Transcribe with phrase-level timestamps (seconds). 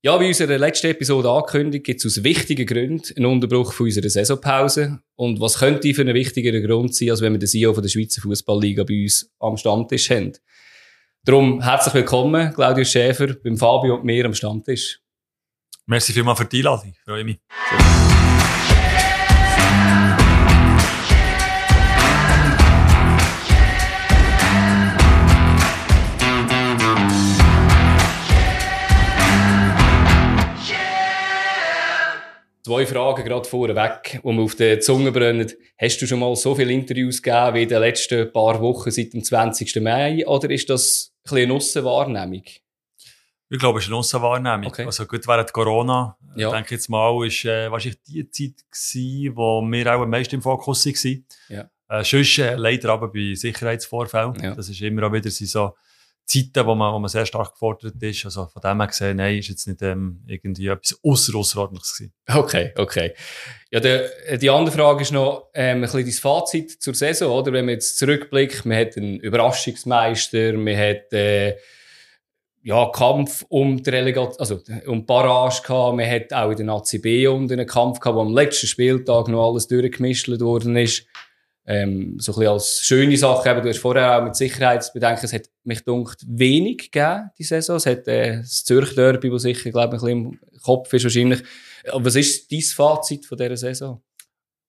[0.00, 4.08] Ja, wie unserer letzten Episode angekündigt, gibt es aus wichtigen Gründen einen Unterbruch von unserer
[4.08, 5.00] Saisonpause.
[5.16, 7.90] Und was könnte für einen wichtigeren Grund sein, als wenn wir den CEO von der
[7.90, 10.34] Schweizer Fußballliga bei uns am Stammtisch haben?
[11.24, 15.00] Darum herzlich willkommen, Claudius Schäfer, beim Fabio und mir am Stammtisch.
[15.86, 17.38] Merci vielmals für die Einladung, freue mich.
[32.68, 35.50] Zwei Fragen gerade vorweg, die mir auf der Zunge brennen.
[35.80, 39.14] Hast du schon mal so viele Interviews gegeben wie in den letzten paar Wochen seit
[39.14, 39.76] dem 20.
[39.80, 40.26] Mai?
[40.26, 42.42] Oder ist das ein bisschen eine Aussenwahrnehmung?
[43.48, 44.66] Ich glaube, es ist eine Aussenwahrnehmung.
[44.66, 44.84] Okay.
[44.84, 46.50] Also gut, während Corona, ja.
[46.50, 50.34] denke ich jetzt mal, ist äh, wahrscheinlich die Zeit gewesen, wo wir auch am meisten
[50.34, 51.24] im Fokus waren.
[51.48, 51.70] Ja.
[51.88, 54.42] Äh, sonst äh, leider aber bei Sicherheitsvorfällen.
[54.42, 54.54] Ja.
[54.54, 55.72] Das ist immer auch wieder so
[56.28, 58.24] Zeiten, wo man, wo man sehr stark gefordert ist.
[58.26, 62.12] Also von dem her gesehen, nein, ist jetzt nicht ähm, irgendwie etwas ausser außerordentliches gewesen.
[62.28, 63.14] Okay, okay.
[63.70, 67.52] Ja, der, die andere Frage ist noch ähm, ein bisschen dein Fazit zur Saison, oder?
[67.52, 71.56] Wenn man jetzt zurückblickt, man hat einen Überraschungsmeister, man hat äh,
[72.62, 77.26] ja, Kampf um die Relegation, also um Barrage gehabt, man hat auch in der ACB
[77.28, 81.06] um den Kampf gehabt, wo am letzten Spieltag noch alles durchgemischt worden ist
[81.70, 85.34] ähm, so ein bisschen als schöne Sache, eben, du hast vorher auch mit Sicherheitsbedenken, es
[85.34, 87.76] hat mich dunkt wenig gegeben, die Saison.
[87.76, 91.04] Es hat äh, das Zürich Derby, das sicher, glaube ich, ein bisschen im Kopf ist
[91.04, 91.42] wahrscheinlich.
[91.90, 94.02] Aber was ist dein Fazit von dieser Saison?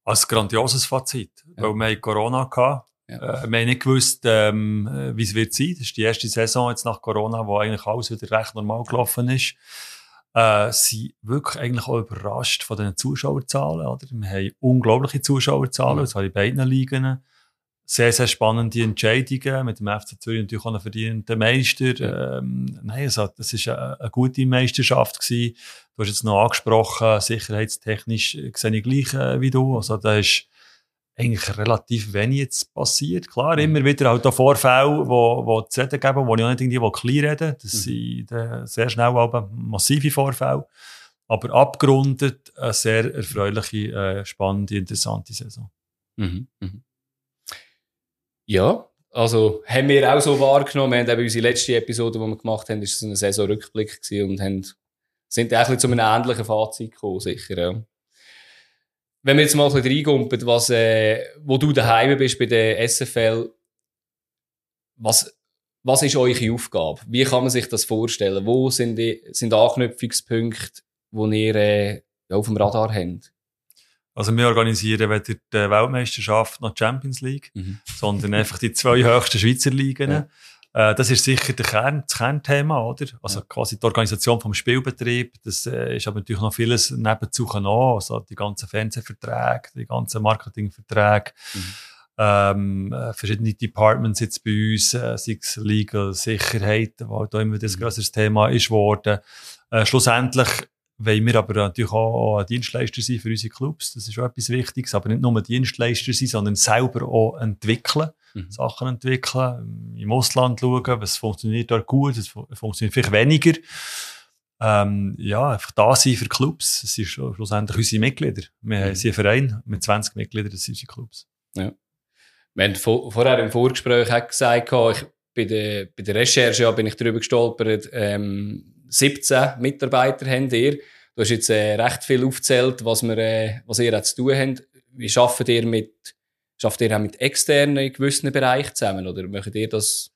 [0.03, 1.63] Als grandioses Fazit, ja.
[1.63, 2.81] weil wir hatten Corona hatten.
[3.07, 3.43] Ja.
[3.43, 5.75] Äh, wir haben nicht gewusst, ähm, wie es wird sein.
[5.77, 9.29] Das ist die erste Saison jetzt nach Corona, wo eigentlich alles wieder recht normal gelaufen
[9.29, 9.55] ist
[10.33, 13.87] äh, sind wirklich eigentlich auch überrascht von den Zuschauerzahlen.
[13.87, 14.07] Oder?
[14.11, 16.01] Wir haben unglaubliche Zuschauerzahlen, mhm.
[16.01, 17.23] das in beiden Ligen.
[17.85, 22.37] Sehr, sehr spannende Entscheidungen mit dem FC Zürich natürlich auch einen verdienten Meister.
[22.37, 25.55] Ähm, nein, also, das ist eine, eine, gute Meisterschaft gewesen.
[25.95, 29.77] Du hast jetzt noch angesprochen, sicherheitstechnisch sehe ich gleich äh, wie du.
[29.77, 30.48] Also, da ist
[31.19, 33.29] eigentlich relativ wenig jetzt passiert.
[33.29, 33.63] Klar, mhm.
[33.63, 36.91] immer wieder halt auch Vorfälle, wo, wo zu reden geben, wo ich auch nicht irgendwie
[36.91, 38.25] klein reden Das mhm.
[38.27, 40.65] sind sehr schnell aber massive Vorfälle.
[41.27, 45.69] Aber abgerundet eine sehr erfreuliche, äh, spannende, interessante Saison.
[46.15, 46.47] Mhm.
[46.59, 46.83] Mhm.
[48.45, 50.93] Ja, also haben wir auch so wahrgenommen.
[50.93, 54.29] Wir haben eben unsere letzte Episode, die wir gemacht haben, ist so ein Saisonrückblick gewesen
[54.29, 54.65] und haben,
[55.27, 57.57] sind auch zu einem ähnlichen Fazit gekommen, sicher.
[57.57, 57.83] Ja
[59.23, 62.87] wenn wir jetzt mal ein bisschen reingumpen, was, äh, wo du daheim bist bei der
[62.87, 63.49] SFL,
[64.95, 65.35] was,
[65.83, 67.01] was ist eure Aufgabe?
[67.07, 68.45] Wie kann man sich das vorstellen?
[68.45, 70.81] Wo sind, die, sind Anknüpfungspunkte,
[71.11, 73.31] wo ihr äh, auf dem Radar habt?
[74.15, 77.79] Also wir organisieren weder die Weltmeisterschaft noch die Champions League, mhm.
[77.85, 80.11] sondern einfach die zwei höchsten Schweizer Ligen.
[80.11, 80.27] Ja.
[80.73, 83.05] Äh, das ist sicher der Kern, das Kernthema, oder?
[83.21, 83.45] Also ja.
[83.47, 85.35] quasi die Organisation vom Spielbetrieb.
[85.43, 87.95] Das äh, ist aber natürlich noch vieles nebenzu noch.
[87.95, 91.31] Also die ganzen Fernsehverträge, die ganzen Marketingverträge.
[91.53, 91.73] Mhm.
[92.21, 97.57] Ähm, äh, verschiedene Departments jetzt bei uns, äh, sei es Legal, Sicherheit, wo da immer
[97.57, 97.81] das mhm.
[97.81, 99.19] größeres Thema ist worden.
[99.71, 100.49] Äh, schlussendlich
[100.99, 103.93] wollen wir aber natürlich auch Dienstleister sein für unsere Clubs.
[103.93, 104.93] Das ist auch etwas Wichtiges.
[104.93, 108.09] Aber nicht nur Dienstleister sein, sondern selber auch entwickeln.
[108.33, 108.51] Mhm.
[108.51, 113.53] Sachen entwickeln, im Ausland schauen, was funktioniert dort gut, was funktioniert vielleicht weniger.
[114.61, 116.81] Ähm, ja, einfach da sein für Clubs.
[116.81, 118.43] Das sind schlussendlich unsere Mitglieder.
[118.61, 118.95] Wir mhm.
[118.95, 121.27] sind ein Verein mit 20 Mitgliedern, das sind unsere Clubs.
[121.55, 121.71] Ja.
[122.55, 126.71] Wir haben vor, vorher im Vorgespräch auch gesagt, ich, bei, der, bei der Recherche ja,
[126.71, 130.73] bin ich darüber gestolpert, ähm, 17 Mitarbeiter habt ihr.
[131.15, 134.63] Du hast jetzt äh, recht viel aufgezählt, was, wir, äh, was ihr zu tun habt.
[134.91, 136.15] Wie arbeitet ihr mit
[136.61, 140.11] Schafft ihr auch mit externen in gewissen Bereichen zusammen oder möchtet ihr das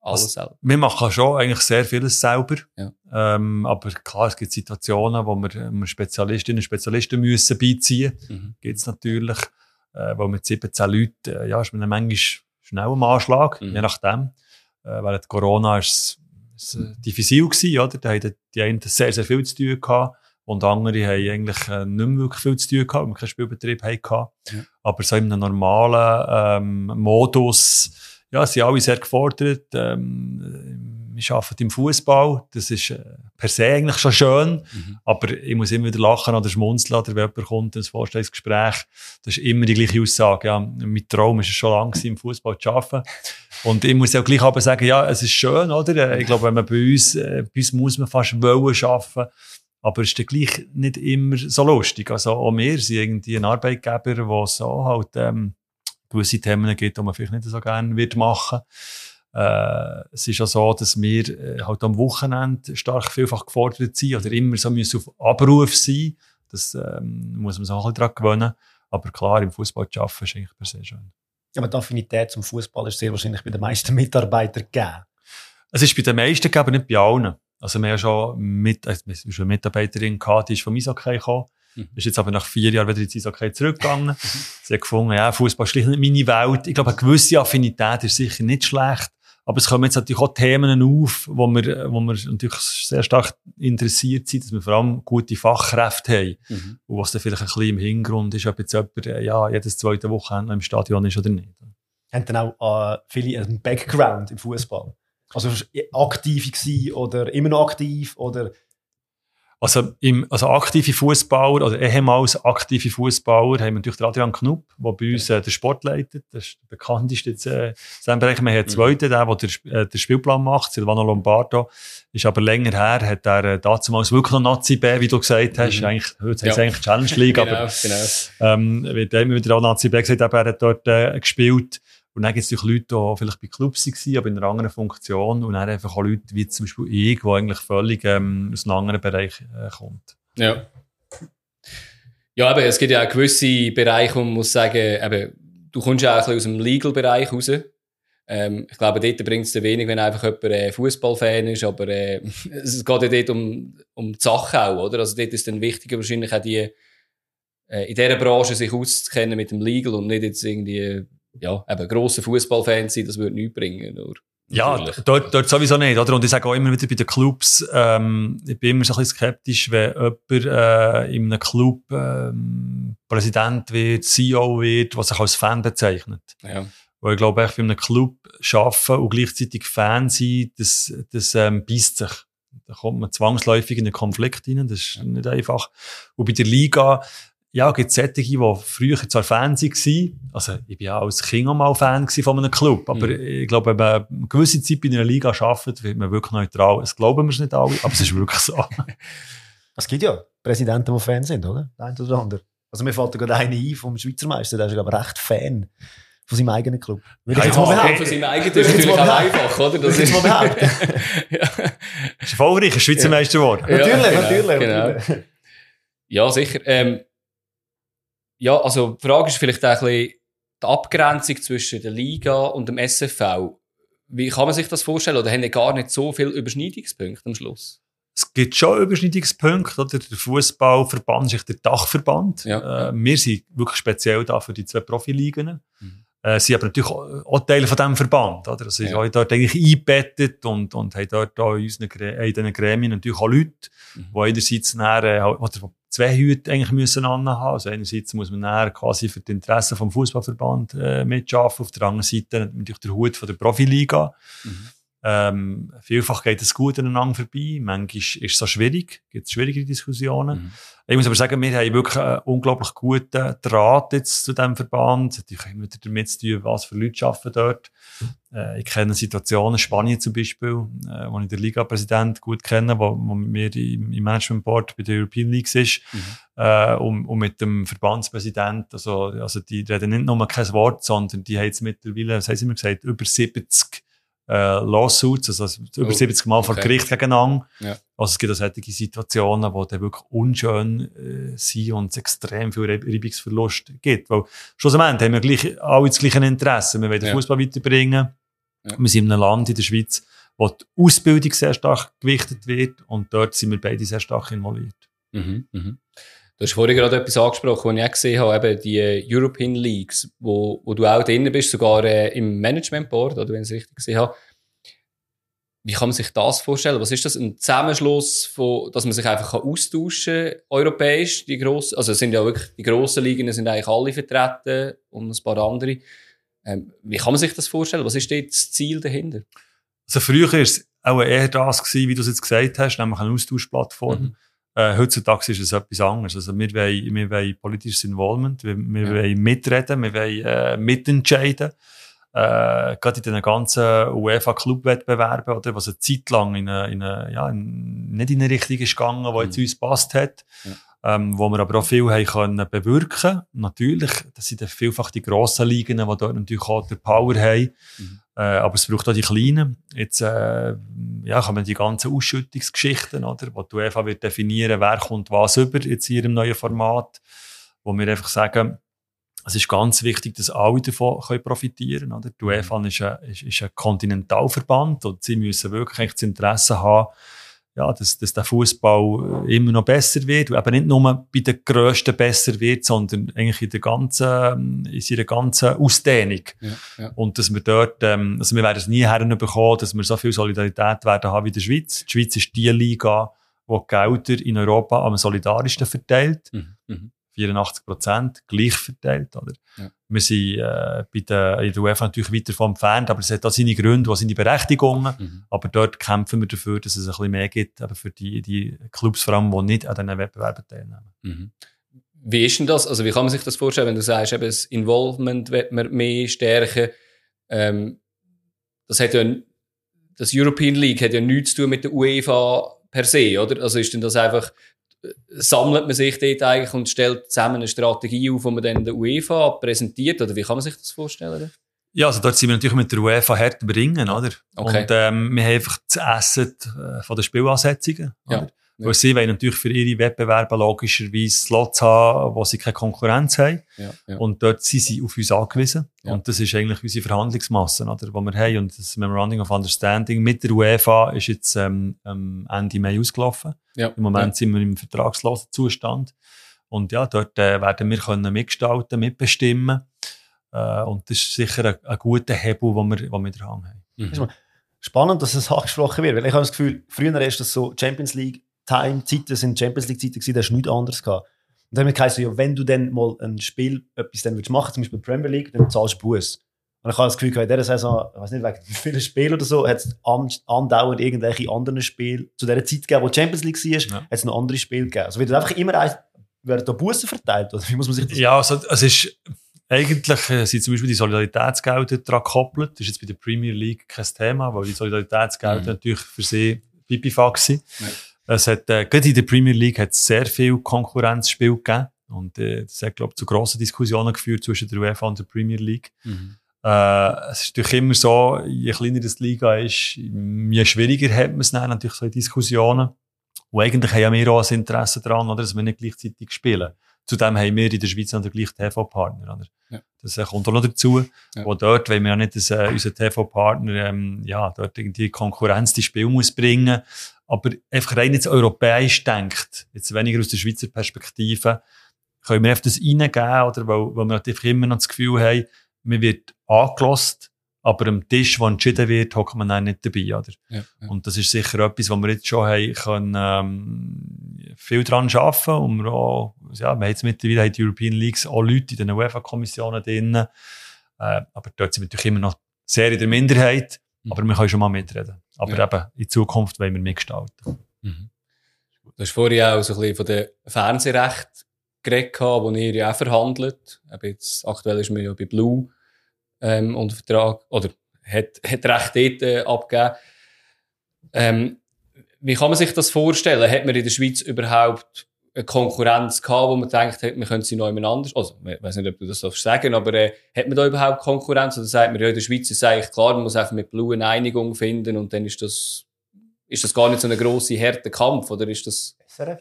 [0.00, 0.58] alles also, selber?
[0.62, 2.56] Wir machen schon eigentlich sehr vieles selber.
[2.76, 2.92] Ja.
[3.12, 8.34] Ähm, aber klar, es gibt Situationen, wo wir, Spezialistinnen und Spezialisten müssen beiziehen müssen.
[8.34, 8.54] Mhm.
[8.60, 9.38] Gibt es natürlich.
[9.94, 12.16] Äh, wo mit 17 Leuten, äh, ja, ist man manchmal
[12.62, 13.74] schnell am Anschlag, mhm.
[13.74, 14.30] je nachdem.
[14.84, 16.18] Äh, während Corona war es
[16.74, 17.98] äh, diffizil gewesen, oder?
[17.98, 20.16] Da hatten die einen sehr, sehr viel zu tun gehabt.
[20.44, 23.28] Und andere haben eigentlich äh, nicht mehr wirklich viel zu tun gehabt, weil wir keinen
[23.28, 24.28] Spielbetrieb hatten.
[24.50, 24.64] Ja.
[24.82, 26.26] Aber so in einem normalen
[26.60, 27.92] ähm, Modus,
[28.30, 29.66] ja, sind alle sehr gefordert.
[29.74, 32.44] Ähm, wir arbeiten im Fußball.
[32.52, 32.98] Das ist äh,
[33.36, 34.50] per se eigentlich schon schön.
[34.72, 34.98] Mhm.
[35.04, 38.84] Aber ich muss immer wieder lachen oder schmunzeln, oder wenn jemand kommt ins Vorstellungsgespräch.
[39.22, 40.48] Das ist immer die gleiche Aussage.
[40.48, 43.08] Ja, mein Traum ist es schon lange im Fußball zu arbeiten.
[43.64, 46.18] Und ich muss auch gleich aber sagen, ja, es ist schön, oder?
[46.18, 49.30] Ich glaube, wenn man bei uns, äh, bei uns muss man fast wollen arbeiten.
[49.82, 52.10] Aber es ist dann gleich nicht immer so lustig.
[52.10, 55.54] Also auch wir sind irgendwie ein Arbeitgeber, der so halt ähm,
[56.08, 58.60] gewisse Themen gibt, die man vielleicht nicht so gerne wird machen
[59.34, 64.14] Äh, es ist auch so, dass wir äh, halt am Wochenende stark vielfach gefordert sind
[64.14, 66.16] oder immer so müssen auf Abruf sein.
[66.50, 68.52] Das ähm, muss man sich auch ein bisschen daran gewöhnen.
[68.90, 71.12] Aber klar, im Fußball zu arbeiten ist eigentlich per se schön.
[71.56, 75.04] Aber die Affinität zum Fußball ist sehr wahrscheinlich bei den meisten Mitarbeitern gegeben.
[75.70, 77.34] Es ist bei den meisten gegeben, aber nicht bei allen.
[77.62, 81.12] Also wir haben schon mit, also wir haben eine Mitarbeiterin gehabt, die ist vom Eishockey
[81.12, 81.44] gekommen.
[81.76, 81.88] Mhm.
[81.94, 84.16] Ist jetzt aber nach vier Jahren wieder ins Eishockey zurückgegangen.
[84.62, 86.66] Sie hat gefunden, ja, Fußball ist nicht meine Welt.
[86.66, 89.10] Ich glaube, eine gewisse Affinität ist sicher nicht schlecht.
[89.44, 93.34] Aber es kommen jetzt natürlich auch Themen auf, wo wir, wo wir natürlich sehr stark
[93.58, 96.36] interessiert sind, dass wir vor allem gute Fachkräfte haben.
[96.48, 96.78] Mhm.
[96.86, 99.78] Und was dann vielleicht ein bisschen im Hintergrund ist, ob jetzt jemand, äh, ja, jedes
[99.78, 101.48] zweite Wochenende im Stadion ist oder nicht.
[102.12, 104.94] Haben dann auch äh, viele einen Background im Fußball?
[105.34, 105.48] Also
[105.92, 108.52] aktiv gewesen oder immer noch aktiv oder
[109.62, 114.64] also, im, also aktive Fußballer, also ehemals aktive Fußballer, haben wir natürlich den Adrian Knupp,
[114.76, 116.24] der bei uns äh, den Sport leitet.
[116.32, 117.74] Das ist der bekannteste jetzt, äh, in
[118.04, 118.38] diesem Bereich.
[118.38, 118.68] Wir haben einen mhm.
[118.68, 121.70] zweiten, der, der den, äh, den Spielplan macht, Silvano Lombardo.
[122.12, 125.56] Ist aber länger her, hat er äh, damals wirklich noch Nazi B, wie du gesagt
[125.56, 125.78] hast.
[125.78, 125.86] Mhm.
[125.86, 126.50] Eigentlich, heute ja.
[126.50, 128.04] heißt es eigentlich Challenge League, genau, aber genau.
[128.40, 131.80] Ähm, wird immer wieder auch Nazi B gesagt, aber er hat dort äh, gespielt.
[132.14, 135.44] Und dann gibt es Leute, die vielleicht bei Clubs waren, aber in einer anderen Funktion.
[135.44, 138.76] Und dann einfach auch Leute wie zum Beispiel ich, die eigentlich völlig ähm, aus einem
[138.76, 140.16] anderen Bereich äh, kommt.
[140.36, 140.66] Ja.
[142.34, 146.02] Ja, aber es gibt ja auch gewisse Bereiche, wo man muss sagen, eben, du kommst
[146.02, 147.50] ja auch ein bisschen aus dem Legal-Bereich raus.
[148.28, 151.88] Ähm, ich glaube, dort bringt es dir wenig, wenn einfach jemand äh, Fußballfan ist, aber
[151.88, 152.16] äh,
[152.50, 155.00] es geht ja dort um, um die Sache auch, oder?
[155.00, 156.70] Also dort ist dann wichtiger wahrscheinlich auch die,
[157.68, 161.04] äh, in dieser Branche sich auszukennen mit dem Legal und nicht jetzt irgendwie
[161.40, 163.94] ja, eben grosser Fußballfan sein, das würde nichts bringen.
[163.94, 164.14] Nur,
[164.48, 166.14] ja, dort, dort sowieso nicht, oder?
[166.14, 168.98] Und ich sage auch immer wieder bei den Clubs, ähm, ich bin immer so ein
[168.98, 175.20] bisschen skeptisch, wenn jemand äh, in einem Club ähm, Präsident wird, CEO wird, was sich
[175.20, 176.22] als Fan bezeichnet.
[176.42, 176.66] Ja.
[177.00, 178.16] Weil ich glaube, echt bei einem Club
[178.52, 182.10] arbeiten und gleichzeitig Fan sein, das, das ähm, beißt sich.
[182.66, 185.04] Da kommt man zwangsläufig in einen Konflikt rein, das ist ja.
[185.04, 185.70] nicht einfach.
[186.14, 187.02] Und bei der Liga,
[187.54, 191.46] ja, gibt es solche, die früher zwar Fan waren, also ich bin ja als Kind
[191.46, 193.20] auch mal Fan von einem Club, aber mhm.
[193.20, 196.80] ich glaube, wenn man eine gewisse Zeit in einer Liga arbeitet, wird man wirklich neutral.
[196.80, 198.64] Das glauben wir es nicht alle, aber es ist wirklich so.
[199.76, 201.70] es gibt ja Präsidenten, die Fan sind, oder?
[201.78, 202.40] Der eine oder andere.
[202.70, 205.66] Also mir fällt gerade einer ein vom Schweizer Meister, der ist aber recht Fan
[206.24, 207.02] von seinem eigenen Club.
[207.26, 207.96] Würde ich jetzt mal behaupten.
[207.98, 209.78] Von seinem eigenen ist natürlich auch einfach, oder?
[209.78, 210.70] Das ist mal behaupten.
[211.30, 211.42] ja.
[212.18, 213.66] Ist erfolgreich, ein Schweizer Meister geworden.
[213.68, 214.88] Ja, natürlich, genau, natürlich, genau.
[214.88, 215.24] natürlich.
[216.08, 216.60] Ja, sicher.
[216.64, 217.00] Ähm,
[218.42, 220.14] ja, also die Frage ist vielleicht auch ein bisschen
[220.60, 223.56] die Abgrenzung zwischen der Liga und dem SFV.
[224.08, 225.16] Wie kann man sich das vorstellen?
[225.16, 227.80] Oder haben die gar nicht so viele Überschneidungspunkte am Schluss?
[228.16, 229.80] Es gibt schon Überschneidungspunkte.
[229.80, 229.96] Oder?
[230.00, 232.44] Der Fußballverband ist der Dachverband.
[232.44, 232.88] Ja.
[232.88, 235.60] Äh, wir sind wirklich speziell da für die zwei Profiligen.
[235.78, 236.01] Mhm.
[236.22, 238.48] Äh, sie haben natürlich auch Teile von diesem Verband.
[238.48, 238.64] Oder?
[238.64, 239.02] Also, ja.
[239.02, 243.18] sind dort eigentlich eingebettet und, und haben dort auch in, unseren, in diesen Gremien natürlich
[243.18, 243.52] auch Leute,
[243.94, 244.06] mhm.
[244.14, 247.54] die einerseits näher, äh, oder zwei Hüte eigentlich müssen anhaben.
[247.54, 251.82] Also einerseits muss man näher quasi für die Interessen vom Fußballverband äh, mitschaffen, auf der
[251.82, 254.14] anderen Seite natürlich der Hut von der Profiliga.
[254.44, 254.68] Mhm.
[255.04, 259.64] Ähm, vielfach geht es gut aneinander vorbei, manchmal ist es so schwierig, gibt es schwierige
[259.64, 260.44] Diskussionen.
[260.44, 260.52] Mhm.
[260.86, 265.16] Ich muss aber sagen, wir haben wirklich einen unglaublich guten Draht jetzt zu diesem Verband.
[265.16, 267.72] Natürlich haben wir damit zu tun, was für Leute arbeiten dort.
[268.32, 272.96] Äh, ich kenne Situationen, Spanien zum Beispiel, äh, wo ich den Liga-Präsident gut kenne, wo,
[272.96, 276.02] wo mit mir im, im Management Board bei der European League ist, mhm.
[276.36, 281.24] äh, und, und mit dem Verbandspräsident, also, also die reden nicht nur kein Wort, sondern
[281.24, 283.82] die haben jetzt mittlerweile, was haben sie mir gesagt, über 70
[284.28, 286.46] äh, Lawsuits, also, über oh, 70 Mal okay.
[286.46, 287.48] vor Gericht gegeneinander.
[287.60, 287.76] Ja.
[287.96, 292.52] Also es gibt auch solche Situationen, wo dann wirklich unschön äh, sind und es extrem
[292.52, 294.10] viel Reibungsverlust gibt.
[294.10, 294.22] Weil
[294.56, 296.80] schlussendlich haben wir gleich, alle das gleiche Interesse.
[296.80, 297.14] Wir wollen den ja.
[297.14, 298.08] Fußball weiterbringen.
[298.64, 298.78] Ja.
[298.78, 300.04] Wir sind in einem Land in der Schweiz,
[300.36, 304.74] wo die Ausbildung sehr stark gewichtet wird und dort sind wir beide sehr stark involviert.
[305.12, 305.78] Mhm, mhm.
[306.42, 309.54] Du hast vorhin gerade etwas angesprochen, was ich auch gesehen habe, eben die äh, European
[309.54, 313.48] Leagues, wo, wo du auch drin bist, sogar äh, im Management Board, oder wenn ich
[313.48, 314.16] es richtig gesehen habe.
[315.62, 316.80] Wie kann man sich das vorstellen?
[316.80, 317.14] Was ist das?
[317.14, 322.12] Ein Zusammenschluss von, dass man sich einfach austauschen kann, europäisch, die grossen, also es sind
[322.12, 325.76] ja wirklich, die grossen Ligen sind eigentlich alle vertreten und ein paar andere.
[326.44, 327.84] Ähm, wie kann man sich das vorstellen?
[327.84, 329.22] Was ist dort das Ziel dahinter?
[329.86, 332.98] Also früher war es auch eher das gewesen, wie du es jetzt gesagt hast, nämlich
[332.98, 334.02] eine Austauschplattform.
[334.02, 334.16] Mhm.
[334.54, 336.14] Äh, heutzutage ist es etwas anderes.
[336.14, 338.90] Also wir wollen, wir wollen politisches Involvement, wir, wir ja.
[338.90, 341.52] wollen mitreden, wir wollen äh, mitentscheiden.
[342.14, 347.12] Äh, gerade in den ganzen UEFA-Clubwettbewerben, oder, was eine Zeit lang in eine, in eine,
[347.12, 349.44] ja, in, nicht in eine Richtung ist gegangen, die jetzt mhm.
[349.44, 350.24] uns passt hat.
[350.44, 350.50] Ja.
[350.84, 353.22] Ähm, wo wir aber auch viel haben können bewirken.
[353.32, 357.54] Natürlich, das sind dann vielfach die grossen Ligen, die dort natürlich auch die Power haben.
[357.78, 358.00] Mhm.
[358.16, 359.56] Äh, aber es braucht auch die Kleinen.
[359.74, 360.54] Jetzt äh,
[361.04, 365.60] ja, kommen die ganzen Ausschüttungsgeschichten, oder, wo die UEFA wird definieren, wer kommt was über
[365.60, 367.00] jetzt hier im neuen Format,
[367.64, 368.58] wo wir einfach sagen,
[369.24, 372.14] es ist ganz wichtig, dass alle davon können profitieren können.
[372.20, 376.88] Die UEFA ist ein, ist, ist ein Kontinentalverband und sie müssen wirklich das Interesse haben,
[377.54, 381.40] ja, dass, dass der Fußball immer noch besser wird, und eben nicht nur bei den
[381.44, 386.22] Größten besser wird, sondern eigentlich in der ganzen, in seiner ganzen Ausdehnung.
[386.40, 386.92] Ja, ja.
[386.94, 390.12] Und dass wir dort, ähm, also wir werden es nie herbekommen, dass wir so viel
[390.12, 391.84] Solidarität werden haben wie in der Schweiz.
[391.84, 393.12] Die Schweiz ist die Liga,
[393.48, 396.30] die Gelder in Europa am solidarischsten verteilt.
[396.32, 396.92] Mhm.
[397.16, 397.22] Mhm.
[397.22, 399.14] 84 Prozent gleich verteilt.
[399.16, 399.32] Oder?
[399.56, 399.70] Ja.
[399.88, 403.24] Wir sind äh, bei der, in der UEFA natürlich weiter vom entfernt, aber es hat
[403.26, 404.94] auch seine Gründe, was seine Berechtigungen.
[404.98, 405.24] Mhm.
[405.30, 408.58] Aber dort kämpfen wir dafür, dass es ein bisschen mehr gibt, aber für die, die
[408.70, 410.92] Clubs vor allem, die nicht an diesen Wettbewerben teilnehmen.
[411.02, 411.32] Mhm.
[412.04, 412.66] Wie ist denn das?
[412.66, 415.70] Also wie kann man sich das vorstellen, wenn du sagst, eben das Involvement wird man
[415.70, 416.70] mehr stärken?
[417.28, 417.80] Ähm,
[418.66, 419.04] das hat ja,
[419.96, 423.40] das European League hat ja nichts zu tun mit der UEFA per se, oder?
[423.42, 424.32] Also ist denn das einfach
[425.08, 428.74] sammelt man sich dort eigentlich und stellt zusammen eine Strategie auf, die man dann der
[428.74, 430.00] UEFA präsentiert?
[430.00, 431.30] Oder wie kann man sich das vorstellen?
[431.74, 434.10] Ja, also dort sind wir natürlich mit der UEFA hart bringen, oder?
[434.36, 434.62] Okay.
[434.62, 438.18] Und ähm, wir haben einfach das Asset äh, von den Spielansetzungen, ja.
[438.18, 438.32] oder?
[438.62, 438.68] Ja.
[438.68, 443.42] Weil sie wollen natürlich für ihre Wettbewerbe logischerweise Slots haben, wo sie keine Konkurrenz haben.
[443.56, 443.96] Ja, ja.
[443.96, 445.68] Und dort sind sie auf uns angewiesen.
[445.82, 445.94] Ja.
[445.94, 448.38] Und das ist eigentlich unsere Verhandlungsmasse, oder, die wir haben.
[448.38, 453.34] Und das Memorandum of Understanding mit der UEFA ist jetzt ähm, Ende Mai ausgelaufen.
[453.56, 453.68] Ja.
[453.76, 455.92] Im Moment sind wir im vertragslosen Zustand.
[456.48, 459.62] Und ja, dort äh, werden wir können mitgestalten, mitbestimmen.
[460.30, 463.64] Äh, und das ist sicher ein, ein guter Hebel, den wir, den wir dran haben.
[463.76, 464.08] Mhm.
[464.60, 467.94] Spannend, dass es angesprochen wird, weil ich habe das Gefühl, früher ist das so Champions
[467.94, 471.06] League Time-Zeiten sind Champions League-Zeiten da hast du nichts anderes gehabt.
[471.50, 474.54] Und dann haben wir ja, wenn du dann mal ein Spiel, etwas dann willst machen,
[474.54, 476.20] zum Beispiel Premier League, dann zahlst du Buß.
[476.62, 479.24] Und ich habe das Gefühl, in dieser Saison, ich weiß nicht, wegen vielen Spielen oder
[479.24, 479.76] so, hat es
[480.26, 483.82] andauernd irgendwelche anderen Spiele zu dieser Zeit gegeben, wo Champions League war, ja.
[483.82, 484.86] hat es noch andere Spiele gegeben.
[484.86, 485.72] Also wird einfach immer ein,
[486.22, 487.34] werden da Bussen verteilt?
[487.34, 488.96] Oder wie muss man sich das Ja, also, es ist,
[489.48, 492.52] eigentlich äh, sind zum Beispiel die Solidaritätsgelder daran gekoppelt.
[492.52, 495.46] Das ist jetzt bei der Premier League kein Thema, weil die Solidaritätsgelder mhm.
[495.46, 497.42] natürlich für sie Pipifax sind.
[497.58, 497.66] Ja.
[498.06, 501.68] Es hat, äh, gerade in der Premier League hat es sehr viel Konkurrenzspiel gegeben.
[501.88, 505.04] Und äh, das hat, glaube ich, zu grossen Diskussionen geführt zwischen der UEFA und der
[505.04, 505.72] Premier League.
[505.84, 506.16] Mhm.
[506.42, 511.20] Äh, es ist natürlich immer so, je kleiner das Liga ist, je schwieriger hat man
[511.20, 512.70] es dann natürlich so in Diskussionen.
[513.30, 516.52] Und eigentlich haben ja wir auch ein Interesse daran, oder, dass wir nicht gleichzeitig spielen.
[516.84, 519.20] Zudem haben wir in der Schweiz noch den gleichen TV-Partner.
[519.50, 519.60] Ja.
[519.80, 520.84] Das äh, kommt auch noch dazu.
[521.14, 521.24] Ja.
[521.24, 525.56] Und dort wollen wir ja nicht, dass äh, unser TV-Partner ähm, ja, dort irgendwie Konkurrenz
[525.56, 526.62] ins Spiel muss bringen
[527.12, 531.42] aber einfach rein jetzt europäisch denkt, jetzt weniger aus der Schweizer Perspektive,
[532.00, 533.46] können wir einfach das reingeben, oder?
[533.46, 535.26] Weil, weil wir natürlich immer noch das Gefühl haben,
[535.62, 540.10] man wird angelost, aber am Tisch, wo entschieden wird, hockt man dann nicht dabei, oder?
[540.30, 540.68] Ja, ja.
[540.68, 545.30] Und das ist sicher etwas, wo wir jetzt schon haben, können, ähm, viel dran arbeiten
[545.32, 548.70] und wir auch, ja, wir haben jetzt mittlerweile die European Leagues auch Leute in den
[548.70, 550.06] UEFA-Kommissionen drin, äh,
[550.78, 552.14] aber dort sind wir natürlich immer noch
[552.46, 553.92] sehr in der Minderheit, mhm.
[553.92, 555.00] aber wir können schon mal mitreden.
[555.18, 555.44] Aber ja.
[555.44, 557.38] eben, in Zukunft wollen wir mitgestalten.
[557.62, 557.90] Mhm.
[558.64, 561.08] Du hast vorhin auch so ein bisschen von dem Fernsehrecht
[561.62, 563.60] geredet, wo ihr ja auch verhandelt.
[563.68, 565.48] Aber jetzt, aktuell ist man ja bei Blue
[566.20, 567.50] ähm, unter Vertrag, oder
[567.84, 569.76] hat, hat Recht dort äh, abgegeben.
[570.92, 571.38] Ähm,
[572.00, 573.30] wie kann man sich das vorstellen?
[573.30, 577.36] Hat man in der Schweiz überhaupt eine Konkurrenz gehabt, wo man denkt, wir können sie
[577.36, 580.26] noch jemand anders, also, ich weiß nicht, ob du das darfst sagen, aber äh, hat
[580.26, 581.36] man da überhaupt Konkurrenz?
[581.36, 583.50] Oder sagt man, ja, in der Schweiz ist es eigentlich klar, man muss einfach mit
[583.50, 585.64] Blue eine Einigung finden und dann ist das,
[586.28, 588.76] ist das gar nicht so ein grosser, harter Kampf, oder ist das...
[588.86, 589.20] SRF?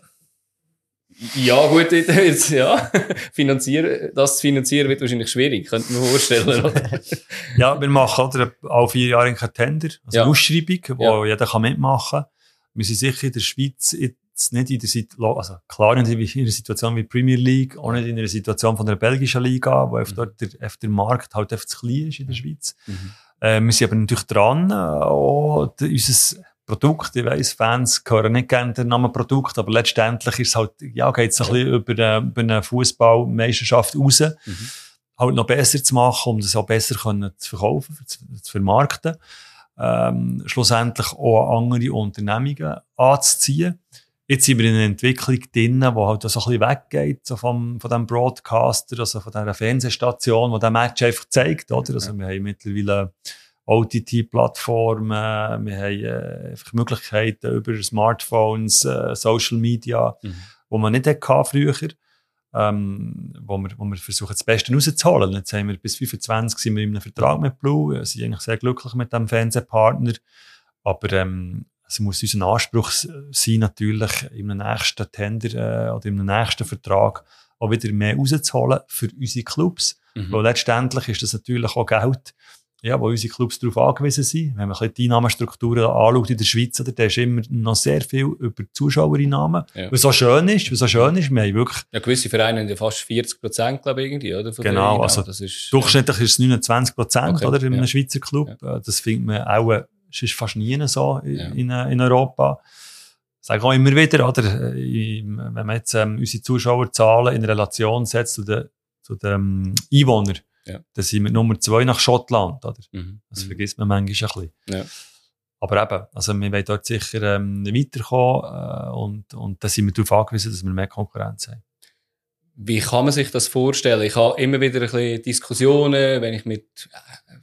[1.36, 2.89] Ja, gut, jetzt, ja.
[3.33, 7.01] Finanzieren, das zu finanzieren wird wahrscheinlich schwierig, könnte man vorstellen, oder?
[7.57, 10.21] ja, wir machen oder, alle vier Jahre einen Tender, also ja.
[10.21, 11.33] eine Ausschreibung, wo ja.
[11.33, 12.29] jeder kann mitmachen kann.
[12.74, 13.93] Wir sind sicher in der Schweiz
[14.31, 18.07] jetzt nicht in der Situation, also klar in einer Situation wie Premier League, auch nicht
[18.07, 20.15] in einer Situation von der belgischen Liga, wo mhm.
[20.15, 22.39] dort der, der Markt halt einfach zu klein ist in der mhm.
[22.39, 22.75] Schweiz.
[22.88, 23.11] Mhm.
[23.39, 28.73] Äh, wir sind aber natürlich dran, auch unser Produkt, ich weiss, Fans hören nicht gerne
[28.73, 32.17] den Namen Produkt, aber letztendlich ist es halt, ja, geht es ein bisschen über, äh,
[32.19, 34.69] über eine Fußballmeisterschaft raus, mhm.
[35.17, 39.17] halt noch besser zu machen, um das auch besser können zu verkaufen, zu, zu vermarkten.
[39.77, 43.79] Ähm, schlussendlich auch andere Unternehmungen anzuziehen.
[44.31, 47.81] Jetzt sind wir in einer Entwicklung drin, die halt so ein bisschen weggeht so vom,
[47.81, 51.95] von dem Broadcaster, also von dieser Fernsehstation, die der Match einfach zeigt, oder?
[51.95, 53.13] Also wir haben mittlerweile
[53.65, 60.35] OTT-Plattformen, wir haben äh, Möglichkeiten über Smartphones, äh, Social Media, mhm.
[60.69, 61.75] wo man nicht hatte früher.
[62.53, 65.33] ähm, wo, wir, wo wir versuchen, das Beste rauszuholen.
[65.33, 68.39] Jetzt haben wir bis 25 sind wir in einem Vertrag mit Blue, wir sind eigentlich
[68.39, 70.13] sehr glücklich mit dem Fernsehpartner,
[70.85, 76.65] aber ähm, es muss unser Anspruch sein, natürlich im nächsten Tender äh, oder im nächsten
[76.65, 77.25] Vertrag
[77.60, 80.00] auch wieder mehr rauszuholen für unsere Clubs.
[80.15, 80.31] Mhm.
[80.31, 82.33] Weil letztendlich ist das natürlich auch Geld,
[82.81, 84.57] ja, wo unsere Clubs darauf angewiesen sind.
[84.57, 88.01] Wenn man ein die Einnahmenstrukturen anschaut in der Schweiz, oder, da ist immer noch sehr
[88.01, 89.65] viel über Zuschauereinnahmen.
[89.75, 89.91] Ja.
[89.91, 91.83] Was so schön ist, was so schön ist, wir haben wirklich...
[91.91, 94.51] Ja, gewisse Vereine haben ja fast 40 Prozent, glaube ich, irgendwie, oder?
[94.51, 96.24] genau, also ist, durchschnittlich ja.
[96.24, 98.57] ist es 29 Prozent, okay, oder, in einem Schweizer Club.
[98.62, 98.79] Ja.
[98.79, 102.60] Das findet man auch, es ist fast nie so in, in, in Europa.
[103.41, 108.36] Ich sage auch immer wieder, oder, wenn man jetzt ähm, unsere Zuschauerzahlen in Relation setzt
[108.36, 108.70] zu den,
[109.01, 110.80] zu den Einwohnern, ja.
[110.94, 112.63] Dann sind wir Nummer zwei nach Schottland.
[112.65, 112.77] Oder?
[112.91, 113.22] Mhm.
[113.30, 113.48] Das mhm.
[113.48, 114.53] vergisst man manchmal ein bisschen.
[114.70, 114.86] Ja.
[115.60, 119.94] Aber eben, also wir wollen dort sicher ähm, weiterkommen äh, und, und da sind wir
[119.94, 121.63] darauf angewiesen, dass wir mehr Konkurrenz haben.
[122.56, 124.01] Wie kann man sich das vorstellen?
[124.01, 126.98] Ich habe immer wieder ein bisschen Diskussionen, wenn ich mit äh,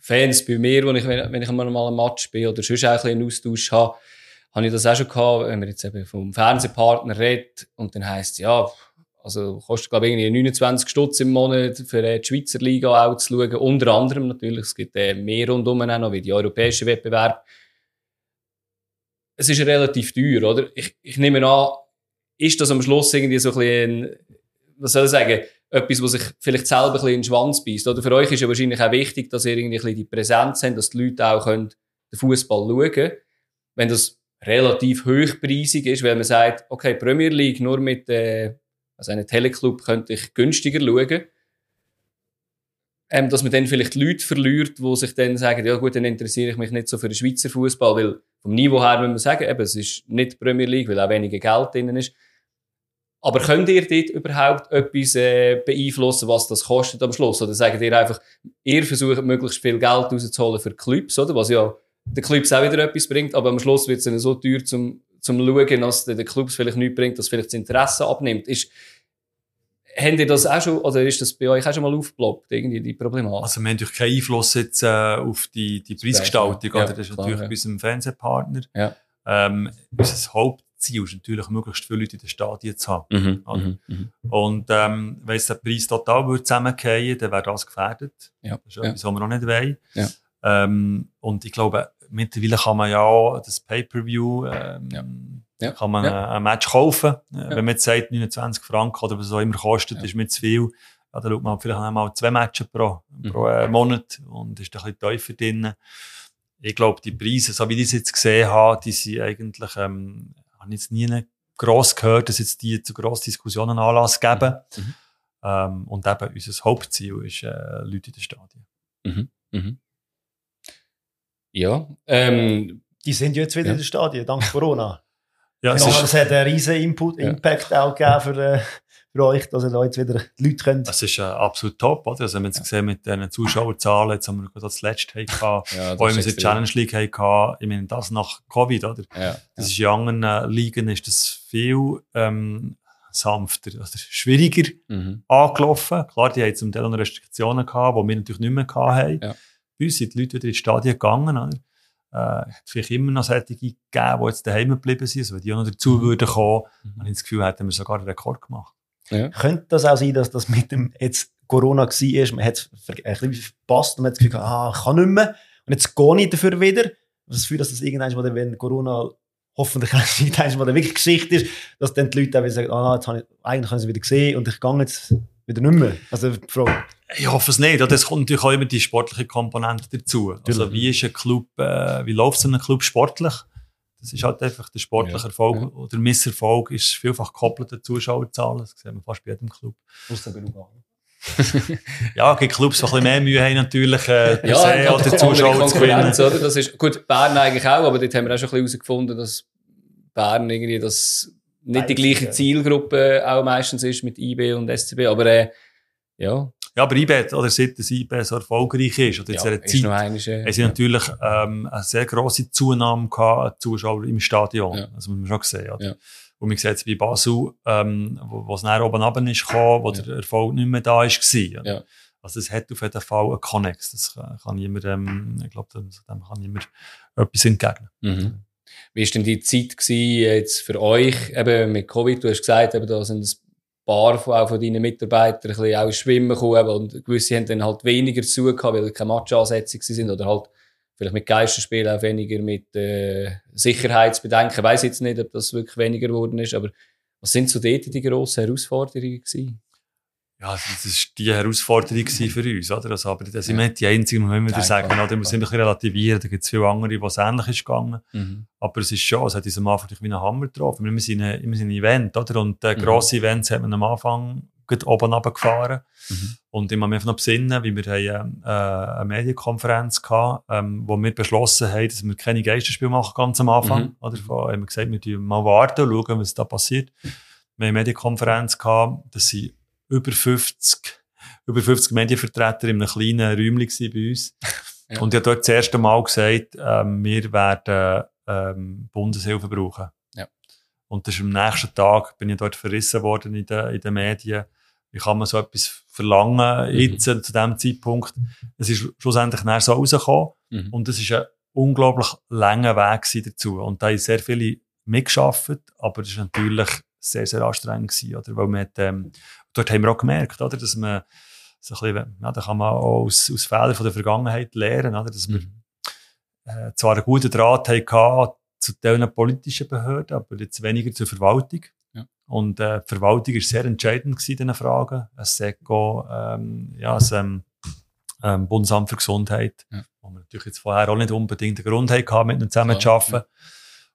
[0.08, 3.22] Fans bei mir, wenn ich, wenn ich mal ein Match bin oder sonst auch einen
[3.22, 3.94] Austausch habe,
[4.52, 8.08] habe ich das auch schon gehabt, wenn man jetzt eben vom Fernsehpartner redet und dann
[8.08, 8.66] heisst es, ja,
[9.22, 13.34] also kostet, glaube ich, irgendwie 29 Stutz im Monat für die Schweizer Liga auch zu
[13.34, 13.54] schauen.
[13.56, 14.60] Unter anderem natürlich.
[14.60, 17.40] Es gibt äh, mehr rundum auch noch, wie die europäischen Wettbewerbe.
[19.36, 20.68] Es ist relativ teuer, oder?
[20.74, 21.68] Ich, ich nehme an,
[22.38, 24.16] ist das am Schluss irgendwie so ein bisschen,
[24.78, 27.86] was soll ich sagen, etwas, was sich vielleicht selber ein bisschen in den Schwanz beißt.
[27.88, 30.62] Oder für euch ist ja wahrscheinlich auch wichtig, dass ihr irgendwie ein bisschen die Präsenz
[30.62, 31.70] habt, dass die Leute auch können
[32.12, 33.12] den Fußball schauen können.
[33.74, 38.54] Wenn das relativ hochpreisig ist, weil man sagt, okay, Premier League nur mit, äh,
[38.96, 41.24] also einen Teleclub könnte ich günstiger schauen.
[43.10, 46.50] Ähm, dass man dann vielleicht Leute verliert, die sich dann sagen, ja gut, dann interessiere
[46.50, 49.48] ich mich nicht so für den Schweizer Fußball, weil vom Niveau her muss man sagen,
[49.48, 52.12] eben, es ist nicht Premier League, weil auch weniger Geld drin ist.
[53.20, 57.42] Aber könnt ihr dort überhaupt etwas äh, beeinflussen, was das kostet am Schluss?
[57.42, 58.20] Oder sagt ihr einfach,
[58.62, 61.34] ihr versucht möglichst viel Geld rauszuholen für Clubs, oder?
[61.34, 64.34] Was ja den Clubs auch wieder etwas bringt, aber am Schluss wird es dann so
[64.34, 68.46] teuer, zum zum Schauen, dass den Clubs vielleicht nichts bringt, dass vielleicht das Interesse abnimmt.
[68.48, 68.70] Ist,
[70.00, 72.80] Habt ihr das auch schon, oder ist das bei euch auch schon mal aufgeploppt, irgendwie
[72.80, 73.42] die Problematik?
[73.42, 77.14] Also wir haben natürlich keinen Einfluss jetzt äh, auf die, die Preisgestaltung, ja, Das ist
[77.14, 77.46] klar, natürlich ja.
[77.46, 78.60] bei unserem Fernsehpartner.
[78.76, 78.96] Ja.
[79.26, 80.14] Ähm, unser
[80.78, 83.06] Hauptziel ist natürlich, möglichst viele Leute in den Stadien zu haben.
[83.10, 84.12] Mhm, mhm, mhm.
[84.30, 88.32] Und ähm, wenn der Preis total würde zusammenfallen dann wäre das gefährdet.
[88.42, 88.58] Ja.
[88.64, 89.08] Das ist etwas, ja.
[89.08, 89.76] was wir noch nicht wollen.
[89.94, 90.08] Ja.
[90.44, 95.72] Ähm, und ich glaube, mittlerweile kann man ja das Pay-Per-View, ähm, ja.
[95.72, 97.16] Kann man ein Match kaufen.
[97.30, 100.68] Wenn man jetzt sagt, 29 Franken oder was auch immer kostet, ist mir zu viel.
[101.12, 103.32] Ja, dann schaut man vielleicht einmal zwei Matches pro, mhm.
[103.32, 105.72] pro äh, Monat und ist ein bisschen tiefer drin.
[106.60, 110.32] Ich glaube, die Preise, so wie ich es jetzt gesehen habe, die sind eigentlich, ähm,
[110.68, 111.26] habe jetzt nie
[111.56, 114.54] gross gehört, dass jetzt die zu grossen Diskussionen Anlass geben.
[114.76, 114.94] Mhm.
[115.42, 117.48] Ähm, und eben unser Hauptziel ist äh,
[117.82, 118.66] Leute in den Stadien.
[119.04, 119.28] Mhm.
[119.50, 119.78] Mhm.
[121.52, 121.88] Ja.
[122.06, 123.72] Ähm, die sind jetzt wieder ja.
[123.72, 125.02] in den Stadien, dank Corona.
[125.62, 127.30] ja, es, ist, es hat einen riesen Input, ja.
[127.30, 128.60] Impact auch gegeben für, äh,
[129.18, 130.88] für euch, dass ihr da jetzt wieder die Leute könnt.
[130.88, 132.22] Das ist äh, absolut top, oder?
[132.22, 135.72] Also, wir haben jetzt gesehen mit den Zuschauerzahlen, jetzt haben wir gerade das letzte gehabt,
[135.76, 139.02] ja, wo wir die Challenge League hatten, ich meine, das nach Covid, oder?
[139.14, 142.76] Ja, das ist in anderen äh, Ligen ist das viel, ähm,
[143.10, 145.24] sanfter, also schwieriger mhm.
[145.28, 146.06] angelaufen.
[146.06, 149.20] Klar, die haben zum Teil Restriktionen gehabt, die wir natürlich nicht mehr hatten.
[149.22, 149.34] Ja
[149.78, 151.38] bei uns sind die Leute wieder ins Stadion gegangen.
[151.38, 151.56] Oder?
[152.10, 155.22] Äh, hat vielleicht immer noch solche gegeben, die jetzt daheim geblieben sind.
[155.22, 156.00] Also wenn die auch noch dazu mhm.
[156.02, 156.98] würden kommen, mhm.
[156.98, 158.74] habe ich das Gefühl, hätten wir sogar einen Rekord gemacht.
[159.10, 159.28] Ja.
[159.30, 163.30] Könnte das auch sein, dass das mit dem jetzt Corona war, man hat es ein
[163.30, 165.34] bisschen verpasst und man hat das Gefühl, ah, ich kann nicht mehr
[165.66, 166.90] und jetzt gehe ich dafür wieder.
[167.26, 169.08] Das Gefühl, dass das irgendwann mal, wenn Corona
[169.56, 171.46] hoffentlich irgendwann mal wirklich Geschichte ist,
[171.78, 173.88] dass dann die Leute auch wieder sagen, ah, jetzt habe ich, eigentlich habe ich es
[173.88, 175.14] wieder gesehen und ich gehe jetzt
[175.46, 175.96] wieder nicht mehr.
[176.10, 176.84] Also Frage.
[177.16, 177.80] Ich hoffe es nicht.
[177.80, 180.34] Es kommt natürlich auch immer die sportliche Komponente dazu.
[180.46, 183.32] Also wie ist ein Club, äh, wie läuft so ein Club sportlich?
[184.00, 185.24] Das ist halt einfach der sportliche ja.
[185.24, 185.66] Erfolg ja.
[185.68, 188.58] oder Misserfolg ist vielfach gekoppelt an Zuschauerzahlen.
[188.58, 189.74] Das sehen wir fast bei jedem Club.
[190.08, 190.84] Außer bei Lugano.
[192.14, 195.18] ja, gibt Clubs, die ein bisschen mehr Mühe haben, natürlich, äh, per ja, se oder
[195.18, 196.12] Zuschauer zu gewinnen.
[196.12, 196.38] Oder?
[196.38, 199.16] Das ist, gut, Bern eigentlich auch, aber dort haben wir auch schon ein bisschen herausgefunden,
[199.16, 199.44] dass
[200.14, 201.32] Bern irgendwie das
[201.64, 205.50] nicht die gleiche Zielgruppe auch meistens ist mit IB und SCB, aber äh,
[206.16, 206.50] ja.
[206.78, 210.28] Ja, aber IB, oder seit das IB so erfolgreich ist, oder in ja, dieser Zeit,
[210.28, 210.68] äh, es ja.
[210.68, 214.78] natürlich ähm, eine sehr grosse Zunahme gehabt an Zuschauern im Stadion.
[214.78, 214.86] Ja.
[214.94, 215.72] Das muss man schon sehen.
[215.72, 215.84] Oder?
[215.84, 215.94] Ja.
[216.38, 219.90] Und man sieht es bei Basel, ähm, wo, es näher oben runter ist gekommen, wo
[219.90, 220.02] ja.
[220.02, 221.66] der Erfolg nicht mehr da ist, war.
[221.66, 221.82] Ja.
[222.22, 223.90] Also es hat auf jeden Fall einen Connex.
[223.90, 226.68] Das kann niemand, ähm, ich glaube, dem kann niemand
[227.16, 227.90] etwas entgegnen.
[228.02, 228.34] Mhm.
[228.94, 232.22] Wie war denn die Zeit gewesen jetzt für euch, eben mit Covid?
[232.22, 233.47] Du hast gesagt, eben, da sind ein
[233.88, 237.64] paar von, auch von deinen Mitarbeitern ein bisschen auch Schwimmen gekommen und gewisse haben dann
[237.64, 240.50] halt weniger zu gehabt, weil keine Matchansätze sind oder halt
[240.94, 244.58] vielleicht mit Geisterspielen auch weniger mit äh, Sicherheitsbedenken.
[244.58, 246.68] Ich weiss jetzt nicht, ob das wirklich weniger geworden ist, aber
[247.22, 249.58] was sind so dort die grossen Herausforderungen gewesen?
[250.40, 252.92] Ja, das war die Herausforderung für uns, oder?
[252.92, 253.66] Also, aber das sind ja.
[253.66, 255.10] nicht die einzigen, wir müssen sagen, oder?
[255.10, 258.00] Wir müssen ein bisschen relativieren, da gibt es viele andere, wo es ähnlich ist gegangen.
[258.12, 258.46] Mhm.
[258.60, 260.84] Aber es ist schon, es hat uns am Anfang wie einen Hammer getroffen.
[260.84, 262.40] Wir sind ein, wir sind ein Event, oder?
[262.40, 262.80] Und äh, mhm.
[262.80, 265.80] grosse Events hat man am Anfang gut oben runtergefahren.
[266.08, 266.36] Mhm.
[266.50, 270.82] Und ich muss mich einfach noch besinnen, wie wir haben, äh, eine Medienkonferenz hatten, ähm,
[270.86, 273.82] wo wir beschlossen haben, dass wir keine Geisterspiele machen, ganz am Anfang.
[273.82, 273.96] Mhm.
[274.00, 274.16] Oder?
[274.18, 276.92] Von, haben wir gesagt, wir schauen mal warten und schauen, was da passiert.
[277.02, 277.16] Wir haben
[277.58, 279.57] eine Medienkonferenz gehabt, dass sie
[279.88, 280.80] über 50,
[281.46, 284.36] über 50 Medienvertreter in einem kleinen Räumchen bei uns.
[284.88, 285.00] ja.
[285.00, 289.88] Und ich habe dort das erste Mal gesagt, ähm, wir werden ähm, Bundeshilfe brauchen.
[290.14, 290.28] Ja.
[290.88, 293.94] Und das ist am nächsten Tag, bin ich dort verrissen worden in den, in den
[293.94, 294.44] Medien.
[294.90, 296.78] Wie kann man so etwas verlangen, mhm.
[296.78, 298.14] jetzt zu diesem Zeitpunkt?
[298.56, 300.30] Es ist schlussendlich nachher so rausgekommen.
[300.50, 300.68] Mhm.
[300.70, 303.60] Und es ist ein unglaublich langer Weg dazu.
[303.60, 306.68] Und da haben sehr viele mitgeschafft, aber es ist natürlich
[307.00, 308.36] sehr, sehr anstrengend gewesen, oder?
[308.36, 309.12] Weil man hat, ähm,
[309.52, 310.56] dort haben wir auch gemerkt, oder?
[310.56, 311.02] Dass man
[311.60, 314.94] so ein bisschen, ja, da kann man auch aus, aus Fehlern von der Vergangenheit lernen,
[314.94, 315.10] oder?
[315.10, 315.62] Dass wir mhm.
[316.44, 321.60] äh, zwar einen guten Draht hatten zu den politischen Behörden, aber jetzt weniger zur Verwaltung.
[321.92, 322.06] Ja.
[322.26, 325.08] Und äh, die Verwaltung war sehr entscheidend in diesen Fragen.
[325.16, 327.44] Ein SECO, ähm, ja, ein ähm,
[328.22, 329.84] ähm, Bundesamt für Gesundheit, ja.
[330.00, 332.90] wo wir natürlich jetzt vorher auch nicht unbedingt einen Grund hatten, mit ihnen zusammen zu
[332.90, 333.14] arbeiten.
[333.14, 333.24] Ja.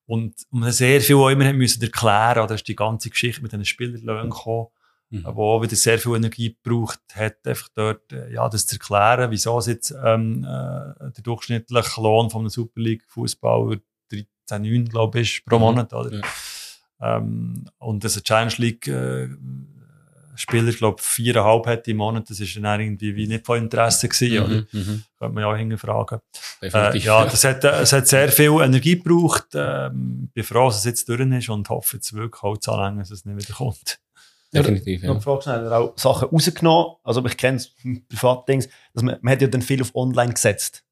[0.05, 3.53] Und, und sehr viel auch immer haben müssen erklären, oder ist die ganze Geschichte mit
[3.53, 4.67] den Spielerlöhnen gekommen,
[5.13, 5.35] mhm.
[5.35, 9.31] wo auch wieder sehr viel Energie gebraucht hat, einfach dort, äh, ja, das zu erklären,
[9.31, 13.77] wieso es jetzt, ähm, äh, der durchschnittliche Lohn von einem Super League Fußballer
[14.11, 15.61] 13,9, glaube ich, pro mhm.
[15.61, 16.11] Monat, oder?
[16.13, 17.17] Ja.
[17.17, 19.29] Ähm, und das Challenge League, äh,
[20.35, 24.09] Spieler, glaube ich, viereinhalb hätte im Monat, das ist dann irgendwie wie nicht von Interesse
[24.09, 24.65] gewesen, mhm, oder?
[24.71, 25.03] Mhm.
[25.19, 26.19] Könnte man ja auch hinterfragen.
[26.61, 29.49] Äh, ja, das hat, äh, es hat sehr viel Energie gebraucht.
[29.53, 33.11] Ähm, bin froh, dass es jetzt durch ist und hoffe jetzt wirklich Holz anlängen, dass
[33.11, 33.99] es nicht wieder kommt.
[34.53, 35.13] Definitiv, ja.
[35.13, 35.19] ja.
[35.19, 37.75] Frage schnell, auch Sachen rausgenommen, also ich kenne es
[38.09, 40.83] Privatdings, dass man, man hat ja dann viel auf online gesetzt.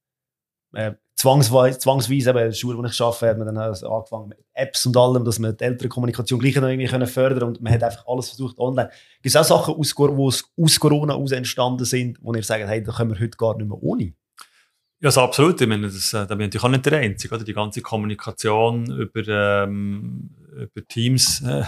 [0.74, 4.30] Äh, zwangsweise, zwangsweise eben in der Schule, wo ich arbeite, hat man dann also angefangen
[4.30, 7.62] mit Apps und allem, dass man die ältere Kommunikation gleich noch irgendwie können fördern und
[7.62, 8.89] man hat einfach alles versucht online.
[9.21, 12.84] Gibt es auch Sachen, aus, die aus Corona aus entstanden sind, wo ihr sagt, hey,
[12.84, 14.13] da können wir heute gar nicht mehr ohne?
[15.02, 15.60] Ja, also absolut.
[15.60, 17.34] Ich meine, das, äh, da bin ich natürlich auch nicht der Einzige.
[17.34, 17.43] Oder?
[17.43, 21.64] Die ganze Kommunikation über, ähm, über Teams, äh,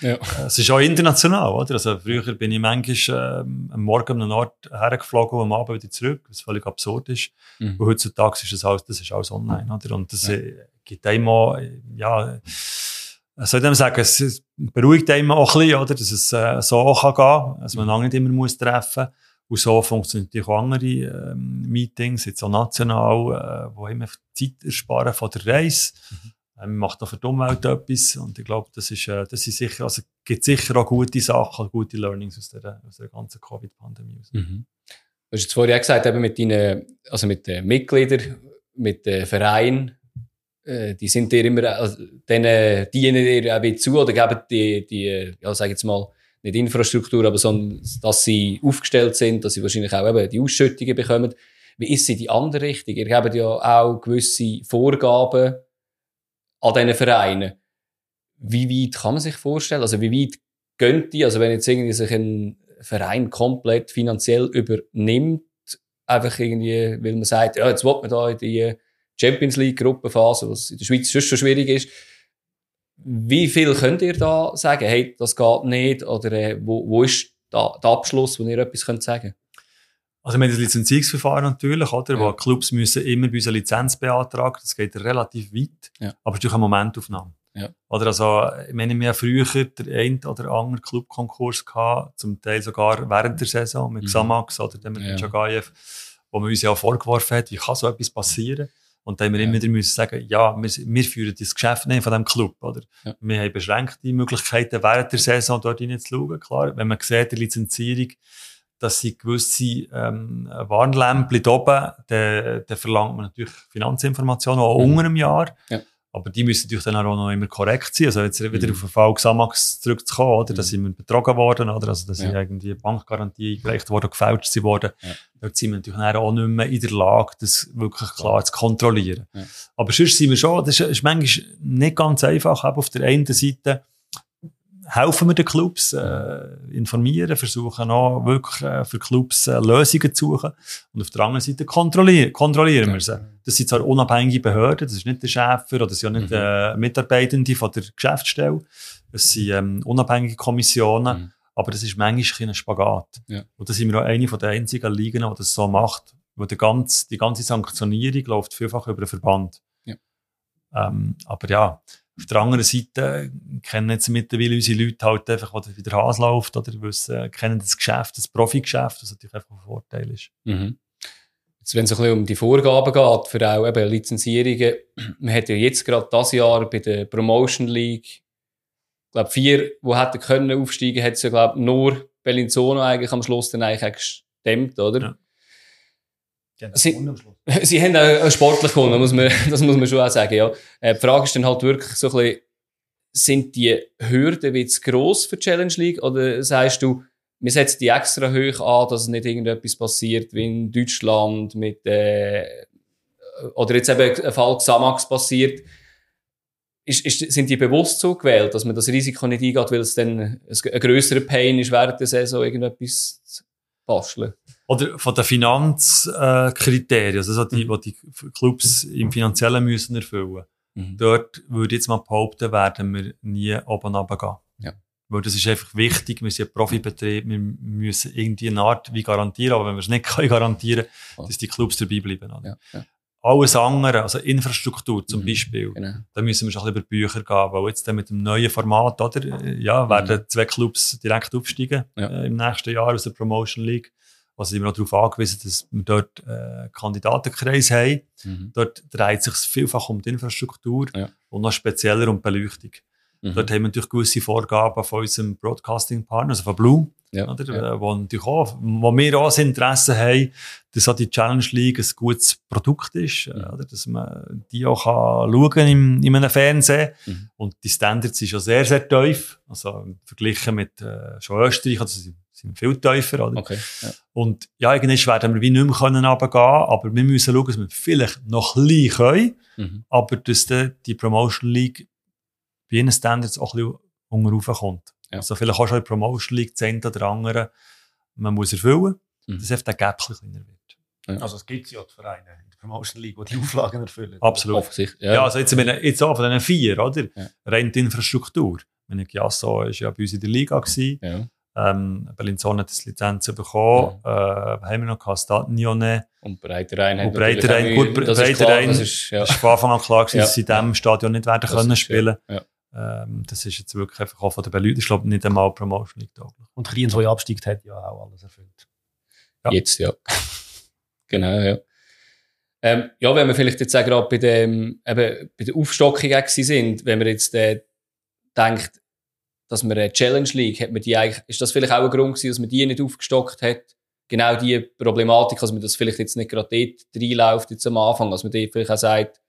[0.00, 0.18] ja.
[0.46, 1.52] es ist auch international.
[1.52, 1.74] Oder?
[1.74, 5.82] Also früher bin ich manchmal ähm, am Morgen an einen Ort hergeflogen und am Abend
[5.82, 7.30] wieder zurück, was völlig absurd ist.
[7.58, 7.76] Mhm.
[7.78, 9.72] Und heutzutage ist das alles, das ist alles online.
[9.72, 9.94] Oder?
[9.94, 10.34] Und das ja.
[10.34, 11.58] äh, gibt einem auch,
[11.96, 12.40] ja,
[13.36, 15.94] soll ich sagen, es beruhigt einem auch ein bisschen, oder?
[15.94, 19.12] dass es äh, so kann gehen dass man lange nicht immer muss treffen muss.
[19.48, 24.62] Und so funktionieren natürlich auch andere ähm, Meetings, jetzt auch national, äh, wo immer Zeit
[24.62, 25.92] ersparen von der Reise.
[26.10, 26.32] Mhm.
[26.60, 28.16] Ähm, macht auch für die Umwelt etwas.
[28.16, 31.70] Und ich glaube, das ist, äh, das ist sicher, also gibt sicher auch gute Sachen,
[31.70, 34.22] gute Learnings aus der, aus der ganzen Covid-Pandemie.
[34.32, 34.66] Mhm.
[35.30, 38.36] Du hast jetzt vorhin auch gesagt, eben mit deinen, also mit den Mitgliedern,
[38.74, 39.98] mit den Vereinen,
[40.64, 45.34] äh, die sind dir immer, also, denen dienen dir auch zu oder geben die, die,
[45.40, 46.08] ja, sag jetzt mal,
[46.42, 50.94] nicht Infrastruktur, aber sondern, dass sie aufgestellt sind, dass sie wahrscheinlich auch eben die Ausschüttungen
[50.94, 51.34] bekommen.
[51.78, 52.94] Wie ist sie die andere Richtung?
[52.94, 55.56] Ihr habt ja auch gewisse Vorgaben
[56.60, 57.52] an diesen Vereinen.
[58.36, 59.82] Wie weit kann man sich vorstellen?
[59.82, 60.38] Also wie weit
[60.78, 61.24] gönnt die?
[61.24, 65.42] Also wenn jetzt irgendwie sich ein Verein komplett finanziell übernimmt,
[66.06, 68.74] einfach irgendwie, weil man sagt, ja, jetzt will man da in die
[69.20, 71.88] Champions League Gruppenphase, was in der Schweiz schon schwierig ist,
[72.96, 74.84] wie viel könnt ihr da sagen?
[74.84, 76.02] Hey, das geht nicht?
[76.04, 79.34] Oder äh, wo, wo ist da, der Abschluss, wo ihr etwas könnt sagen
[80.22, 82.14] also wir haben das Lizenzierungsverfahren natürlich, oder?
[82.14, 82.20] Ja.
[82.20, 84.58] Wo Clubs müssen immer bei uns eine Lizenz beantragen.
[84.60, 85.90] Das geht relativ weit.
[86.00, 86.14] Ja.
[86.24, 87.32] Aber es ist eine Momentaufnahme.
[87.54, 87.70] Ja.
[87.88, 92.62] Oder also, ich meine, wir haben früher den einen oder anderen Clubkonkurs gehabt, zum Teil
[92.62, 94.08] sogar während der Saison mit mhm.
[94.08, 95.16] Xamax oder dem mit ja.
[95.16, 95.72] Chagayev,
[96.30, 98.68] wo man uns ja vorgeworfen hat, wie kann so etwas passieren?
[99.04, 99.46] Und dann haben wir ja.
[99.46, 102.82] immer wieder müssen sagen, ja, wir, wir führen das Geschäft nicht von diesem Club, oder?
[103.04, 103.16] Ja.
[103.20, 106.38] Wir haben beschränkte Möglichkeiten, während der Saison dort hineinzuschauen.
[106.38, 108.08] Klar, wenn man sieht, die Lizenzierung,
[108.78, 114.90] dass sie gewisse ähm, Warnlämpchen oben, dann, dann verlangt man natürlich Finanzinformationen, auch mhm.
[114.90, 115.54] unter einem Jahr.
[115.68, 115.80] Ja.
[116.10, 118.06] Aber die müssen natürlich dann auch noch immer korrekt sein.
[118.06, 118.72] Also jetzt wieder mhm.
[118.72, 120.54] auf den Fall Xamax zurückzukommen, oder?
[120.54, 120.84] Da mhm.
[120.84, 121.88] wir betrogen worden, oder?
[121.88, 122.40] Also da sind ja.
[122.40, 124.90] irgendwie Bankgarantie eingereicht worden, gefälscht worden.
[125.02, 125.10] Ja.
[125.40, 129.26] Dort sind wir natürlich auch nicht mehr in der Lage, das wirklich klar zu kontrollieren.
[129.34, 129.44] Ja.
[129.76, 133.06] Aber sonst sind wir schon, das ist, ist manchmal nicht ganz einfach, aber auf der
[133.06, 133.84] einen Seite
[134.90, 136.40] helfen wir den Clubs, äh,
[136.72, 140.52] informieren, versuchen auch wirklich äh, für Clubs äh, Lösungen zu suchen.
[140.92, 143.18] Und auf der anderen Seite kontrollieren, kontrollieren wir sie.
[143.44, 146.30] Das sind zwar unabhängige Behörden, das ist nicht der Schäfer oder das sind ja nicht
[146.30, 146.36] Mhm.
[146.36, 148.60] äh, Mitarbeitende von der Geschäftsstelle.
[149.12, 151.32] Es sind ähm, unabhängige Kommissionen, Mhm.
[151.54, 153.08] aber das ist manchmal ein Spagat.
[153.26, 153.42] Ja.
[153.56, 156.44] Und da sind wir auch eine von den einzigen Ligen, die das so macht, wo
[156.44, 159.60] der ganze, die ganze Sanktionierung läuft vielfach über den Verband.
[159.84, 159.96] Ja.
[160.74, 161.80] Ähm, aber ja,
[162.18, 163.30] auf der anderen Seite
[163.62, 167.76] kennen jetzt mittlerweile unsere Leute halt einfach, wo wieder Hase läuft, oder wissen, kennen das
[167.76, 170.30] Geschäft, das Profigeschäft, was natürlich einfach ein Vorteil ist.
[170.44, 170.78] Mhm.
[171.60, 174.74] Jetzt, wenn es ein bisschen um die Vorgaben geht, für auch eben Lizenzierungen,
[175.20, 179.94] man hat ja jetzt gerade das Jahr bei der Promotion League, ich glaube vier, die
[179.94, 184.78] hätten können aufsteigen, hat es ja glaube nur Bellinzona eigentlich am Schluss dann eigentlich gestemmt,
[184.78, 185.00] oder?
[185.00, 185.18] Ja.
[186.74, 186.96] Sie-.
[187.62, 190.52] Sie haben auch sportlich gewonnen, das muss man, das muss man schon auch sagen, ja.
[190.80, 192.40] Äh, die Frage ist dann halt wirklich so ein bisschen,
[193.12, 197.02] sind die Hürden wie zu gross für die Challenge League oder sagst du,
[197.40, 202.44] wir setzen die extra hoch an, dass nicht irgendetwas passiert wie in Deutschland mit, äh,
[203.54, 205.62] oder jetzt eben ein Fall Xamax passiert.
[206.84, 209.94] Ist, ist, sind die bewusst so gewählt, dass man das Risiko nicht eingeht, weil es
[209.94, 213.44] dann ein, ein grösserer Pain ist, während der Saison irgendetwas zu
[213.86, 214.32] basteln?
[214.68, 217.68] Oder von den Finanzkriterien, also so die, Mhm.
[217.68, 217.96] wo die
[218.36, 220.44] Clubs im Finanziellen müssen erfüllen.
[220.74, 220.96] Mhm.
[220.96, 224.36] Dort würde ich jetzt mal behaupten, werden wir nie oben runtergehen.
[224.58, 224.72] Ja.
[225.08, 226.22] Weil das ist einfach wichtig.
[226.22, 227.26] Wir sind ein Profibetrieb.
[227.26, 229.54] Wir müssen irgendwie eine Art wie garantieren.
[229.54, 230.84] Aber wenn wir es nicht können garantieren
[231.16, 231.24] Ja.
[231.26, 232.30] dass die Clubs dabei bleiben.
[232.44, 232.84] Ja, ja,
[233.22, 235.26] Alles andere, also Infrastruktur zum Mhm.
[235.26, 235.94] Beispiel, genau.
[236.14, 237.52] da müssen wir schon ein bisschen über Bücher gehen.
[237.52, 239.42] Weil jetzt dann mit dem neuen Format, oder?
[239.42, 242.02] äh, Ja, werden zwei Clubs direkt aufsteigen Mhm.
[242.02, 242.08] Ja.
[242.10, 243.92] äh, im nächsten Jahr aus der Promotion League.
[244.38, 248.02] Also sind wir auch darauf angewiesen, dass wir dort äh, Kandidatenkreis haben.
[248.24, 248.52] Mhm.
[248.54, 251.08] Dort dreht sich vielfach um die Infrastruktur Ja.
[251.30, 252.70] und noch spezieller um die Beleuchtung.
[253.20, 253.34] Mhm.
[253.34, 257.44] Dort haben wir natürlich gewisse Vorgaben von unserem Broadcasting-Partner, also von Blue, Ja, oder?
[257.44, 257.74] ja.
[257.74, 260.30] Äh, Wo, natürlich auch, wo wir auch das Interesse haben,
[260.72, 263.44] dass auch die Challenge League ein gutes Produkt ist, äh, Mhm.
[263.54, 263.64] oder?
[263.64, 266.90] dass man die auch kann schauen im, in einem Fernsehen.
[267.06, 267.30] Mhm.
[267.36, 269.40] Und die Standards sind schon sehr, sehr tief.
[269.48, 273.26] Also verglichen mit äh, schon Österreich, also sind viel tiefer.
[273.26, 273.36] Oder?
[273.38, 273.58] Okay.
[273.82, 273.90] Ja.
[274.12, 277.58] Und ja, irgendwann werden wir wie nicht mehr können runtergehen, aber wir müssen schauen, dass
[277.58, 279.84] wir vielleicht noch ein bisschen können, Mhm.
[279.88, 281.88] aber dass dann die Promotion League
[282.70, 284.94] bei ihren Standards auch ein bisschen unten kommt.
[285.12, 285.18] Ja.
[285.18, 287.50] Also vielleicht auch schon in der Promotion League eine oder andere
[288.14, 288.94] man muss erfüllen,
[289.26, 289.38] Mhm.
[289.38, 291.22] dass einfach der Gap kleiner wird.
[291.22, 294.18] Also es gibt ja die Vereine in der Promotion League, die die Auflagen erfüllen.
[294.20, 294.58] Absolut.
[294.58, 295.00] Offensichtlich.
[295.10, 297.08] Ja, also jetzt, jetzt auch von diesen vier, oder?
[297.16, 297.28] Ja.
[297.46, 298.58] Rein die Infrastruktur.
[298.88, 300.98] Wenn ich Giasso ist ja bei uns in der Liga gewesen.
[301.02, 301.28] ja.
[301.58, 304.00] Ähm, Bellinzona hat das Lizenz bekommen.
[304.04, 305.48] Äh, haben wir noch gehabt?
[305.48, 306.02] Nyonnais.
[306.20, 309.20] Und Breiterein Und Breiterein, auch gut, ist Breiterein- das ist, ja.
[309.20, 310.22] Das war von Anfang an klar, gewesen, Ja.
[310.24, 312.16] dass sie in diesem Stadion nicht werden Das können ist, spielen.
[312.28, 312.42] Ja.
[312.74, 314.78] Ähm, das ist jetzt wirklich einfach auch von der Beleuchtung.
[314.78, 316.46] Ich glaube, nicht einmal Promotion League tauglich.
[316.54, 318.68] Und Kriens, der ja absteigt, hat ja auch alles erfüllt.
[319.44, 319.50] Ja.
[319.52, 319.92] Jetzt, ja.
[321.08, 321.58] genau, ja.
[322.60, 326.84] Ähm, ja, wenn wir vielleicht jetzt auch gerade bei, dem, eben, bei der Aufstockung sind,
[326.84, 327.62] wenn man jetzt äh,
[328.36, 328.72] denkt,
[329.48, 332.14] dass man eine Challenge League, hat man die eigentlich, ist das vielleicht auch ein Grund
[332.14, 333.62] gewesen, dass man die nicht aufgestockt hat?
[334.08, 338.10] Genau die Problematik, dass man das vielleicht jetzt nicht gerade dort reinläuft, jetzt am Anfang,
[338.10, 339.20] dass man dort vielleicht auch sagt,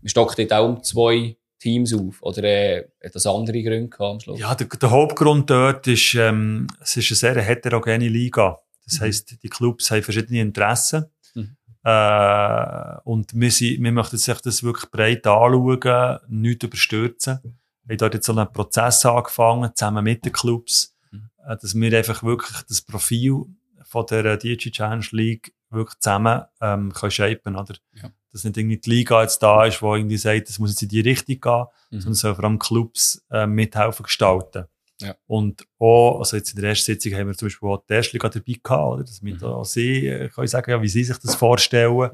[0.00, 4.20] man stockt dort auch um zwei Teams auf, oder äh, hat das andere Gründe am
[4.20, 4.38] Schluss?
[4.38, 8.60] Ja, der, der Hauptgrund dort ist, ähm, es ist eine sehr heterogene Liga.
[8.84, 9.04] Das Mhm.
[9.04, 11.06] heisst, die Clubs haben verschiedene Interessen.
[11.34, 11.56] Mhm.
[11.84, 17.38] Äh, und wir, sind, wir möchten sich das wirklich breit anschauen, nichts überstürzen.
[17.86, 21.28] Wir haben dort jetzt so einen Prozess angefangen, zusammen mit den Clubs, Mhm.
[21.46, 23.44] äh, dass wir einfach wirklich das Profil
[23.84, 27.74] von der DG Challenge League wirklich zusammen ähm, können shapen, oder?
[27.94, 28.10] Ja.
[28.32, 30.88] Dass nicht irgendwie die Liga jetzt da ist, wo irgendwie sagt, es muss jetzt in
[30.88, 32.00] die Richtung gehen, Mhm.
[32.00, 34.64] sondern soll vor allem Clubs äh, mithelfen gestalten.
[35.00, 35.14] Ja.
[35.26, 38.12] Und auch, also jetzt in der ersten Sitzung haben wir zum Beispiel auch die erste
[38.12, 39.04] Liga dabei gehabt, oder?
[39.04, 39.38] Dass wir Mhm.
[39.38, 42.10] da auch sie äh, können sagen, ja, wie sie sich das vorstellen.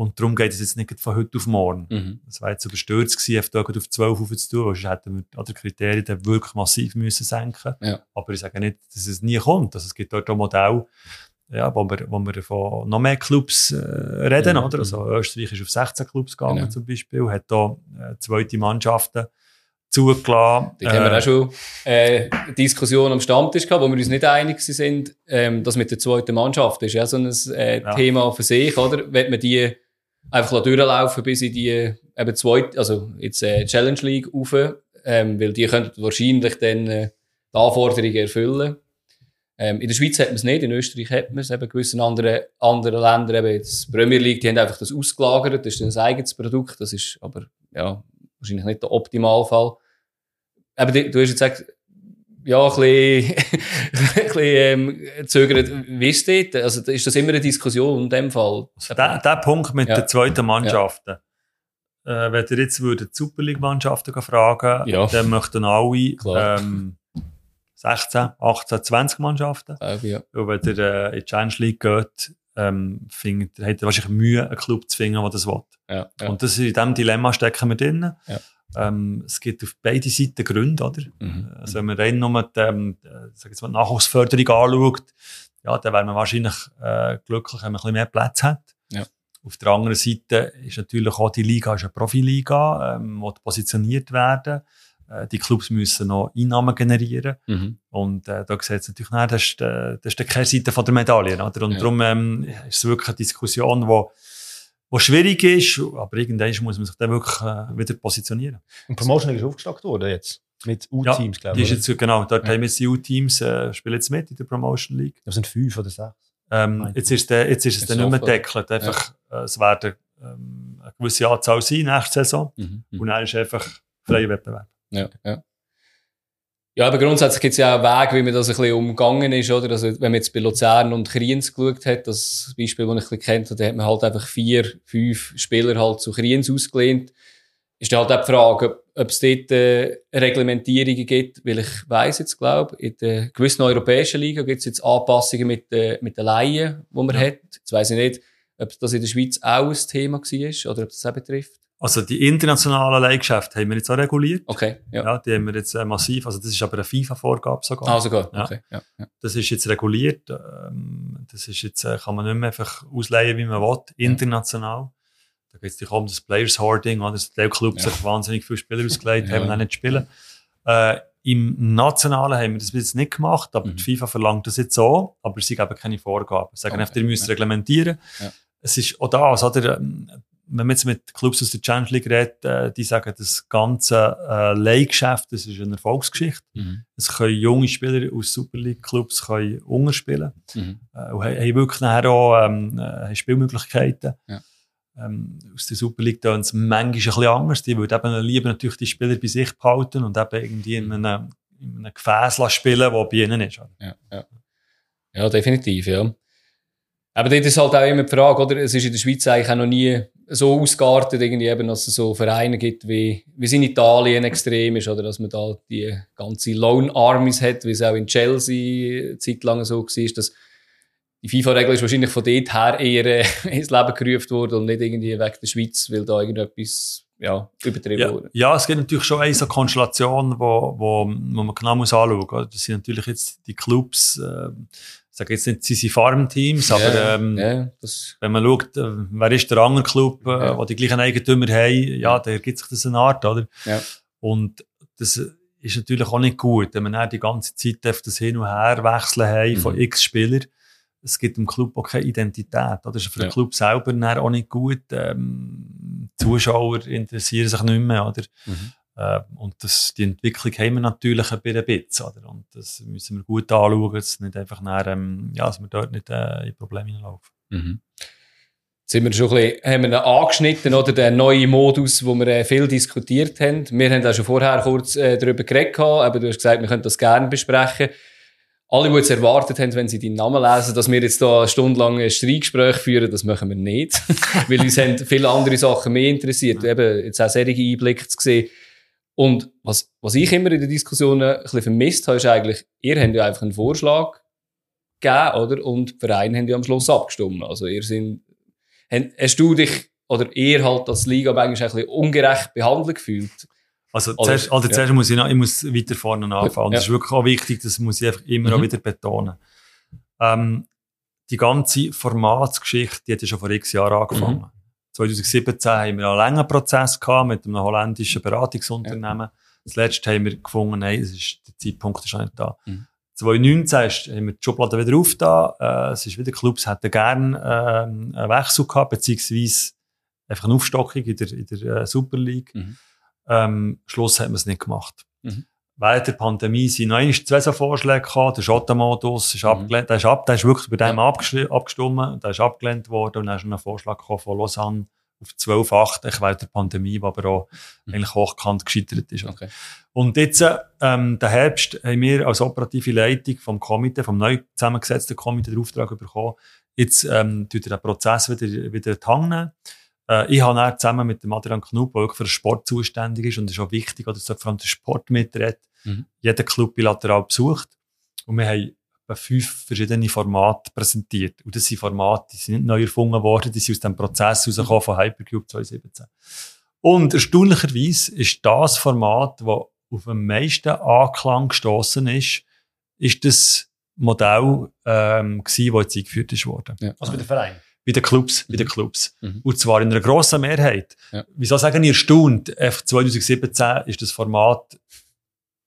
[0.00, 1.86] Und darum geht es jetzt nicht von heute auf morgen.
[1.90, 2.20] Mhm.
[2.24, 5.44] Das war jetzt überstürzt gewesen, auf Tage auf 12 aufzutun, weil sonst hätten wir an
[5.44, 7.74] den Kriterien dann wirklich massiv müssen senken.
[7.82, 8.00] Ja.
[8.14, 9.74] Aber ich sage nicht, dass es nie kommt.
[9.74, 10.86] Also es gibt dort auch Modelle,
[11.52, 14.62] ja, wo wir, wo wir von noch mehr Clubs äh, reden, Mhm.
[14.64, 14.78] oder?
[14.78, 16.70] Also Österreich ist auf 16 Clubs gegangen Genau.
[16.70, 19.26] zum Beispiel, hat da äh, zweite Mannschaften
[19.90, 20.70] zugelassen.
[20.80, 21.50] Dort haben wir auch schon
[21.84, 25.14] äh, Diskussionen am Stammtisch gehabt, wo wir uns nicht einig sind.
[25.26, 27.94] Ähm, das mit der zweiten Mannschaft ist ja so ein äh, Ja.
[27.94, 29.12] Thema für sich, oder?
[29.12, 29.76] Wenn man die
[30.30, 34.54] einfach durchlaufen bis in die eben zweite, also jetzt äh, Challenge League rauf,
[35.04, 37.10] ähm, weil die könnten wahrscheinlich dann äh,
[37.52, 38.76] die Anforderungen erfüllen.
[39.58, 42.00] Ähm, in der Schweiz hat man es nicht, in Österreich hat man es, eben gewissen
[42.00, 46.02] anderen, anderen Ländern, eben jetzt Premier League, die haben einfach das ausgelagert, das ist ein
[46.02, 48.02] eigenes Produkt, das ist aber, ja,
[48.38, 49.72] wahrscheinlich nicht der Optimalfall.
[50.94, 51.64] Die- du hast jetzt gesagt,
[52.44, 55.70] ja, ein bisschen, ein bisschen ähm, zögert.
[55.86, 56.62] Wie ist das?
[56.62, 58.68] Also, ist das immer eine Diskussion in dem Fall?
[58.76, 59.96] Also der, der Punkt mit ja.
[59.96, 61.16] den zweiten Mannschaften.
[62.04, 62.26] Ja.
[62.26, 65.06] Äh, wenn ihr jetzt die Super League-Mannschaften fragen ja.
[65.06, 66.96] dann möchten alle ähm,
[67.74, 69.76] 16, 18, 20 Mannschaften.
[70.02, 70.22] ja.
[70.32, 74.46] Und wenn ihr äh, in die Challenge League geht, ähm, findet, hat er wahrscheinlich Mühe,
[74.46, 75.62] einen Club zu finden, der das will.
[75.88, 76.28] Ja, ja.
[76.28, 78.12] Und das, in diesem Dilemma stecken wir drin.
[78.26, 78.40] Ja.
[78.76, 81.02] Ähm, es gibt auf beide Seiten Gründe, oder?
[81.18, 81.50] Mhm.
[81.58, 82.98] Also wenn man rein nur die, ähm,
[83.34, 85.04] sag jetzt mal, die Nachwuchsförderung anschaut,
[85.64, 88.62] ja, dann wäre man wahrscheinlich äh, glücklich, wenn man ein bisschen mehr Platz hat.
[88.90, 89.04] Ja.
[89.42, 94.12] Auf der anderen Seite ist natürlich auch die Liga ist eine Profiliga, ähm, die positioniert
[94.12, 94.60] werden.
[95.08, 97.36] Äh, die Clubs müssen noch Einnahmen generieren.
[97.46, 97.78] Mhm.
[97.90, 100.84] Und äh, da sieht es natürlich nicht, das ist, äh, das ist die Kehrseite von
[100.84, 101.34] der Medaille.
[101.44, 101.62] Oder?
[101.64, 101.78] Und Ja.
[101.78, 104.12] darum ähm, ist es wirklich eine Diskussion, wo,
[104.90, 108.58] wo schwierig ist, aber irgendwann muss man sich dann wirklich äh, wieder positionieren.
[108.88, 110.42] Und Promotion League ist aufgestockt worden jetzt.
[110.66, 111.70] Mit U-Teams, glaube Die ich.
[111.72, 112.52] ist jetzt, genau, dort Ja.
[112.52, 115.22] haben wir die U-Teams, äh, spielen jetzt mit in der Promotion League.
[115.24, 116.14] Das sind fünf oder sechs.
[116.50, 118.70] Ähm, jetzt, ist der, jetzt ist es Ist dann nicht mehr deckelt.
[118.70, 122.52] Einfach, äh, es werden ähm, eine gewisse Anzahl sein nächste Saison.
[122.56, 122.84] Mhm.
[122.98, 123.66] Und dann ist einfach
[124.02, 124.66] freier Wettbewerb.
[124.90, 125.42] Ja, ja.
[126.76, 129.50] Ja, aber grundsätzlich gibt es ja auch Wege, wie man das ein bisschen umgangen ist,
[129.50, 129.70] oder?
[129.70, 133.18] Also, wenn man jetzt bei Luzern und Kriens geschaut hat, das Beispiel, das ich ein
[133.18, 137.12] bisschen kennt, da hat man halt einfach vier, fünf Spieler halt zu Kriens ausgelehnt.
[137.80, 142.18] Ist dann halt auch die Frage, ob, es dort äh, Reglementierungen gibt, weil ich weiss
[142.18, 146.26] jetzt, glaube in der gewissen europäischen Liga gibt es jetzt Anpassungen mit, äh, mit den
[146.26, 147.20] Laien, die man Ja.
[147.22, 147.38] hat.
[147.52, 148.20] Jetzt weiss ich nicht,
[148.58, 151.52] ob das in der Schweiz auch ein Thema war oder ob das auch betrifft.
[151.82, 154.42] Also die internationalen Leihgeschäfte haben wir jetzt auch reguliert.
[154.46, 155.02] Okay, ja.
[155.02, 157.88] Ja, die haben wir jetzt äh, massiv, also das ist aber eine FIFA-Vorgabe sogar.
[157.88, 158.30] Ah, sogar.
[158.34, 158.44] Ja.
[158.44, 158.82] Okay, ja.
[158.98, 159.06] ja.
[159.22, 160.28] Das ist jetzt reguliert.
[160.28, 164.90] Ähm, das ist jetzt, äh, kann man nicht mehr einfach ausleihen, wie man will, international.
[165.52, 167.18] Da geht es um das Players Hoarding, oder?
[167.36, 167.84] Der Club Ja.
[167.88, 169.36] sich wahnsinnig viele Spieler ausgelegt, Ja.
[169.36, 170.06] haben dann nicht spielen.
[170.66, 173.76] Äh, Im Nationalen haben wir das bis jetzt nicht gemacht, aber Mhm.
[173.76, 176.48] die FIFA verlangt das jetzt auch, aber sie geben keine Vorgaben.
[176.54, 176.82] Sie sagen Okay.
[176.82, 177.98] einfach, ihr müsst reglementieren.
[178.62, 179.80] Es ist auch das, oder?
[180.52, 184.16] Wenn man jetzt mit Clubs aus der Challenge League redet, äh, die sagen, das ganze
[184.28, 186.42] äh, Leihgeschäft, das ist eine Erfolgsgeschichte.
[186.54, 186.84] Mhm.
[186.96, 190.80] Es können junge Spieler aus Super League Clubs können unterspielen Mhm.
[190.92, 194.14] äh, und haben wirklich nachher auch ähm, äh, Spielmöglichkeiten.
[194.26, 194.40] Ja.
[194.96, 197.62] Ähm, aus der Super League tun es manchmal ein bisschen anders.
[197.62, 200.92] Die würden eben lieber natürlich die Spieler bei sich behalten und eben irgendwie Mhm.
[200.92, 203.56] in einem, in einem Gefäß spielen, das bei ihnen ist.
[203.78, 204.24] Ja, ja.
[205.14, 206.12] ja, definitiv, ja.
[207.14, 208.56] Aber dort ist halt auch immer die Frage, oder?
[208.58, 211.96] Es ist in der Schweiz eigentlich auch noch nie so ausgeartet, irgendwie eben, dass es
[211.96, 215.92] so Vereine gibt, wie, wie es in Italien extrem ist, oder dass man da die
[216.14, 220.32] ganze Loan Armies hat, wie es auch in Chelsea eine Zeit lang so war, dass
[221.22, 224.80] die FIFA-Regel ist wahrscheinlich von dort her eher äh, ins Leben gerufen worden und nicht
[224.80, 228.30] irgendwie wegen der Schweiz, weil da irgendetwas, ja, übertrieben Ja, wurde.
[228.32, 232.18] ja, es gibt natürlich schon eine so Konstellation, wo, wo, wo man genau muss anschauen
[232.30, 232.48] muss.
[232.52, 234.48] Das sind natürlich jetzt die Clubs, äh,
[235.10, 239.50] sage jetzt nicht, sie sind Farmteams, aber ähm, das, wenn man schaut, äh, wer ist
[239.50, 240.56] der andere Club, äh, Ja.
[240.58, 243.46] wo die gleichen Eigentümer haben, ja, da ergibt sich das eine Art, oder?
[243.64, 243.80] Ja.
[244.20, 244.64] Und
[244.98, 245.20] das
[245.62, 248.82] ist natürlich auch nicht gut, wenn man dann die ganze Zeit das Hin und Her
[248.82, 249.80] wechseln haben von Mhm.
[249.82, 250.44] x Spielern.
[251.02, 252.54] Es gibt im Club auch keine Identität.
[252.84, 252.92] Oder?
[252.92, 253.32] Das ist für den Ja.
[253.32, 254.82] Club selber auch nicht gut.
[254.90, 258.06] Ähm, Zuschauer interessieren sich nicht mehr.
[258.06, 258.22] Oder?
[258.46, 258.72] mhm.
[259.00, 262.06] Äh, und das, die Entwicklung haben wir natürlich ein bisschen.
[262.06, 262.28] Oder?
[262.28, 265.92] Und das müssen wir gut anschauen, dass, nicht einfach nach, ähm, ja, dass wir dort
[265.92, 267.30] nicht äh, in Probleme hineinlaufen.
[267.48, 267.80] Mhm.
[267.98, 272.26] Jetzt sind wir schon ein bisschen, haben wir angeschnitten, oder den neuen Modus, wo wir
[272.26, 273.64] äh, viel diskutiert haben.
[273.70, 276.82] Wir haben auch schon vorher kurz äh, darüber geredet, aber du hast gesagt, wir können
[276.82, 277.88] das gerne besprechen.
[278.68, 281.48] Alle, die jetzt erwartet haben, wenn sie deinen Namen lesen, dass wir jetzt da eine
[281.48, 284.00] Stunde lang ein Streitgespräch führen, das machen wir nicht.
[284.48, 286.62] Weil uns haben viele andere Sachen mehr interessiert.
[286.62, 288.48] Eben, jetzt auch solche Einblicke zu sehen.
[289.24, 292.98] Und was, was ich immer in den Diskussionen ein bisschen vermisst habe, ist eigentlich, ihr
[292.98, 294.18] habt ja einfach einen Vorschlag
[294.98, 295.62] gegeben, oder?
[295.66, 297.42] Und die Vereine haben ja am Schluss abgestimmt.
[297.42, 298.22] Also ihr sind,
[299.18, 303.46] hast du dich, oder ihr halt als Liga eigentlich ein bisschen ungerecht behandelt gefühlt?
[303.92, 304.74] Also, Oder- zuerst, also ja.
[304.74, 306.68] zuerst muss ich, noch, ich muss weiter vorne anfangen.
[306.68, 306.78] Und Ja.
[306.78, 308.54] Das ist wirklich auch wichtig, das muss ich einfach immer Mhm.
[308.56, 309.34] auch wieder betonen.
[310.18, 310.66] Ähm,
[311.28, 314.38] die ganze Formatsgeschichte, die hat ja schon vor x Jahren angefangen.
[314.38, 314.59] Mhm.
[315.08, 319.28] 2017 haben wir einen langen Prozess gehabt mit einem holländischen Beratungsunternehmen.
[319.64, 322.56] Das letzte haben wir gefunden, nein, es ist, der Zeitpunkt ist noch nicht da.
[322.66, 322.86] Mhm.
[323.14, 325.52] 2019 ist, haben wir die Schublade wieder aufgetan.
[325.60, 329.72] Äh, es ist wieder, Clubs hätten gerne ähm, einen Wechsel gehabt, beziehungsweise
[330.28, 332.54] einfach eine Aufstockung in der, in der äh, Super League.
[332.54, 332.76] Mhm.
[333.28, 335.04] Ähm, Schluss hat man es nicht gemacht.
[335.22, 335.44] Mhm.
[335.76, 338.36] Während der Pandemie sind noch einmal zwei so Vorschläge gehabt.
[338.38, 339.50] Der Schottenmodus ist Mhm.
[339.50, 339.88] abgelehnt.
[339.90, 341.08] Der ist, ab, der ist wirklich bei dem Ja.
[341.08, 342.22] abgestimmt.
[342.22, 343.18] Der ist abgelehnt worden.
[343.18, 344.86] Und dann ist noch ein Vorschlag gekommen von Lausanne,
[345.20, 347.48] auf 12 8 während der Pandemie, die aber auch
[347.84, 347.94] mhm.
[347.94, 349.24] eigentlich hochkant gescheitert ist.
[349.24, 349.48] Okay.
[349.92, 350.44] Und jetzt,
[350.80, 355.60] ähm, der Herbst, haben wir als operative Leitung vom Komitee, vom neu zusammengesetzten Komitee, den
[355.60, 356.34] Auftrag bekommen,
[356.76, 359.50] jetzt ähm, tut er den Prozess wieder, wieder nehmen.
[360.08, 363.38] Äh, ich habe dann zusammen mit dem Adrian Knupp, der für den Sport zuständig ist,
[363.38, 366.06] und es ist auch wichtig, dass vor allem der Sport mitredet, mhm.
[366.20, 367.68] jeden Club bilateral besucht.
[368.26, 368.76] Und wir haben
[369.16, 371.42] fünf verschiedene Formate präsentiert.
[371.44, 374.46] Und das sind Formate, die sind nicht neu erfunden worden, die sind aus dem Prozess
[374.46, 376.06] rausgekommen von Hypercube 2017.
[376.80, 382.42] Und erstaunlicherweise ist das Format, das auf am meisten Anklang gestoßen ist,
[382.98, 386.76] ist das Modell, ähm, gewesen, das jetzt eingeführt wurde.
[386.80, 386.94] Ja.
[386.98, 387.56] Also bei den Vereinen?
[387.84, 388.52] Bei den Clubs, mhm.
[388.52, 388.70] bei den mhm.
[388.70, 389.16] Clubs.
[389.20, 389.40] Mhm.
[389.42, 390.96] Und zwar in einer grossen Mehrheit.
[391.12, 391.24] Ja.
[391.34, 392.54] Wieso sagen ihr erstaunt?
[392.56, 394.78] 2017 ist das Format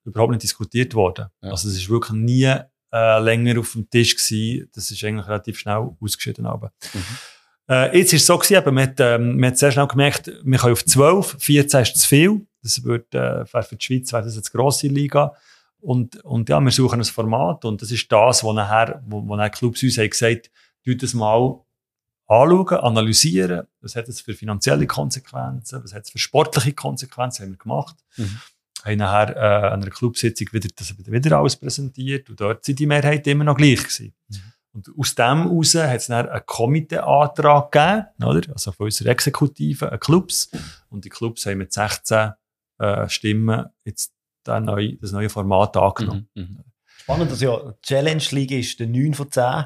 [0.05, 1.27] überhaupt nicht diskutiert worden.
[1.41, 1.51] Ja.
[1.51, 2.53] Also es ist wirklich nie
[2.93, 4.69] äh, länger auf dem Tisch gewesen.
[4.73, 6.45] Das ist eigentlich relativ schnell ausgeschieden.
[6.45, 6.71] Aber.
[6.93, 7.17] Mhm.
[7.69, 10.27] Äh, jetzt ist es so gewesen, eben, man, hat, ähm, man hat sehr schnell gemerkt,
[10.43, 12.45] wir können auf 12, 14 ist zu viel.
[12.61, 15.33] Das wird, äh, für die Schweiz wäre das jetzt grosse Liga.
[15.79, 19.35] Und, und ja, wir suchen ein Format und das ist das, wo nachher, wo, wo
[19.35, 20.49] nachher Clubs uns haben gesagt,
[20.85, 21.59] tut das mal
[22.27, 27.51] anschauen, analysieren, was hat es für finanzielle Konsequenzen, was hat es für sportliche Konsequenzen, haben
[27.51, 27.97] wir gemacht.
[28.15, 28.39] Mhm.
[28.83, 32.85] Haben nachher äh, an einer Clubsitzung wieder, das wieder alles präsentiert und dort sind die
[32.85, 34.13] Mehrheit immer noch gleich gewesen.
[34.29, 34.53] Mhm.
[34.73, 38.53] Und aus dem heraus hat es dann einen Komiteeantrag gegeben, oder?
[38.53, 40.49] also von unserer Exekutive, einen Clubs.
[40.89, 42.31] Und die Clubs haben mit 16
[42.79, 44.13] äh, Stimmen jetzt
[44.43, 46.27] das neue, das neue Format angenommen.
[46.33, 46.63] Mhm, mhm.
[46.85, 49.65] Spannend, dass ja Challenge League ist, der 9 von 10,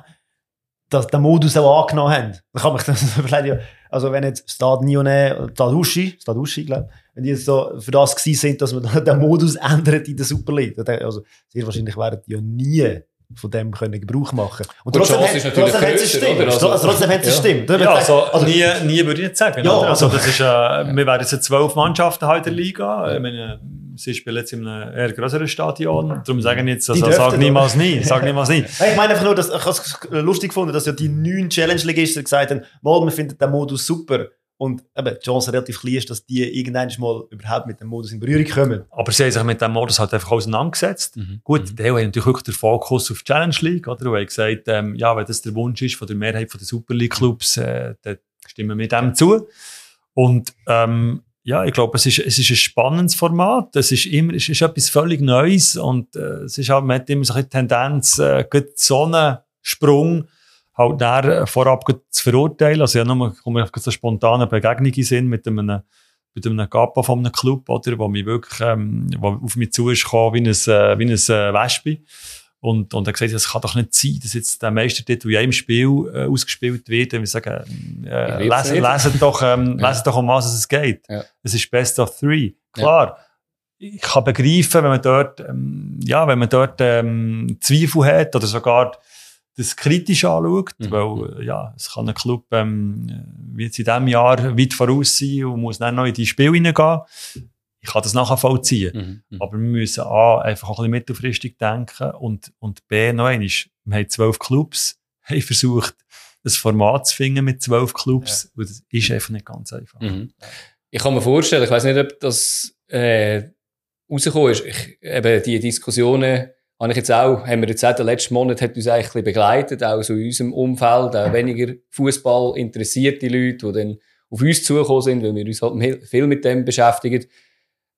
[0.89, 2.37] dass der Modus auch angenommen haben.
[2.53, 6.89] Da kann man das vielleicht also wenn jetzt Stade Nyonnais, Stade Uschi, Stade Uschi, glaube
[7.13, 10.25] wenn die jetzt so für das gewesen sind, dass man den Modus ändert in der
[10.25, 13.01] Super League, also sehr wahrscheinlich werden die ja nie
[13.35, 16.41] von dem können Gebrauch machen Und, und trotzdem, ist natürlich trotzdem hat es stimmt.
[16.41, 17.33] Also, also, trotzdem hat es ja.
[17.33, 17.69] stimmt.
[17.69, 19.65] Ja, also, also, nie, nie würde ich nicht sagen.
[19.65, 23.13] Ja, also, das ist, äh, wir werden jetzt zwölf Mannschaften in der Liga.
[23.13, 23.59] Ich meine,
[23.95, 26.21] sie spielen jetzt in einem eher größeren Stadion.
[26.25, 28.01] Darum sagen jetzt, also, sag niemals nie.
[28.03, 28.63] Sag niemals nie.
[28.63, 32.51] ich meine einfach nur, dass, ich es lustig gefunden, dass ja die neun Challenge-Ligisten gesagt
[32.51, 34.27] haben, mal, wir finden den Modus super.
[34.59, 38.11] Und eben, die Chance relativ klein ist, dass die irgendwann mal überhaupt mit dem Modus
[38.11, 38.83] in Berührung kommen.
[38.89, 41.15] Aber sie haben sich mit dem Modus halt einfach auseinandergesetzt.
[41.15, 41.41] Mhm.
[41.43, 41.75] Gut, mhm.
[41.75, 44.09] die haben natürlich wirklich den Fokus auf die Challenge League, oder?
[44.09, 46.95] Und haben gesagt, ähm, ja, wenn das der Wunsch ist von der Mehrheit der Super
[46.95, 49.47] League Clubs, äh, dann stimmen wir dem zu.
[50.15, 53.75] Und, ähm, ja, ich glaube, es ist, es ist ein spannendes Format.
[53.75, 57.09] Es ist immer, es ist etwas völlig Neues und, äh, es ist halt, man hat
[57.11, 58.43] immer so eine Tendenz, äh,
[58.75, 60.27] so einen Sprung,
[60.77, 62.81] halt dann vorab zu verurteilen.
[62.81, 65.81] Also ja, nur, komme ich so spontane Begegnungen sind mit einem,
[66.33, 69.89] mit einem Kappa von einem Club, oder, wo mich wirklich, ähm, wo auf mich zu
[69.89, 71.97] ist gekommen, wie ein, äh, wie ein äh, Wespe.
[72.59, 75.37] Und, und er hat gesagt, es kann doch nicht sein, dass jetzt der Meistertitel in
[75.37, 77.13] einem Spiel äh, ausgespielt wird.
[77.13, 79.89] Und wir sagen, äh, lesen, lesen, doch, ähm, ja.
[79.89, 81.07] lesen doch, um was es geht.
[81.07, 81.23] Ja.
[81.43, 82.53] Es ist Best of Three.
[82.71, 83.17] Klar.
[83.17, 83.23] Ja.
[83.79, 88.47] Ich kann begreifen, wenn man dort, ähm, ja, wenn man dort ähm, Zweifel hat oder
[88.47, 88.97] sogar
[89.57, 90.91] das kritisch anschaut, mhm.
[90.91, 95.45] weil ja, es kann ein Club ähm, wie jetzt in diesem Jahr weit voraus sein
[95.45, 97.01] und muss dann noch in die Spiel hineingehen.
[97.81, 98.95] Ich kann das nachvollziehen.
[98.95, 99.23] Mhm.
[99.29, 99.41] Mhm.
[99.41, 103.47] Aber wir müssen A, einfach auch ein bisschen mittelfristig denken und, und B, noch einmal,
[103.47, 105.95] wir haben zwölf Clubs, haben versucht,
[106.45, 108.49] ein Format zu finden mit zwölf Clubs ja.
[108.55, 109.99] und das ist einfach nicht ganz einfach.
[109.99, 110.33] Mhm.
[110.91, 113.49] Ich kann mir vorstellen, ich weiß nicht, ob das äh,
[114.09, 116.49] rausgekommen ist, ich, eben die Diskussionen
[116.79, 119.83] habe ich jetzt auch, haben wir jetzt auch den letzten Monat hat uns eigentlich begleitet,
[119.83, 123.97] auch so in unserem Umfeld, auch weniger Fußball interessierte Leute, die dann
[124.29, 127.25] auf uns zugekommen sind, weil wir uns halt viel mit dem beschäftigen.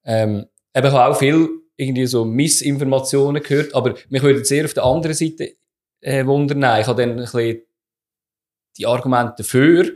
[0.06, 4.74] Ähm, eben, ich habe auch viel irgendwie so Missinformationen gehört, aber mich würde sehr auf
[4.74, 5.56] der anderen Seite
[6.02, 6.80] äh, wundern.
[6.80, 7.62] Ich habe dann ein bisschen
[8.78, 9.92] die Argumente dafür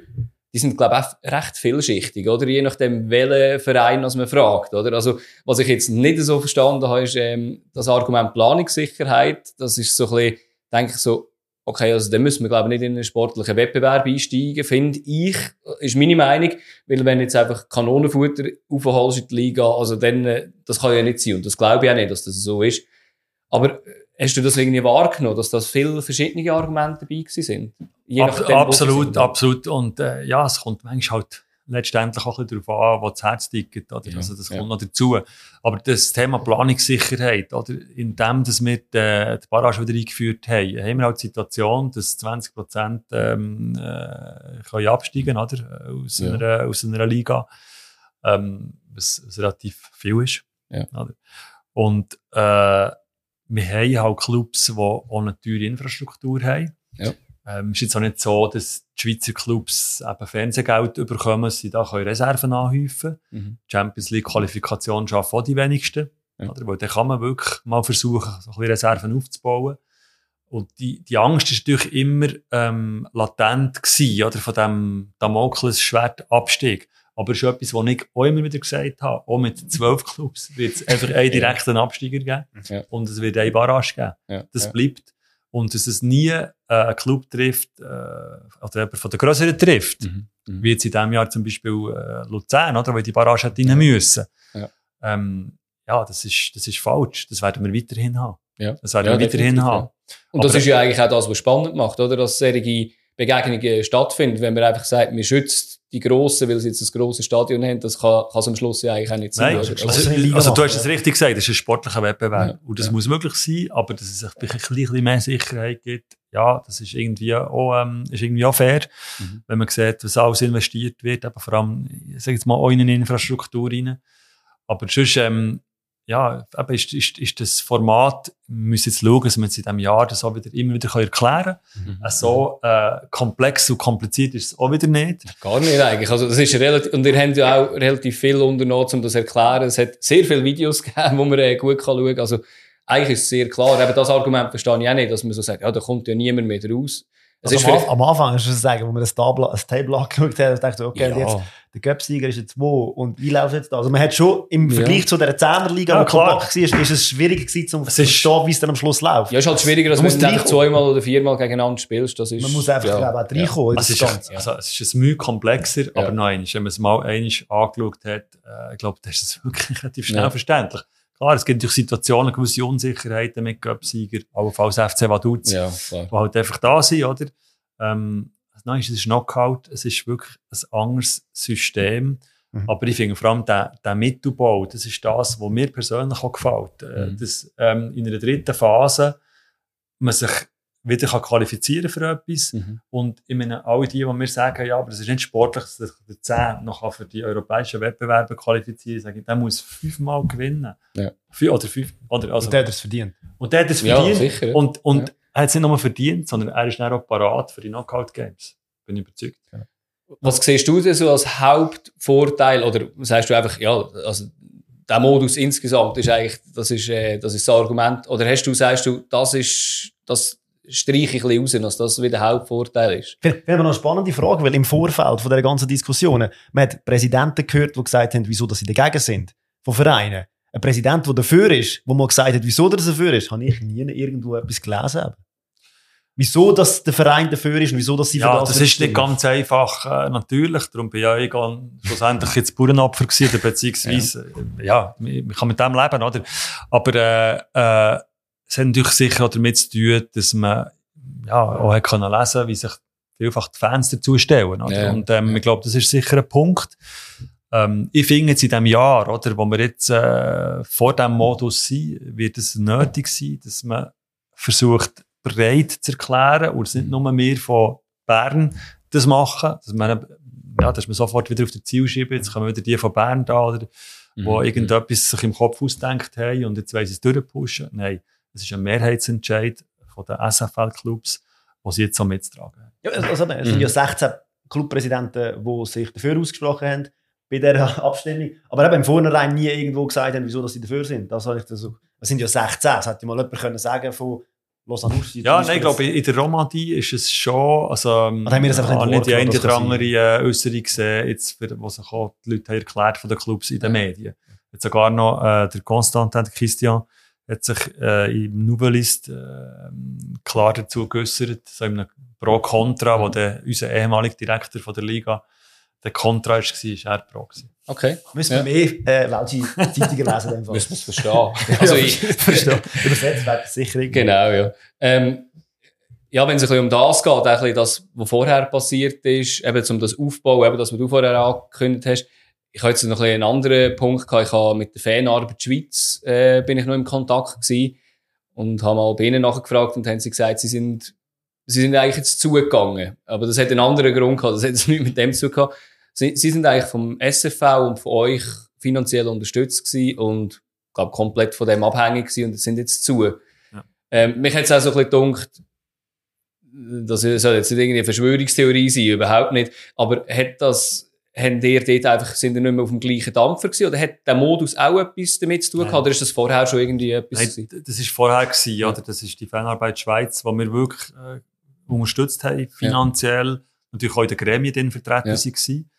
[0.54, 2.48] die sind, glaube ich, recht vielschichtig, oder?
[2.48, 4.94] Je nachdem, welchen Verein man fragt, oder?
[4.94, 9.50] Also, was ich jetzt nicht so verstanden habe, ist, ähm, das Argument Planungssicherheit.
[9.58, 10.38] Das ist so ein bisschen,
[10.72, 11.32] denke ich so,
[11.66, 15.38] okay, also, dann müssen wir, glaube ich, nicht in einen sportlichen Wettbewerb einsteigen, finde ich,
[15.80, 16.52] ist meine Meinung.
[16.86, 21.02] Weil, wenn jetzt einfach Kanonenfutter aufholst in die Liga, also dann, äh, das kann ja
[21.02, 21.36] nicht sein.
[21.36, 22.84] Und das glaube ich auch nicht, dass das so ist.
[23.50, 23.82] Aber,
[24.20, 27.74] Hast du das irgendwie wahrgenommen, dass das viele verschiedene Argumente dabei sind?
[28.20, 29.68] Ab, absolut, absolut.
[29.68, 33.24] Und äh, ja, es kommt manchmal halt letztendlich auch ein bisschen darauf an, wo das
[33.24, 33.92] Herz tickt.
[33.92, 34.10] Oder?
[34.10, 34.68] Ja, also das kommt ja.
[34.68, 35.18] noch dazu.
[35.62, 37.74] Aber das Thema Planungssicherheit, oder?
[37.96, 41.28] in dem, dass wir die, äh, die Barrage wieder eingeführt haben, haben wir halt die
[41.28, 45.90] Situation, dass 20 Prozent ähm, äh, können absteigen oder?
[45.90, 46.34] Aus, ja.
[46.34, 47.48] einer, aus einer Liga,
[48.24, 50.44] ähm, was, was relativ viel ist.
[50.70, 50.86] Ja.
[50.94, 51.14] Oder?
[51.74, 52.92] Und äh,
[53.48, 56.76] wir haben halt Clubs, die auch eine teure Infrastruktur haben.
[56.98, 57.14] Ja.
[57.46, 61.84] Ähm, ist jetzt auch nicht so, dass die Schweizer Clubs eben Fernsehgeld bekommen, sie da
[61.84, 63.20] können Reserven anhäufen.
[63.32, 63.58] Mhm.
[63.68, 66.10] Champions League Qualifikation schaffen auch die wenigsten.
[66.38, 66.50] Ja.
[66.50, 66.66] Oder?
[66.66, 69.78] Weil dann kann man wirklich mal versuchen, so ein bisschen Reserven aufzubauen.
[70.46, 76.88] Und die, die Angst ist natürlich immer ähm, latent gewesen, oder, von dem Damoklesschwert-Abstieg.
[77.16, 79.28] Aber es ist etwas, was ich auch immer wieder gesagt habe.
[79.28, 82.46] Auch mit zwölf Clubs wird es einfach einen direkten Absteiger geben.
[82.70, 82.84] Ja.
[82.90, 84.12] Und es wird eine Barrage geben.
[84.28, 84.44] Ja.
[84.52, 85.14] Das bleibt.
[85.52, 90.02] Und dass es nie äh, einen Club trifft, äh, oder jemand von der Größeren trifft.
[90.06, 90.28] Mhm.
[90.48, 90.64] Mhm.
[90.64, 92.94] Wie jetzt in diesem Jahr zum Beispiel äh, Luzern, oder?
[92.94, 94.26] Weil die Barrage hat rein müssen.
[94.56, 94.70] Ja.
[95.04, 95.58] Ähm,
[95.88, 97.28] ja, das ist, das ist falsch.
[97.28, 98.38] Das werden wir weiterhin haben.
[98.58, 98.74] Ja.
[98.82, 99.90] Das werden wir weiterhin haben.
[100.32, 102.16] Und das Aber- ist ja eigentlich auch das, was spannend macht, oder?
[102.18, 104.42] Dass solche Begegnungen stattfinden.
[104.42, 107.80] Wenn man einfach sagt, man schützt die Grossen, weil sie jetzt ein grosses Stadion haben,
[107.80, 109.50] das kann, kann es am Schluss ja eigentlich auch nicht sein.
[109.54, 112.48] Nein, also, Also also du hast es richtig gesagt, das ist ein sportlicher Wettbewerb.
[112.48, 112.92] Ja, Und das ja.
[112.92, 116.64] muss möglich sein, aber dass es sich ein bisschen, ein bisschen mehr Sicherheit gibt, ja,
[116.66, 118.82] das ist irgendwie auch, ähm, ist irgendwie auch fair,
[119.20, 119.44] Mhm.
[119.46, 122.72] wenn man sieht, was alles investiert wird, aber vor allem, ich sage jetzt mal, auch
[122.72, 124.02] in eine Infrastruktur rein.
[124.66, 125.60] Aber sonst, ähm,
[126.06, 129.64] ja, eben ist, ist, ist das Format, wir müssen jetzt schauen, dass wir jetzt in
[129.64, 131.98] diesem Jahr das auch wieder, immer wieder erklären können.
[132.02, 132.10] Mhm.
[132.10, 135.24] So äh, komplex und kompliziert ist es auch wieder nicht.
[135.40, 136.10] Gar nicht eigentlich.
[136.10, 139.20] Also, das ist relativ, und ihr habt ja auch relativ viel unternommen, um das zu
[139.20, 139.64] erklären.
[139.64, 142.20] Es hat sehr viele Videos gegeben, wo man äh, gut kann schauen kann.
[142.20, 142.40] Also,
[142.86, 143.82] eigentlich ist es sehr klar.
[143.82, 146.16] Eben das Argument verstehe ich auch nicht, dass man so sagt, ja, da kommt ja
[146.16, 147.06] niemand mehr raus.
[147.46, 149.98] Es Also ist am, am Anfang ist es sagen, wo wir das Table, das Table
[149.98, 151.36] angeschaut haben, dachte ich, okay, ja, jetzt,
[151.74, 153.78] der Göpsieger ist jetzt wo und wie läuft jetzt da?
[153.78, 154.76] Also man hat schon im Ja.
[154.78, 156.30] Vergleich zu dieser Zehnerliga, Ja, die klar.
[156.30, 158.76] kompakt war, ist es schwieriger gewesen, um zu Es ist- verstehen, wie es dann am
[158.78, 159.32] Schluss läuft.
[159.34, 162.18] ja, ist halt schwieriger, als Man wenn muss du zweimal oder viermal gegeneinander spielst.
[162.18, 163.74] Das ist, Man muss einfach ja, glaube ich, auch reinkommen.
[163.76, 166.12] in Es ist, also, es ist ein Mühe komplexer, aber Ja.
[166.14, 169.84] einmal, wenn man es mal einmal angeschaut hat, äh, ich glaube, das ist es wirklich
[169.84, 170.30] relativ schnell Ja.
[170.30, 170.82] verständlich.
[171.18, 176.06] Klar, es gibt natürlich Situationen, gewisse Unsicherheiten mit Göpsieger, allenfalls FC Vaduz, Ja, klar.
[176.06, 177.26] die halt einfach da sind, oder?
[177.80, 178.32] Ähm,
[178.66, 182.20] nein, es ist Knockout, es ist wirklich ein anderes System.
[182.52, 182.70] Mhm.
[182.70, 186.32] Aber ich finde vor allem der, der Mittelbau, das ist das, was mir persönlich auch
[186.32, 186.82] gefällt.
[186.84, 187.18] Äh, Mhm.
[187.18, 189.20] Dass ähm, in einer dritten Phase
[190.00, 190.32] man sich
[190.86, 192.54] wieder kann qualifizieren für etwas.
[192.54, 192.82] Mhm.
[192.90, 195.78] Und ich meine, alle die, die mir sagen, ja, aber es ist nicht sportlich, dass
[195.78, 200.26] sich der 10 noch für die europäischen Wettbewerbe qualifizieren kann, sage ich, der muss fünfmal
[200.28, 200.74] gewinnen.
[200.96, 201.12] Ja.
[201.30, 203.14] Fünf, oder fünf, oder, also, Und der hat es verdient.
[203.38, 204.18] und der hat es Ja, verdient.
[204.18, 204.48] sicher.
[204.48, 204.54] ja.
[204.56, 205.16] Und, und Ja.
[205.34, 208.56] er hat es nicht nur verdient, sondern er ist dann auch parat für die Knockout-Games.
[208.86, 209.38] Bin ich überzeugt.
[210.22, 212.62] Was siehst du denn so als Hauptvorteil?
[212.64, 213.72] Oder sagst du einfach, ja,
[214.06, 214.26] also
[214.88, 218.08] der Modus insgesamt ist eigentlich, das ist, äh, das ist das Argument.
[218.10, 222.02] Oder hast du, sagst du, das ist, das streiche ich ein bisschen raus, dass das
[222.02, 223.18] wieder der Hauptvorteil ist?
[223.22, 226.64] Ich finde aber noch eine spannende Frage, weil im Vorfeld von dieser ganzen Diskussionen, man
[226.64, 230.26] hat Präsidenten gehört, die gesagt haben, wieso dass sie dagegen sind, von Vereinen.
[230.52, 233.60] Ein Präsident, der dafür ist, wo mal gesagt hat, wieso er dafür ist, habe ich
[233.62, 235.14] nie irgendwo etwas gelesen.
[236.16, 238.80] Wieso dass der Verein dafür ist und wieso dass sie für Ja, das das ist
[238.80, 240.68] nicht ganz einfach, äh, natürlich.
[240.68, 245.60] Darum bin ja ich dann schlussendlich jetzt Bauernopfer gewesen, beziehungsweise, ja, ja man kann mit
[245.60, 246.22] dem leben, oder?
[246.70, 248.00] Aber, äh, äh,
[248.54, 250.68] es hat natürlich sicher auch damit zu tun, dass man,
[251.26, 252.72] ja, auch hat können lesen, wie sich
[253.18, 254.84] vielfach die Fans dazu stellen, oder?
[254.86, 256.78] Ja, Und, ähm, ich glaube, das ist sicher ein Punkt.
[257.52, 261.66] Ähm, ich finde jetzt in diesem Jahr, oder, wo wir jetzt, äh, vor diesem Modus
[261.66, 263.88] sind, wird es nötig sein, dass man
[264.36, 268.56] versucht, breit zu erklären und es nicht nur wir von Bern
[268.92, 270.06] das machen, dass man,
[270.62, 273.26] ja, dass man sofort wieder auf das Ziel schiebt, jetzt kommen wieder die von Bern
[273.26, 273.68] da, oder,
[274.18, 274.46] wo Mhm.
[274.46, 277.70] irgendetwas sich im Kopf ausdenkt haben und jetzt sie es durchpushen.
[277.72, 278.02] Nein,
[278.34, 279.64] es ist ein Mehrheitsentscheid
[279.94, 281.24] von den SFL-Clubs,
[281.66, 282.72] die sie jetzt so mittragen.
[282.84, 283.62] Ja, also, es sind Mhm.
[283.62, 284.10] ja 16
[284.50, 286.88] Clubpräsidenten, die sich dafür ausgesprochen haben
[287.30, 288.32] bei dieser Abstimmung.
[288.50, 291.12] Aber eben im Vornherein nie irgendwo gesagt haben, wieso dass sie dafür sind.
[291.12, 292.60] Das, habe ich da so, es sind ja 16.
[292.62, 294.24] Das hätte mal jemand können sagen von
[294.66, 295.14] Lausanne aus.
[295.14, 298.60] Ja, nein, ich glaube, in der Romandie ist es schon, also, Oder haben wir das
[298.60, 301.92] einfach nicht habe die eine oder das andere äh, Äußerung gesehen, jetzt, für, was sich
[301.92, 304.16] auch die Leute erklärt von den Clubs in den Medien.
[304.52, 306.84] Jetzt sogar noch, äh, der Constantin, der Christian,
[307.28, 309.14] hat sich, äh, im Nouvellist, äh,
[310.24, 315.24] klar dazu geäußert, so in einem Pro-Contra, wo der, unser ehemaliger Direktor von der Liga,
[315.84, 317.50] der Contra war, ist er Pro gewesen.
[317.68, 317.98] Okay.
[318.14, 318.44] Müssen wir Ja.
[318.84, 320.30] mehr äh, welche Zeitungen lesen?
[320.30, 320.54] in dem Fall.
[320.54, 321.58] Müssen wir es verstehen.
[321.60, 322.62] Also ich, verstehe.
[322.84, 324.00] Übersetzt wird sicher irgendwie.
[324.02, 324.52] Genau, ja.
[324.82, 325.26] Ähm,
[326.10, 329.44] ja, wenn es ein bisschen um das geht, ein bisschen das, was vorher passiert ist,
[329.44, 332.06] eben um das Aufbau, eben das, was du vorher angekündigt hast.
[332.56, 334.28] Ich habe jetzt noch ein einen anderen Punkt gehabt.
[334.28, 337.78] Ich habe mit der Fanarbeit Schweiz, äh, bin ich noch im Kontakt gewesen
[338.36, 340.94] und habe mal bei ihnen nachgefragt und haben sie gesagt, sie sind,
[341.48, 342.96] sie sind eigentlich jetzt zugegangen.
[343.06, 344.36] Aber das hat einen anderen Grund gehabt.
[344.36, 345.50] Das hat jetzt nichts mit dem zu tun.
[345.94, 348.24] Sie, sie sind eigentlich vom SFV und von euch
[348.60, 350.42] finanziell unterstützt gewesen und,
[350.74, 353.04] glaube komplett von dem abhängig gewesen und sind jetzt zu.
[353.04, 353.14] Ja.
[353.92, 355.30] Ähm, mich hat es auch so ein bisschen gedacht,
[356.56, 359.52] das soll jetzt nicht irgendeine Verschwörungstheorie sein, überhaupt nicht.
[359.76, 363.50] Aber hat das, haben ihr dort einfach, sind ihr nicht mehr auf dem gleichen Dampfer
[363.50, 363.68] gewesen?
[363.68, 365.82] Oder hat der Modus auch etwas damit zu tun gehabt?
[365.82, 368.70] Oder ist das vorher schon irgendwie etwas Nein, das ist vorher gewesen, ja.
[368.70, 368.82] oder?
[368.82, 371.20] Das ist die Fanarbeit Schweiz, wo wir wirklich äh,
[371.72, 373.42] unterstützt haben, finanziell.
[373.72, 375.16] Natürlich auch in den Gremien drin vertreten Ja.
[375.16, 375.70] waren.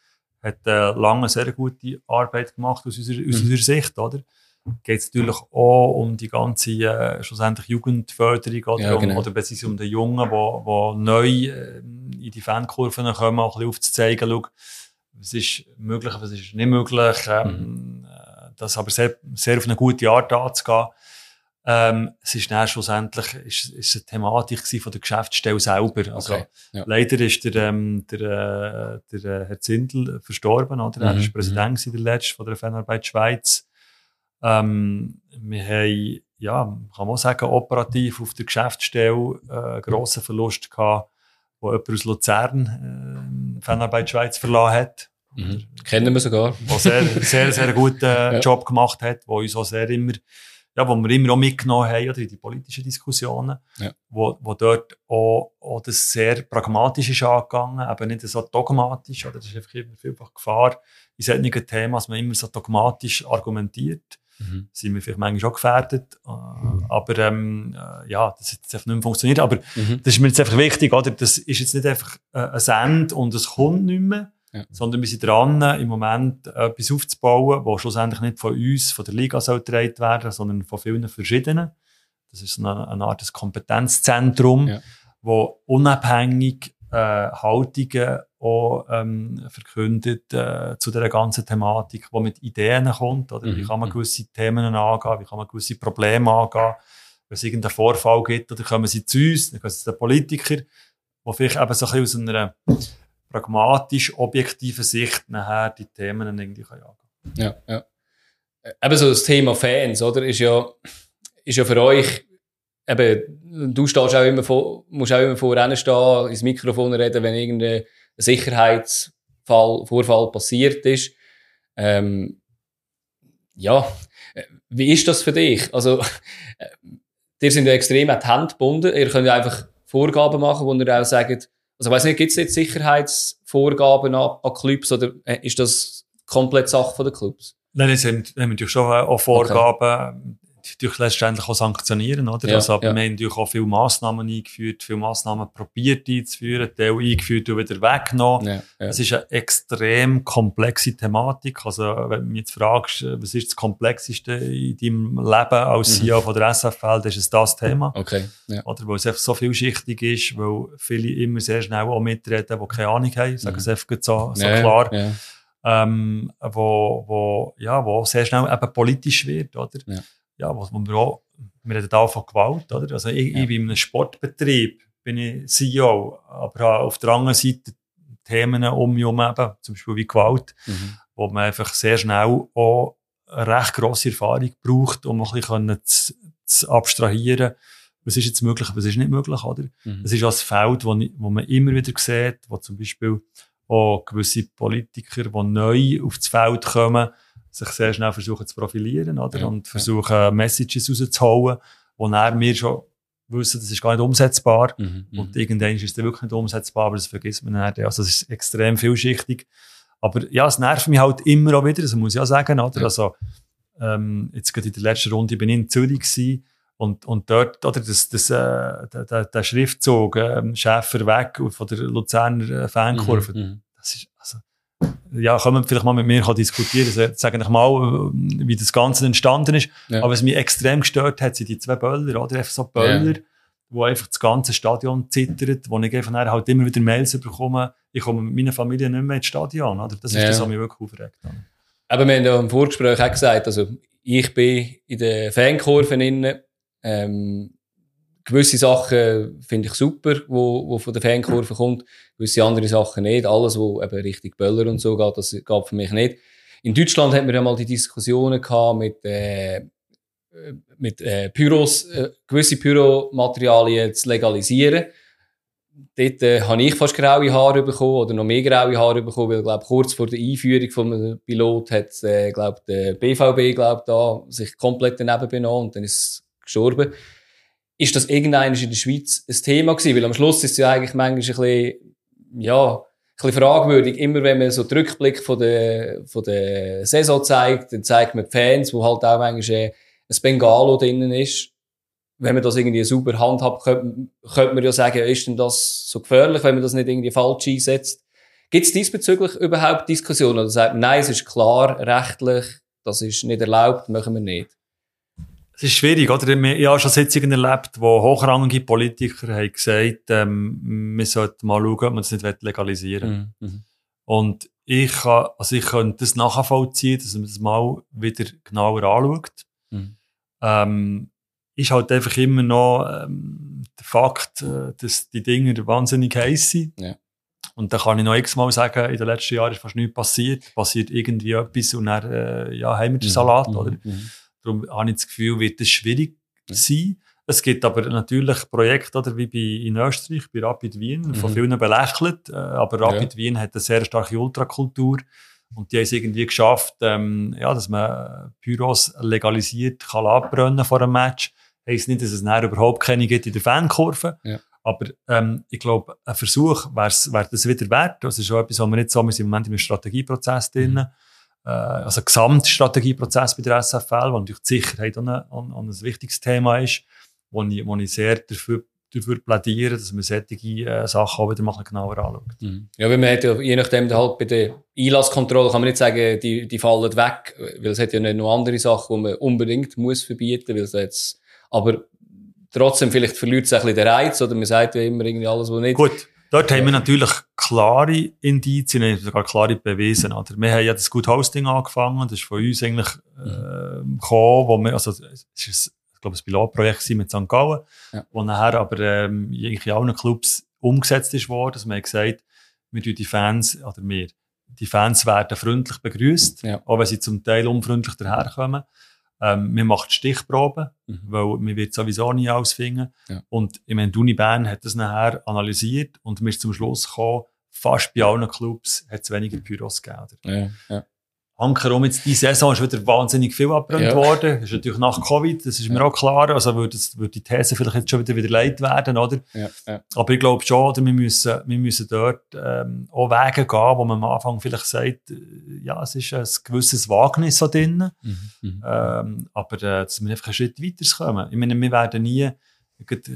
[0.42, 3.50] Hat äh, lange sehr gute Arbeit gemacht aus unserer, aus Mhm.
[3.50, 4.20] unserer Sicht, oder?
[4.82, 9.12] Geht es natürlich auch um die ganze äh, schlussendlich Jugendförderung oder, Ja, genau.
[9.14, 11.78] um, oder beziehungsweise um die Jungen, die, die neu äh,
[12.24, 14.46] in die Fankurven kommen, auch ein bisschen aufzuzeigen, schau,
[15.16, 19.76] was ist möglich, was ist nicht möglich, ähm, äh, das aber sehr, sehr auf eine
[19.76, 20.86] gute Art anzugehen.
[21.66, 26.14] Ähm, es ist dann schlussendlich ist, ist eine Thematik von der Geschäftsstelle selber.
[26.14, 26.84] Also, Okay, ja.
[26.86, 31.00] Leider ist der, ähm, der, äh, der äh, Herr Zindel verstorben, oder?
[31.00, 33.66] Er Mhm, ist Präsident gewesen, der letzte von der Fanarbeit Schweiz.
[34.42, 40.70] Ähm, wir haben, ja, kann man sagen, operativ auf der Geschäftsstelle äh, einen grossen Verlust
[40.70, 41.10] gehabt,
[41.60, 43.33] wo jemand aus Luzern äh,
[43.64, 45.10] Fanarbeit Schweiz verlassen hat.
[45.36, 45.64] Mhm.
[45.84, 46.54] Kennen wir sogar.
[46.70, 48.38] Der sehr, sehr, sehr guten Ja.
[48.38, 50.12] Job gemacht hat, wo uns auch sehr immer,
[50.76, 53.92] ja, wo wir immer auch mitgenommen haben, oder in die politischen Diskussionen, Ja.
[54.10, 59.38] wo, wo dort auch, auch das sehr pragmatisch ist angegangen, eben nicht so dogmatisch, oder
[59.38, 60.80] das ist einfach immer vielfach Gefahr
[61.16, 64.18] in solchen Themen, dass man immer so dogmatisch argumentiert.
[64.38, 64.68] Mhm.
[64.72, 66.28] Sind wir vielleicht manchmal auch gefährdet, äh,
[66.88, 70.00] aber ähm, äh, ja, das hat jetzt einfach nicht mehr funktioniert, aber Mhm.
[70.02, 71.10] das ist mir jetzt einfach wichtig, oder?
[71.12, 74.64] Das ist jetzt nicht einfach äh, ein Ende und es kommt nicht mehr, Ja.
[74.70, 79.14] sondern wir sind dran, im Moment etwas aufzubauen, was schlussendlich nicht von uns, von der
[79.14, 81.70] Liga soll getragen werden, sondern von vielen verschiedenen.
[82.30, 84.80] Das ist so eine, eine Art des Kompetenzzentrum, Ja.
[85.22, 92.90] wo unabhängig äh, Haltungen auch ähm, verkündet äh, zu dieser ganzen Thematik, wo mit Ideen
[92.92, 93.66] kommt, oder wie Mhm.
[93.66, 93.92] kann man Mhm.
[93.94, 96.74] gewisse Themen angehen, wie kann man gewisse Probleme angehen,
[97.28, 99.98] wenn es irgendeinen Vorfall gibt, oder kommen sie zu uns, dann kommen sie zu den
[99.98, 100.62] Politikern,
[101.26, 102.54] die vielleicht eben so ein bisschen aus einer
[103.30, 107.84] pragmatisch objektiven Sicht nachher die Themen irgendwie angehen Ja, ja.
[108.62, 110.24] Äh, Eben so das Thema Fans, oder?
[110.24, 110.66] Ist ja,
[111.44, 112.26] ist ja für euch,
[112.86, 117.22] eben, du stehst auch immer vor, musst auch immer vor Rennen stehen, ins Mikrofon reden,
[117.22, 117.82] wenn irgendein
[118.16, 121.12] Sicherheitsfall, Vorfall passiert ist.
[121.76, 122.40] Ähm,
[123.56, 123.86] ja,
[124.34, 125.72] äh, wie ist das für dich?
[125.74, 126.00] Also,
[126.58, 126.68] äh,
[127.40, 128.94] ihr sind ja extrem an die Hand gebunden.
[128.94, 131.48] Ihr könnt ja einfach Vorgaben machen, wo ihr auch sagt,
[131.78, 136.06] also, ich weiss nicht, gibt es jetzt Sicherheitsvorgaben an, an Clubs oder äh, ist das
[136.26, 137.56] komplett Sache den Clubs?
[137.72, 142.48] Nein, es haben, haben natürlich schon auch Vorgaben, die natürlich letztendlich auch sanktionieren, oder?
[142.48, 142.80] Ja, also, ja.
[142.82, 147.80] wir haben natürlich auch viele Massnahmen eingeführt, viele Massnahmen probiert einzuführen, Teil eingeführt und wieder
[147.80, 148.46] weggenommen.
[148.46, 148.62] Ja.
[148.78, 151.64] Es ist eine extrem komplexe Thematik.
[151.66, 156.06] Also, wenn du mich jetzt fragst, was ist das Komplexeste in deinem Leben als Mhm.
[156.06, 157.92] CEO von der SFL, dann ist es das Thema.
[157.94, 158.24] Okay.
[158.64, 158.86] Oder?
[158.86, 162.88] Weil es einfach so vielschichtig ist, weil viele immer sehr schnell auch mitreden, die keine
[162.88, 163.60] Ahnung haben, sagen Mhm.
[163.60, 164.90] es einfach so, so klar,
[165.66, 169.78] ähm, wo, wo, ja, wo sehr schnell eben politisch wird, oder?
[169.86, 170.00] Ja.
[170.38, 171.22] Ja, wo wir auch,
[171.62, 172.92] wir reden da von Gewalt, oder?
[172.92, 173.40] Also ich, Ja.
[173.42, 177.72] ich bin in einem Sportbetrieb, bin ich CEO, aber habe auf der anderen Seite
[178.24, 180.96] Themen um mich herum, eben, zum Beispiel wie Gewalt, Mhm.
[181.14, 186.14] wo man einfach sehr schnell auch eine recht grosse Erfahrung braucht, um ein bisschen zu,
[186.46, 187.54] zu abstrahieren,
[188.04, 189.64] was ist jetzt möglich, was ist nicht möglich, oder?
[189.84, 190.02] Mhm.
[190.04, 193.20] Es ist auch ein Feld, wo, wo man immer wieder sieht, wo zum Beispiel
[193.68, 197.08] auch gewisse Politiker, die neu aufs Feld kommen,
[197.54, 199.38] sich sehr schnell versuchen zu profilieren, oder?
[199.40, 199.70] Ja, Und ja.
[199.70, 201.58] versuchen, Messages rauszuholen,
[201.96, 202.82] wo dann wir schon
[203.28, 204.74] wissen, das ist gar nicht umsetzbar.
[204.78, 205.06] Mhm.
[205.10, 205.18] Mhm.
[205.18, 207.84] Und irgendwann ist es dann wirklich nicht umsetzbar, aber das vergisst man dann.
[207.84, 209.46] Also, es ist extrem vielschichtig.
[210.00, 212.78] Aber ja, es nervt mich halt immer auch wieder, das muss ich auch sagen, oder?
[212.80, 212.84] Ja.
[212.84, 213.14] Also,
[213.80, 216.44] ähm, jetzt gerade in der letzten Runde bin ich in Zürich gewesen,
[216.76, 218.34] und, und dort, oder, das, das, äh,
[218.92, 223.62] der, der, der Schriftzug, ähm, Schäfer weg von der Luzerner äh, Fankurve, Mhm.
[223.76, 224.38] das ist, also,
[225.16, 228.10] ja, können wir vielleicht mal mit mir diskutieren, also, sagen ich mal, äh,
[228.46, 229.68] wie das Ganze entstanden ist.
[229.88, 230.02] Ja.
[230.02, 232.36] Aber was mich extrem gestört hat, sind die zwei Böller, oder?
[232.36, 233.14] Einfach so Böller,
[233.70, 238.02] wo einfach das ganze Stadion zittert, wo ich einfach halt immer wieder Mails bekomme, ich
[238.02, 239.96] komme mit meiner Familie nicht mehr ins Stadion, oder?
[240.00, 240.26] Das ist Ja.
[240.28, 241.18] das, was mich wirklich aufregt.
[241.88, 243.68] Aber wir haben ja im Vorgespräch auch gesagt, also
[244.02, 246.40] ich bin in den Fankurven innen.
[246.82, 247.54] Ähm,
[248.24, 251.84] gewisse Sachen finde ich super, wo, wo von der Fankurve kommt.
[252.16, 253.26] Gewisse andere Sachen nicht.
[253.26, 256.18] Alles, wo eben Richtung Böller und so geht, das geht für mich nicht.
[256.62, 259.62] In Deutschland hatten wir ja mal die Diskussionen gehabt mit, äh,
[260.78, 264.86] mit äh, Pyros, äh, gewisse Pyromaterialien zu legalisieren.
[265.96, 269.42] Dort äh, habe ich fast graue Haare bekommen oder noch mehr graue Haare bekommen, weil
[269.42, 274.56] glaub, kurz vor der Einführung vom Pilot hat äh, glaub, der BVB glaub, da sich
[274.56, 276.92] komplett daneben benommen und dann ist es gestorben.
[277.76, 279.96] ist das irgendeines in der Schweiz ein Thema gewesen?
[279.96, 281.83] Weil am Schluss ist es ja eigentlich manchmal ein bisschen,
[282.36, 282.82] ja, ein
[283.16, 283.98] bisschen fragwürdig.
[283.98, 288.24] Immer wenn man so den Rückblick von der, von der Saison zeigt, dann zeigt man
[288.24, 289.72] die Fans, wo halt auch manchmal
[290.08, 291.50] ein Bengalo drinnen ist.
[292.18, 296.00] Wenn man das irgendwie sauber handhabt, könnte, könnte man ja sagen, ist denn das so
[296.00, 298.04] gefährlich, wenn man das nicht irgendwie falsch einsetzt?
[298.50, 300.38] Gibt es diesbezüglich überhaupt Diskussionen?
[300.38, 302.44] Oder sagt man, nein, es ist klar rechtlich,
[302.84, 304.50] das ist nicht erlaubt, machen wir nicht?
[305.56, 306.26] Es ist schwierig, oder?
[306.28, 311.74] Ich habe schon Sitzungen erlebt, wo hochrangige Politiker haben gesagt, ähm, wir sollten mal schauen,
[311.74, 313.48] ob man das nicht legalisieren will.
[313.48, 313.62] Mhm.
[314.04, 319.46] Und ich, kann, also ich könnte das nachvollziehen, dass man das mal wieder genauer anschaut.
[319.70, 319.96] Mhm.
[320.42, 321.10] Ähm,
[321.56, 326.80] ist halt einfach immer noch ähm, der Fakt, äh, dass die Dinge wahnsinnig heiß sind.
[326.80, 326.96] Ja.
[327.54, 330.52] Und da kann ich noch x-mal sagen, in den letzten Jahren ist fast nichts passiert.
[330.54, 333.12] Passiert irgendwie etwas und dann äh, ja, haben wir den mhm.
[333.12, 333.48] Salat.
[333.48, 333.56] Mhm.
[333.56, 333.70] Oder?
[333.70, 334.10] Mhm.
[334.44, 336.18] Darum habe ich das Gefühl, wird es schwierig
[336.48, 336.54] ja.
[336.54, 337.00] sein.
[337.26, 341.14] Es gibt aber natürlich Projekte, oder, wie bei, in Österreich, bei Rapid Wien, mhm.
[341.14, 342.28] von vielen belächelt.
[342.28, 343.16] Äh, aber Rapid ja.
[343.16, 344.98] Wien hat eine sehr starke Ultrakultur.
[345.54, 350.82] Und die haben es irgendwie geschafft, ähm, ja, dass man Pyros legalisiert kann abbrennen vor
[350.82, 351.32] einem Match.
[351.66, 354.18] Heißt nicht, dass es nachher überhaupt keine gibt in der Fankurve.
[354.24, 354.38] Ja.
[354.62, 358.02] Aber ähm, ich glaube, ein Versuch wäre wär das wieder wert.
[358.02, 360.86] Das ist schon etwas, was wir nicht so, wir sind im Moment im Strategieprozess drin.
[361.44, 366.20] Äh, also Gesamtstrategieprozess bei der SFL, wo natürlich die Sicherheit auch ein, auch ein wichtiges
[366.20, 366.82] Thema ist,
[367.30, 371.42] wo ich, wo ich sehr dafür, dafür plädiere, dass man solche äh, Sachen auch wieder
[371.42, 372.40] mal genauer anschaut.
[372.40, 372.68] Mhm.
[372.78, 376.18] Ja, weil man hat ja, je nachdem halt bei der Einlasskontrolle kann man nicht sagen,
[376.20, 379.76] die, die fallen weg, weil es hat ja nicht noch andere Sachen, die man unbedingt
[379.76, 381.20] muss verbieten, weil es jetzt,
[381.50, 381.84] aber
[382.50, 385.50] trotzdem vielleicht verliert es ein bisschen den Reiz, oder man sagt ja immer irgendwie alles,
[385.50, 385.76] was nicht...
[385.76, 390.12] Gut Dort haben wir natürlich klare Indizien, sogar klare Beweisen.
[390.12, 390.34] Oder?
[390.36, 394.58] Wir haben ja das Good Hosting angefangen, das ist von uns eigentlich äh, gekommen, wo
[394.58, 397.28] wir, also es ist, ich glaube, ein Pilotprojekt mit St.
[397.28, 397.60] Gallen,
[397.92, 398.04] ja.
[398.10, 402.24] wo nachher aber ähm, in allen Clubs umgesetzt ist worden, dass wir gesagt
[402.72, 404.08] wir tun die Fans, oder wir,
[404.48, 406.60] die Fans werden freundlich begrüßt, ja.
[406.64, 408.64] auch wenn sie zum Teil unfreundlich daherkommen.
[409.20, 411.00] Ähm, wir machen Stichproben, mhm.
[411.04, 412.92] weil man wird sowieso nie ausfinden.
[413.08, 413.22] Ja.
[413.28, 417.94] Und die Uni Bern hat das nachher analysiert und wir sind zum Schluss gekommen, fast
[417.94, 420.06] bei allen Clubs hat es weniger Pyros gegeben.
[420.24, 420.86] Ja, ja.
[421.36, 423.96] Anker um jetzt die Saison ist wieder wahnsinnig viel abbrennt ja.
[423.96, 424.40] worden.
[424.40, 426.30] Das ist natürlich nach Covid, das ist mir auch klar.
[426.30, 429.18] Also würde, würde die These vielleicht jetzt schon wieder wieder leid werden, oder?
[429.32, 429.82] Ja, ja.
[429.96, 433.84] Aber ich glaube schon, oder, wir müssen, wir müssen dort ähm, auch Wege gehen, wo
[433.84, 435.16] man am Anfang vielleicht sagt, äh,
[435.64, 437.90] ja, es ist ein gewisses Wagnis so drin.
[438.02, 438.62] Mhm, mhm.
[438.64, 441.28] ähm, aber äh, dass wir einfach einen Schritt weiter kommen.
[441.32, 442.30] Ich meine, wir werden nie,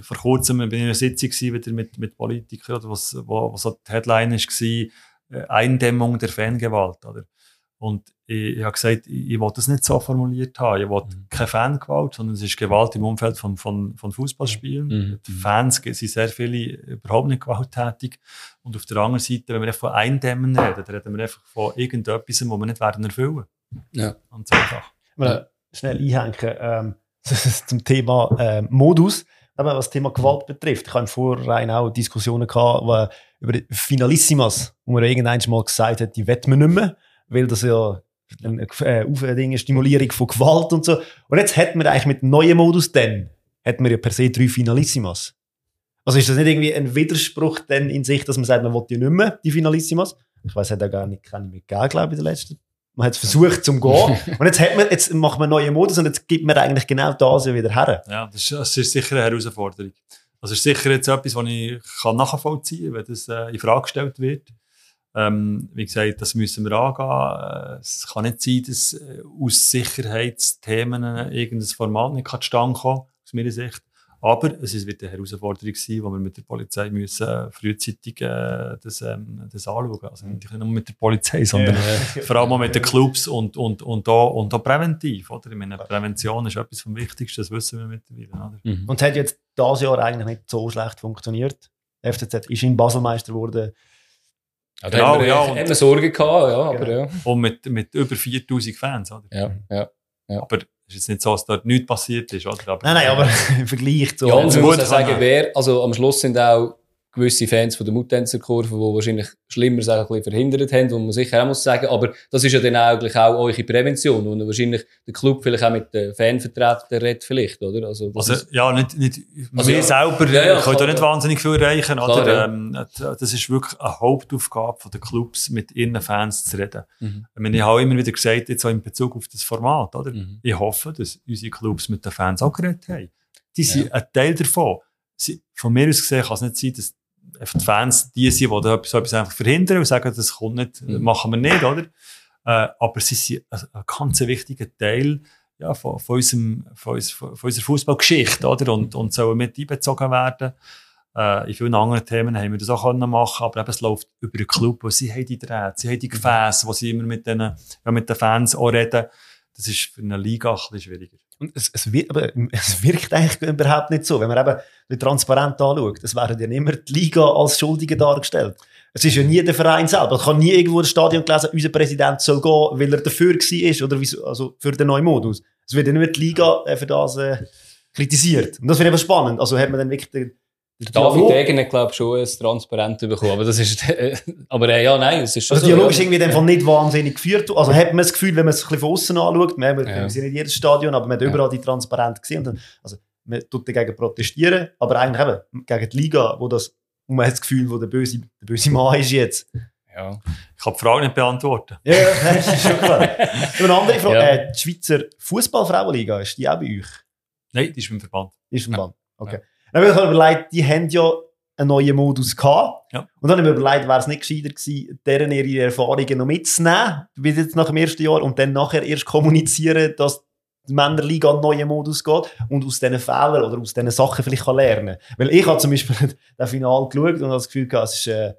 [0.03, 3.57] vor kurzem bin ich in einer Sitzung wieder mit, mit Politikern, oder was, wo, wo
[3.57, 4.89] so die Headline war,
[5.31, 7.25] äh, Eindämmung der Fangewalt, oder?
[7.79, 10.83] Und ich, ich habe gesagt, ich, ich will das nicht so formuliert haben.
[10.83, 11.27] Ich will mhm.
[11.31, 14.87] keine Fangewalt, sondern es ist Gewalt im Umfeld von, von, von Fußballspielen.
[14.87, 15.21] Mhm.
[15.27, 18.19] Die Fans sind sehr viele überhaupt nicht gewalttätig.
[18.63, 21.73] Und auf der anderen Seite, wenn wir von Eindämmen reden, dann reden wir einfach von
[21.77, 23.45] irgendetwas, das wir nicht werden erfüllen.
[23.93, 24.17] Ja.
[24.31, 24.93] Und so einfach.
[25.71, 26.95] Ich schnell einhängen, ähm,
[27.67, 29.25] zum Thema äh, Modus.
[29.55, 34.75] Aber was das Thema Gewalt betrifft, ich habe im Vorrein auch Diskussionen gehabt, über Finalissimas,
[34.85, 36.97] wo man irgendwann mal gesagt hat, die wetten wir nicht mehr
[37.29, 38.03] weil das ja
[38.43, 41.01] eine äh, Stimulierung von Gewalt und so.
[41.29, 43.31] Und jetzt hat man eigentlich mit dem neuen Modus dann,
[43.65, 45.35] hat man ja per se drei Finalissimas.
[46.05, 48.85] Also ist das nicht irgendwie ein Widerspruch denn in sich, dass man sagt, man will
[48.89, 50.17] ja nicht mehr die Finalissimas?
[50.45, 52.59] Ich weiß, hat er gar nicht, keine mehr gegeben, glaube ich, in der letzten.
[52.95, 54.17] Man hat es versucht zum gehen.
[54.39, 56.87] und jetzt, hat man, jetzt macht man einen neuen Modus und jetzt gibt man eigentlich
[56.87, 58.03] genau das ja wieder her.
[58.09, 59.93] Ja, das ist, das ist sicher eine Herausforderung.
[60.41, 63.83] Das ist sicher jetzt etwas, was ich kann nachvollziehen kann, wenn das äh, in Frage
[63.83, 64.49] gestellt wird.
[65.15, 67.77] Ähm, wie gesagt, das müssen wir angehen.
[67.77, 73.33] Äh, es kann nicht sein, dass äh, aus Sicherheitsthemen irgendein Format nicht zustande kommen aus
[73.33, 73.83] meiner Sicht.
[74.21, 78.77] Aber es wird eine Herausforderung sein, wo wir mit der Polizei müssen äh, frühzeitig äh,
[78.83, 80.09] das, ähm, das anschauen.
[80.11, 81.81] Also nicht nur mit der Polizei, sondern ja.
[82.23, 85.31] vor allem auch mit den Clubs und, und, und, auch, und auch präventiv.
[85.31, 85.53] Oder?
[85.53, 88.29] Ich meine, Prävention ist etwas vom Wichtigsten, das wissen wir mittlerweile.
[88.33, 88.59] Oder?
[88.65, 88.89] Mhm.
[88.89, 91.71] Und es hat jetzt dieses Jahr eigentlich nicht so schlecht funktioniert.
[92.03, 93.73] FCZ ist in Basel Meister geworden.
[94.83, 97.09] Ja, da genau, haben wir, ja, haben wir Sorgen gehabt, ja, aber ja.
[97.25, 99.25] Und mit, mit über 4000 Fans, oder?
[99.33, 99.91] Ja, ja.
[100.29, 100.43] ja.
[100.43, 102.69] Aber es ist jetzt nicht so, dass dort nichts passiert ist, oder?
[102.69, 104.29] Aber, nein, nein, aber im Vergleich zu...
[104.29, 106.78] Ja, und muss sagen, wer, also am Schluss sind auch
[107.19, 111.47] gewisse Fans von der Muttänzerkurve, die wahrscheinlich schlimmer bisschen verhindert haben, wo man sicher auch
[111.47, 115.43] muss sagen, aber das ist ja dann eigentlich auch eure Prävention, und wahrscheinlich der Club
[115.43, 117.89] vielleicht auch mit den Fanvertretern redet vielleicht, oder?
[117.89, 119.21] Also, also ja, nicht, nicht,
[119.57, 122.45] also, wir ja, selber ja, ja, können da nicht wahnsinnig viel erreichen, klar, oder?
[122.45, 126.83] Ähm, das ist wirklich eine Hauptaufgabe der Clubs, mit ihren Fans zu reden.
[127.01, 127.27] Mhm.
[127.35, 130.13] Ich, meine, ich habe immer wieder gesagt, jetzt auch in Bezug auf das Format, oder?
[130.13, 130.41] Mhm.
[130.43, 133.11] Ich hoffe, dass unsere Clubs mit den Fans auch geredet haben
[133.59, 134.79] die sind ein Teil davon.
[135.17, 136.95] Sie, von mir aus gesehen kann es nicht sein, dass
[137.55, 140.83] die Fans die sind, die da so etwas einfach verhindern und sagen, das kommt nicht,
[140.83, 141.03] mhm.
[141.03, 141.83] machen wir nicht, oder?
[142.45, 145.21] Äh, aber sie sind ein, ein ganz wichtiger Teil
[145.59, 148.73] ja, von, von, unserem, von, uns, von unserer Fußballgeschichte, oder?
[148.73, 150.53] Und, und sollen mit einbezogen werden.
[151.17, 154.09] Äh, in vielen anderen Themen haben wir das auch können machen, aber eben, es läuft
[154.21, 157.05] über den Club, wo sie haben die Drähte, sie haben die Gefäße, wo sie immer
[157.05, 157.57] mit den, ja,
[157.91, 159.07] mit den Fans auch reden.
[159.57, 161.17] Das ist für eine Liga ein bisschen schwieriger.
[161.41, 164.21] Und es, es, wird, aber es wirkt eigentlich überhaupt nicht so.
[164.21, 168.57] Wenn man eben transparent anschaut, es werden ja immer die Liga als Schuldige dargestellt.
[168.93, 170.17] Es ist ja nie der Verein selber.
[170.17, 173.85] Ich kann nie irgendwo das Stadion gelesen, unser Präsident soll gehen, weil er dafür war
[173.87, 175.43] oder wie, also für den neuen Modus.
[175.67, 177.37] Es wird ja nur die Liga äh, für das äh,
[177.93, 178.59] kritisiert.
[178.61, 179.41] Und das finde ich spannend.
[179.41, 180.33] Also hat man dann wirklich den,
[180.81, 183.33] der David Degen hat, glaube ich, schon ein Transparent bekommen.
[183.33, 183.85] Aber das ist,
[184.49, 185.75] aber äh, ja, nein, es ist schon also, so.
[185.75, 187.51] Dialog ist irgendwie in dem nicht wahnsinnig geführt.
[187.55, 190.03] Also hat man das Gefühl, wenn man es ein bisschen von außen anschaut, wir, ja.
[190.03, 191.29] wir sind nicht jedes Stadion, aber man hat ja.
[191.29, 192.39] überall die Transparente gesehen.
[192.39, 196.75] Und dann, also, man tut dagegen protestieren, aber eigentlich eben gegen die Liga, wo das,
[197.09, 199.51] wo man hat das Gefühl, wo der böse, der böse Mann ist jetzt.
[199.95, 200.17] Ja.
[200.57, 201.77] Ich kann die Frage nicht beantworten.
[201.83, 203.01] Ja, das ist schon klar.
[203.59, 204.15] eine andere Frage.
[204.15, 204.29] Ja.
[204.29, 206.87] Äh, die Schweizer Fußballfrauenliga, ist die auch bei euch?
[207.53, 208.33] Nein, die ist im Verband.
[208.51, 209.41] Die ist im Verband, okay.
[209.73, 211.11] Dann habe ich mir überlegt, die haben ja
[211.57, 212.93] einen neuen Modus gehabt.
[212.93, 213.01] Ja.
[213.21, 216.27] Und dann habe ich mir überlegt, wäre es nicht gescheiter gewesen, deren ihre Erfahrungen noch
[216.27, 220.25] mitzunehmen, wie jetzt nach dem ersten Jahr, und dann nachher erst kommunizieren, dass
[220.69, 224.45] die Männerliga einen neuen Modus geht und aus diesen Fehlern oder aus diesen Sachen vielleicht
[224.45, 225.97] kann lernen Weil ich habe zum Beispiel
[226.37, 228.35] das Finale geschaut und habe das Gefühl gehabt, es ist, äh,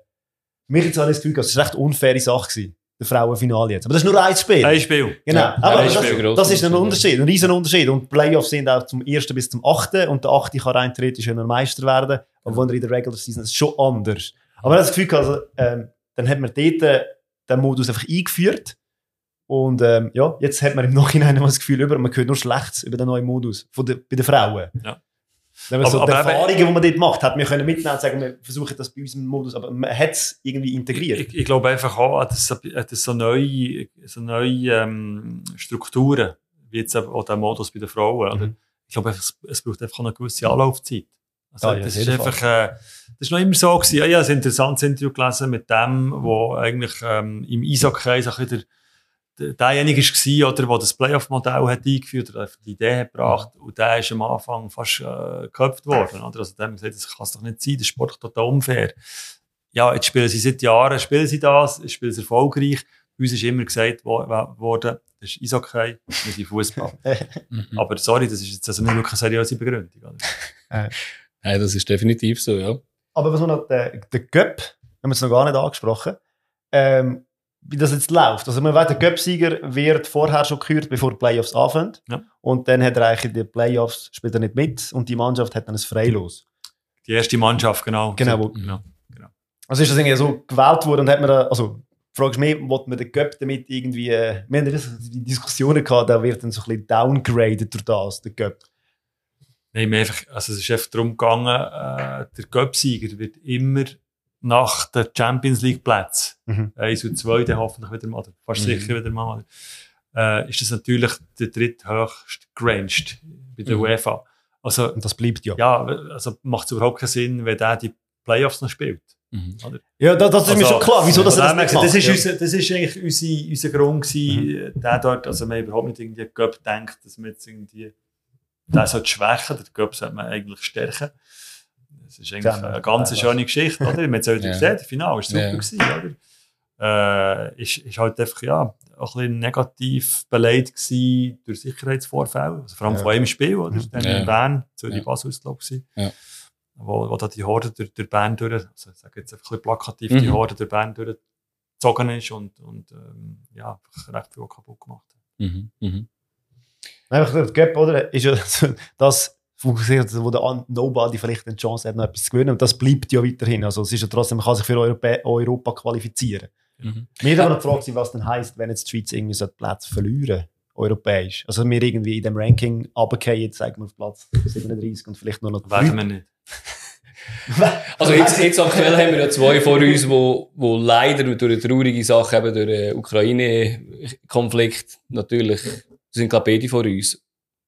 [0.67, 3.07] mich jetzt habe ich das Gefühl gehabt, es ist eine recht unfaire Sache gewesen der
[3.07, 3.85] Frauenfinale jetzt.
[3.85, 4.65] Aber das ist nur ein Spiel.
[4.65, 5.17] Ein Spiel.
[5.25, 5.39] Genau.
[5.39, 7.87] Ja, aber das, Spiel, das, ist ein Unterschied, ein riesen Unterschied.
[7.87, 11.27] Und Playoffs sind auch zum ersten bis zum achten und der achte kann rein theoretisch
[11.27, 14.33] noch Meister werden, obwohl er in der Regular Season ist schon anders.
[14.61, 17.05] Aber das Gefühl, also, ähm, dann hat man dort äh,
[17.49, 18.75] den Modus einfach eingeführt.
[19.47, 22.83] Und ähm, ja, jetzt hat man im Nachhinein das Gefühl, über, man hört nur Schlechtes
[22.83, 24.69] über den neuen Modus von der, bei den Frauen.
[24.83, 25.01] Ja.
[25.69, 28.21] Wenn man so die Erfahrungen, die man dort macht, hat man können mitnehmen und sagen,
[28.21, 31.19] wir versuchen das bei unserem Modus, aber man hat es irgendwie integriert.
[31.19, 36.33] Ich, ich, glaube einfach auch, dass das so neue, so neue ähm, Strukturen,
[36.69, 38.39] wie jetzt auch der Modus bei den Frauen.
[38.39, 38.55] Mhm.
[38.87, 41.05] Ich glaube, es, es braucht einfach eine gewisse Anlaufzeit.
[41.51, 43.97] Also, ah, ja, das ist einfach, äh, das ist noch immer so gewesen.
[43.97, 47.93] Ja, ich habe ein interessantes Interview gelesen mit dem, wo eigentlich ähm, im so ein
[47.93, 48.63] bisschen
[49.39, 53.49] derjenige war, oder, der das Playoff-Modell hat eingeführt oder die Idee hat gebracht.
[53.55, 56.21] Und der ist am Anfang fast äh, geköpft worden.
[56.21, 56.39] Oder?
[56.39, 58.93] Also, der hat gesagt, das kann es doch nicht sein, das ist Sport total unfair.
[59.71, 62.83] Ja, jetzt spielen sie seit Jahren, spielen sie das, spielen sie erfolgreich.
[63.17, 66.93] Bei uns ist immer gesagt worden, das ist Eishockey, wir sind Fußball.
[67.49, 67.79] Mhm.
[67.79, 70.01] Aber sorry, das ist jetzt also nicht wirklich eine seriöse Begründung.
[70.03, 70.15] Oder?
[70.69, 72.77] Nein, das ist definitiv so, ja.
[73.13, 74.61] Aber was man noch, der, der Göpp,
[75.01, 76.15] haben wir es noch gar nicht angesprochen,
[76.71, 77.25] ähm,
[77.61, 78.47] wie das jetzt läuft.
[78.47, 81.97] Also man weiß, der Cup-Sieger wird vorher schon gekürt, bevor die Playoffs anfangen.
[82.09, 82.21] Ja.
[82.41, 85.67] Und dann hat er eigentlich den Playoffs spielt er nicht mit und die Mannschaft hat
[85.67, 86.47] dann ein Freilos.
[87.05, 88.13] Die erste Mannschaft, genau.
[88.15, 88.39] Genau.
[88.39, 88.79] Wo, genau.
[89.13, 89.27] genau.
[89.67, 91.81] Also ist das irgendwie so gewählt worden und hat man da, also
[92.13, 95.83] fragst du mich, wollte man den Cup damit irgendwie, äh, wir haben das, die Diskussionen
[95.83, 98.59] gehabt, da wird dann so ein bisschen downgraded durch das, der Cup.
[99.73, 103.85] Nein, einfach, also es ist einfach darum gegangen, äh, der Cup-Sieger wird immer
[104.41, 106.73] nach den Champions League Plätzen, mhm.
[106.75, 108.65] eins und zwei, dann hoffentlich wieder mal, fast mhm.
[108.65, 109.45] sicher wieder mal,
[110.15, 113.19] äh, ist das natürlich der dritthöchst geranged
[113.57, 113.81] bei der mhm.
[113.81, 114.23] UEFA.
[114.61, 115.55] Also, und das bleibt ja.
[115.57, 119.01] Ja, also macht es überhaupt keinen Sinn, wenn der die Playoffs noch spielt.
[119.31, 119.57] Mhm.
[119.99, 122.13] Ja, das, das ist also, mir schon klar, wieso das, das, das, das ist ja.
[122.13, 124.81] unser, das ist eigentlich unser, unser Grund gewesen, mhm.
[124.81, 127.93] der dort, also man überhaupt nicht irgendwie Göpp denkt, dass man jetzt irgendwie,
[128.67, 131.11] der sollte schwächen, der Göpp sollte man eigentlich stärken.
[132.05, 133.97] Das ist eigentlich ja, eine ganz schöne Geschichte, oder?
[133.97, 136.15] Wir haben es ja gesehen, das Finale war super, gewesen, oder?
[136.81, 142.87] Äh, ist, ist halt einfach, ja, ein bisschen negativ beleidigt gewesen durch Sicherheitsvorfälle, also vor
[142.87, 143.75] allem von einem Spiel, oder?
[143.75, 143.91] Mhm.
[143.91, 145.03] Dann in Bern, Zürich ja.
[145.03, 146.11] Basel glaube ich, ja.
[146.75, 149.49] wo, wo da die Horde durch, durch Bern durch, also ich sage jetzt einfach ein
[149.49, 150.19] bisschen plakativ, mhm.
[150.19, 153.79] die Horde durch Bern durchgezogen ist und, und ähm, ja,
[154.09, 155.21] recht viel kaputt gemacht hat.
[155.37, 155.71] Mhm.
[155.79, 156.07] Mhm.
[157.09, 158.13] Einfach der Gap, oder?
[158.13, 158.37] Ist ja
[158.97, 162.51] das fokussiert, wo der Nobody vielleicht eine Chance hat, noch etwas zu gewinnen.
[162.51, 163.65] Und das bleibt ja weiterhin.
[163.65, 166.47] Also es ist ja trotzdem, man kann sich für Europa, Europa qualifizieren.
[166.77, 167.07] Mhm.
[167.21, 170.45] Mir dann noch gefragt, was denn heisst, wenn jetzt die Schweiz irgendwie so Plätze verlieren,
[170.75, 171.43] europäisch.
[171.45, 175.51] Also wir irgendwie in dem Ranking runtergehen, sagen wir auf Platz 37 und vielleicht nur
[175.51, 176.25] noch Werden wir nicht.
[177.99, 181.59] also jetzt, jetzt aktuell haben wir ja zwei vor uns, wo, wo leider durch eine
[181.59, 185.59] traurige Sache, eben durch den Ukraine-Konflikt, natürlich,
[186.11, 187.21] sind glaube beide vor uns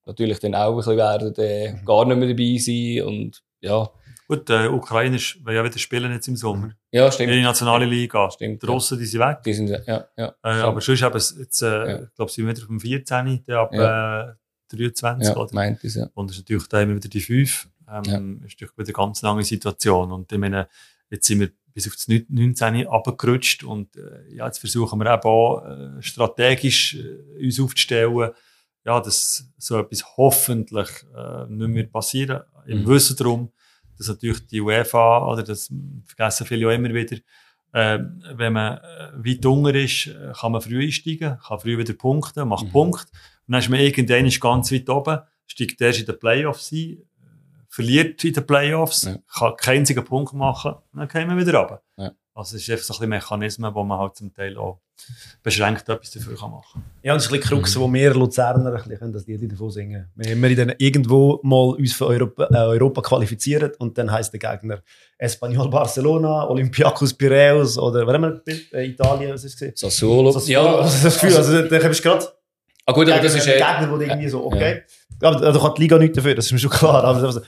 [0.06, 1.84] natürlich dann auch ein bisschen werden äh, mhm.
[1.84, 3.88] gar nicht mehr dabei sein und ja.
[4.28, 6.72] Gut, äh, Ukraine will ja wieder spielen jetzt im Sommer.
[6.90, 7.30] Ja, stimmt.
[7.30, 8.30] In die nationale Liga.
[8.30, 8.62] Stimmt.
[8.62, 9.42] Die Russen, die sind weg.
[9.44, 10.34] Die sind, ja, ja.
[10.42, 12.02] Äh, aber sonst eben, jetzt, äh, ja.
[12.04, 13.44] ich glaube, sind wieder auf dem 14.
[13.44, 14.30] Der ab ja.
[14.30, 14.34] äh,
[14.68, 15.54] 23, Ja, oder?
[15.54, 16.08] meint es, ja.
[16.14, 17.68] Und es ist natürlich da immer wieder die 5.
[17.88, 18.46] Ähm, Ja.
[18.46, 20.12] ist natürlich wieder eine ganz lange Situation.
[20.12, 20.68] Und ich meine,
[21.10, 25.22] jetzt sind wir bis auf das 19 abgerutscht und äh, ja, jetzt versuchen wir eben
[25.22, 28.30] auch äh, strategisch äh, uns aufzustellen,
[28.84, 32.42] ja, dass so etwas hoffentlich äh, nicht mehr passieren.
[32.66, 32.88] Im Mhm.
[32.88, 33.52] Wissen darum,
[33.98, 35.72] dass natürlich die UEFA, oder das
[36.06, 37.16] vergessen viele auch immer wieder,
[37.72, 37.98] äh,
[38.34, 42.48] wenn man äh, weit unten ist, äh, kann man früh einsteigen, kann früh wieder punkten,
[42.48, 42.72] macht Mhm.
[42.72, 43.06] Punkt.
[43.46, 47.02] Und dann ist man irgendwann ganz weit oben, steigt erst in den Playoffs ein,
[47.68, 49.16] verliert in den Playoffs, Ja.
[49.32, 51.82] kann keinen einzigen Punkt machen, dann kommen wir wieder runter.
[51.96, 52.12] Ja.
[52.34, 54.80] Also es ist einfach so ein bisschen Mechanismen, wo man halt zum Teil auch
[55.42, 58.70] beschränkt etwas dafür kann machen Ja, und das ist ein bisschen Krux, wo wir Luzerner
[58.70, 62.48] ein bisschen können das Lied davon singen Wir haben dann irgendwo mal uns für Europa,
[62.50, 64.78] äh, Europa qualifiziert und dann heisst der Gegner
[65.18, 68.72] Espanyol Barcelona, Olympiakos Piraeus oder was haben wir gespielt?
[68.72, 69.80] Äh, Italien, was ist es?
[69.80, 70.30] Sassuolo.
[70.46, 72.28] Ja, also das Gefühl, also da kommst du gerade
[72.84, 74.82] Ah, gut, aber das gegen ist, äh, Gegner, der irgendwie so, okay.
[75.22, 77.04] Aber da kann die Liga nichts dafür, das ist mir schon klar.
[77.04, 77.40] Aber also,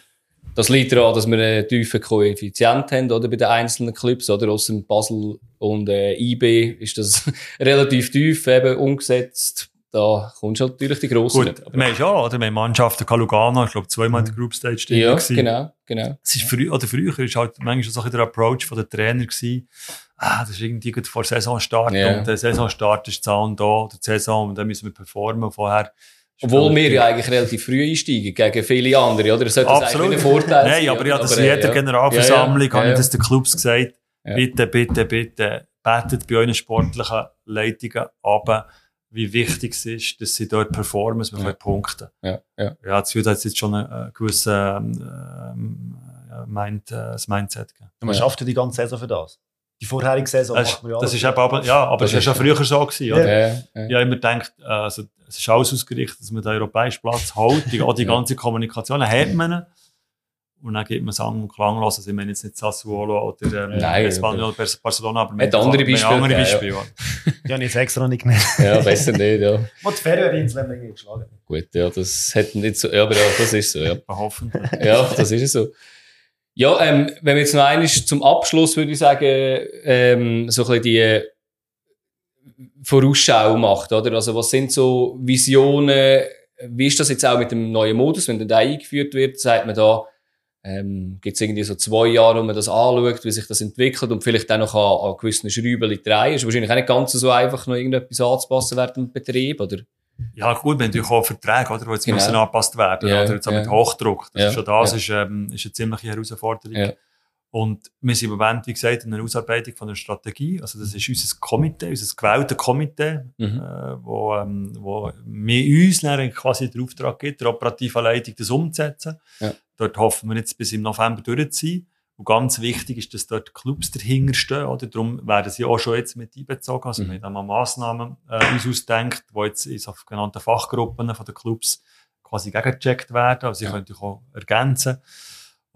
[0.55, 4.49] Das liegt daran, dass wir einen tiefen Koeffizient haben, oder, bei den einzelnen Clubs, oder,
[4.51, 7.31] aus dem Basel und, äh, IB ist das
[7.61, 9.71] relativ tief, eben, umgesetzt.
[9.91, 12.39] Da kommst du natürlich die Grossen Gut, wir haben ja, oder?
[12.41, 15.37] Wir haben Mannschaften, Lugano, ich glaube zweimal in der Group Stage drin Ja, gewesen.
[15.37, 16.19] genau, genau.
[16.21, 19.25] Es ist früh, oder früher ist halt manchmal so ein der Approach von den Trainer
[19.25, 19.69] gewesen.
[20.17, 22.19] Ah, das ist irgendwie gut vor Saisonstart Ja.
[22.19, 25.53] und der Saisonstart ist Zahn da, oder die Saison, und dann müssen wir performen und
[25.53, 25.93] vorher.
[26.43, 29.45] Obwohl wir ja eigentlich relativ früh einsteigen, gegen viele andere, oder?
[29.45, 30.07] Das sollte Absolut.
[30.07, 31.73] eigentlich ein Vorteil Nein, aber ja, das in äh, jeder ja.
[31.73, 33.95] Generalversammlung Ja, ja, habe ja, ich das den Clubs gesagt.
[34.25, 34.35] Ja.
[34.35, 38.69] Bitte, bitte, bitte, betet bei euren sportlichen Leitungen ab,
[39.11, 41.45] wie wichtig es ist, dass sie dort performen, dass wir Ja.
[41.45, 42.09] können punkten.
[42.23, 42.77] Ja, ja.
[42.85, 45.99] Ja, das wird jetzt schon ein, gewisses ähm, ähm,
[46.33, 47.91] äh, Mind, äh, das Mindset geben.
[48.01, 48.21] man Ja.
[48.21, 49.39] schafft ja die ganze Saison für das.
[49.81, 52.21] Die vorherige Saison Das, macht man ja das ist eben aber, ja, aber Das das
[52.21, 53.49] ist ja ist- früher so gewesen, oder?
[53.49, 53.87] Ja, ja.
[53.89, 57.71] Ja, immer denkt, äh, also, es ist alles ausgerichtet, dass man den europäischen Platz hält.
[57.73, 58.09] Die, auch die Ja.
[58.15, 59.67] ganze Kommunikation hat man.
[60.63, 61.99] Und dann gibt man Sang und Klang los.
[61.99, 65.99] Also, ich meine jetzt nicht Sassuolo oder ähm, Nein, Espanyol Barcelona, aber Hat andere wir
[65.99, 67.37] haben andere Beispiele Beispiele.
[67.47, 68.43] Die habe ich jetzt extra nicht genannt.
[68.59, 69.53] ja, besser nicht, ja.
[69.83, 71.25] Und die Ferienins werden wir irgendwie geschlagen.
[71.45, 73.95] Gut, ja, das hat nicht so, ja, aber ja, das ist so, ja.
[73.95, 74.51] Wir hoffen.
[74.83, 75.69] Ja, das ist es so.
[76.57, 79.27] Ja, ähm, wenn wir jetzt noch einmal zum Abschluss, würde ich sagen,
[79.85, 81.25] ähm, so ein bisschen die äh,
[82.83, 84.13] Vorausschau macht, oder?
[84.13, 86.23] Also, was sind so Visionen?
[86.69, 89.41] Wie ist das jetzt auch mit dem neuen Modus, wenn der da eingeführt wird?
[89.41, 90.05] Sagt man da,
[90.63, 94.13] ähm, gibt es irgendwie so zwei Jahre, wo man das anschaut, wie sich das entwickelt
[94.13, 96.35] und vielleicht auch noch an, an gewissen Schrauben drehen?
[96.35, 99.79] Ist wahrscheinlich auch nicht ganz so einfach, noch irgendetwas anzupassen während dem Betrieb, oder?
[100.35, 102.17] Ja, gut, wir haben natürlich auch Verträge, oder, die jetzt Genau.
[102.17, 103.59] müssen angepasst werden Ja, oder jetzt auch ja.
[103.61, 104.31] mit Hochdruck.
[104.33, 106.93] Das Ja, ist schon das, ist, ähm, ist eine ziemliche Herausforderung.
[107.51, 110.61] Und wir sind im Moment, wie gesagt, in der Ausarbeitung von einer Strategie.
[110.61, 113.61] Also, das ist unser Komitee, unser gewähltes Komitee, Mhm.
[113.61, 118.51] äh, wo, ähm, wo mir uns dann quasi den Auftrag gibt, der operativen Leitung das
[118.51, 119.21] umzusetzen.
[119.77, 121.87] Dort hoffen wir jetzt bis im November durch zu sein.
[122.17, 124.87] Und ganz wichtig ist, dass dort Clubs dahinter stehen, oder?
[124.87, 126.87] Darum werden sie auch schon jetzt mit einbezogen.
[126.87, 127.11] Also, Mhm.
[127.13, 131.83] wir haben mal Massnahmen, äh, uns ausdenkt, die jetzt in sogenannten Fachgruppen von den Clubs
[132.23, 133.47] quasi gegengecheckt werden.
[133.49, 133.71] Also, sie Ja.
[133.73, 134.99] können natürlich auch ergänzen.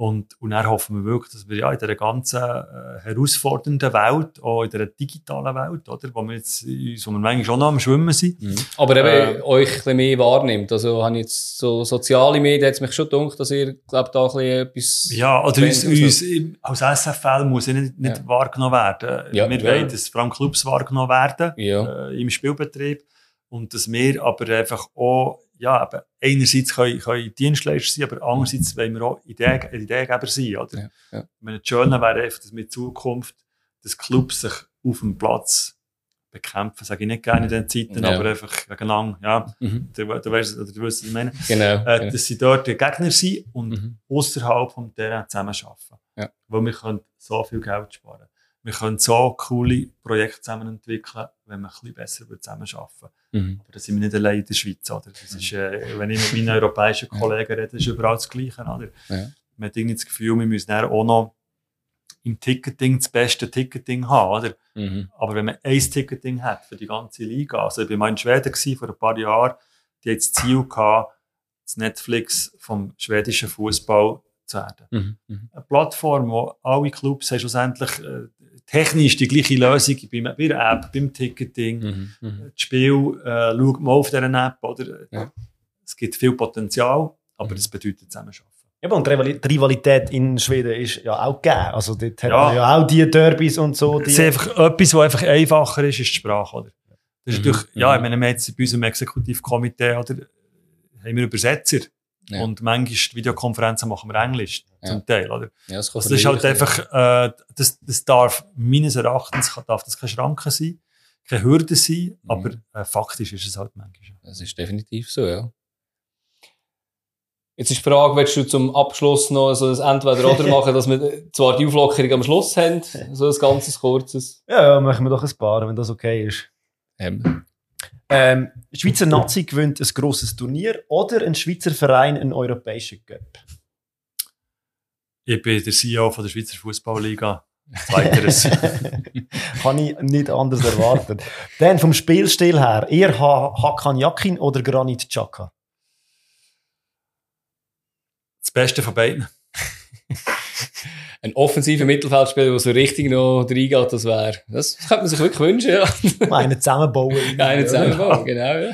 [0.00, 4.40] Und, und dann hoffen wir wirklich, dass wir ja in dieser ganzen äh, herausfordernden Welt,
[4.40, 7.80] auch in dieser digitalen Welt, oder, wo wir jetzt, wo wir manchmal schon noch am
[7.80, 8.54] Schwimmen sind, Mhm.
[8.76, 10.70] Aber eben Äh, euch ein bisschen mehr wahrnimmt.
[10.70, 14.20] Also habe ich jetzt so soziale Medien, hat mich schon gedacht, dass ihr, glaub da
[14.22, 15.10] ein bisschen etwas...
[15.16, 18.26] Ja, oder uns, Wenn- uns im- als SFL muss ja nicht, nicht Ja.
[18.28, 19.34] wahrgenommen werden.
[19.34, 19.64] Ja, wir ja.
[19.64, 22.08] wollen, dass vor allem Clubs wahrgenommen werden Ja.
[22.10, 23.02] äh, im Spielbetrieb
[23.48, 28.76] und dass wir aber einfach auch ja, eben, einerseits können, können Dienstleister sein, aber andererseits
[28.76, 30.56] wollen wir auch Idee, Ideengeber sein.
[30.56, 30.78] Oder?
[30.78, 31.20] Ja, ja.
[31.20, 33.34] Ich meine, das Schöne wäre einfach, dass in Zukunft
[33.82, 34.52] dass Clubs sich
[34.84, 35.76] auf dem Platz
[36.30, 38.16] bekämpfen, sage ich nicht gerne in diesen Zeiten, Ja.
[38.18, 39.88] aber einfach gegeneinander, ja, Mhm.
[39.94, 41.84] du, du weißt, oder du weißt, was ich meine, Genau.
[41.86, 42.12] äh, genau.
[42.12, 43.98] dass sie dort die Gegner sind und Mhm.
[44.10, 45.96] außerhalb vom Terrain zusammenarbeiten.
[46.16, 46.28] Ja.
[46.48, 48.28] Weil wir können so viel Geld sparen.
[48.62, 53.14] Wir können so coole Projekte zusammen entwickeln, wenn wir ein bisschen besser zusammenarbeiten.
[53.32, 53.60] Mhm.
[53.62, 54.90] Aber da sind wir nicht allein in der Schweiz.
[54.90, 55.10] Oder?
[55.10, 57.08] Das ist, äh, wenn ich mit meinen europäischen.
[57.08, 58.62] Kollegen rede, ist überall das Gleiche.
[58.62, 58.88] Oder?
[59.08, 59.30] Ja.
[59.56, 61.34] Man hat irgendwie das Gefühl, wir müssen auch noch
[62.24, 64.30] im Ticketing das beste Ticketing haben.
[64.30, 64.56] Oder?
[64.74, 65.10] Mhm.
[65.16, 68.16] Aber wenn man ein Ticketing hat für die ganze Liga, also ich war mal in
[68.16, 69.54] Schweden gewesen, vor ein paar Jahren,
[70.04, 71.14] die hat das Ziel gehabt,
[71.64, 74.86] das Netflix vom schwedischen Fußball zu werden.
[74.90, 75.18] Mhm.
[75.26, 75.50] Mhm.
[75.52, 78.28] Eine Plattform, wo alle Clubs schlussendlich äh,
[78.66, 82.10] technisch die gleiche Lösung beim, bei der App, beim Ticketing, Mhm.
[82.20, 82.40] Mhm.
[82.52, 84.56] das Spiel äh, schaut man auf dieser App.
[84.62, 85.06] Oder?
[85.10, 85.32] Ja.
[85.84, 87.54] Es gibt viel Potenzial, aber Mhm.
[87.56, 88.44] das bedeutet Zusammenarbeiten.
[88.80, 91.60] Eben, und die Rivali- die Rivalität in Schweden ist ja auch gegeben.
[91.72, 92.36] Also dort hat Ja.
[92.44, 93.98] man ja auch die Derbys und so.
[94.00, 96.56] Es Die, ist einfach etwas, was einfach einfacher ist, ist die Sprache.
[96.56, 96.70] Oder?
[97.24, 97.50] Das ist Mhm.
[97.50, 98.02] natürlich, ja, ich Mhm.
[98.04, 100.14] meine, wir haben jetzt bei unserem Exekutivkomitee oder,
[101.04, 101.78] haben wir Übersetzer.
[102.30, 102.42] Ja.
[102.42, 104.67] Und manchmal die Videokonferenzen machen wir Englisch, Ja.
[104.84, 105.50] Zum Teil, oder?
[105.68, 109.98] Ja, das, Also das ist halt einfach, äh, das, das darf meines Erachtens darf das
[109.98, 110.80] keine Schranke sein,
[111.28, 112.30] keine Hürde sein, Mhm.
[112.30, 114.18] aber äh, faktisch ist es halt manchmal.
[114.22, 115.50] Das ist definitiv so, ja.
[117.56, 121.30] Jetzt ist die Frage, willst du zum Abschluss noch so ein Entweder-Oder machen, dass wir
[121.32, 124.44] zwar die Auflockerung am Schluss haben, so ein ganzes kurzes.
[124.48, 126.48] Ja, ja, machen wir doch ein paar, wenn das okay ist.
[127.00, 127.44] Ähm,
[128.10, 133.38] Ähm, Schweizer Nazi gewinnt ein grosses Turnier oder ein Schweizer Verein einen europäischen Cup.
[135.30, 137.44] Ich bin der CEO von der Schweizer Fußballliga.
[137.86, 138.44] Zweiteres.
[139.62, 141.18] Kann ich nicht anders erwarten.
[141.58, 145.52] Dann vom Spielstil her, eher Ha- Hakan Yakin oder Granit Xhaka?
[148.40, 149.28] das Beste von beiden.
[151.20, 155.40] ein offensiver Mittelfeldspieler, der so richtig noch reingeht, das wäre, das könnte man sich wirklich
[155.40, 155.84] wünschen, ja.
[156.34, 157.38] Einen zusammenbauen.
[157.38, 158.70] Einen zusammenbauen, genau, ja.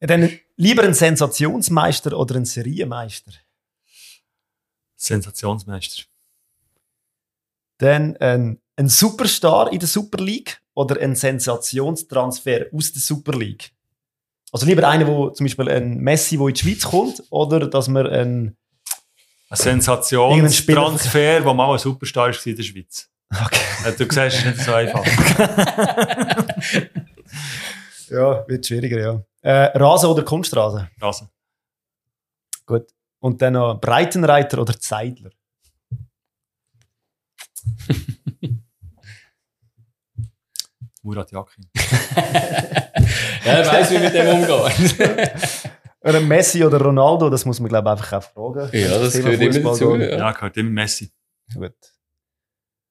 [0.00, 3.32] Ja, Dann lieber ein Sensationsmeister oder ein Serienmeister?
[5.04, 6.04] Sensationsmeister.
[7.78, 13.72] Dann ein, ein Superstar in der Super League oder ein Sensationstransfer aus der Super League?
[14.52, 17.88] Also lieber einer, wo zum Beispiel ein Messi, der in die Schweiz kommt, oder dass
[17.88, 18.56] man ein
[19.50, 23.10] Ein Sensationstransfer, der mal ein Superstar war in der Schweiz.
[23.30, 23.60] okay.
[23.84, 25.04] Äh, Du siehst, es ist nicht so einfach.
[28.10, 29.22] ja wird schwieriger, ja.
[29.42, 30.88] Äh, Rasen oder Kunstrasen?
[31.00, 31.28] Rasen.
[32.64, 32.93] Gut.
[33.24, 35.30] Und dann noch Breitenreiter oder Zeidler?
[41.02, 41.64] Murat Yakin.
[43.46, 44.72] Ja, er weiss, wie mit dem umgehen.
[46.00, 48.70] Oder Messi oder Ronaldo, das muss man glaube ich einfach auch fragen.
[48.72, 50.12] Ja, das Thema gehört immer Fußball dazu.
[50.12, 50.18] Ja.
[50.18, 51.12] Ja, gehört immer Messi.
[51.52, 51.74] Gut.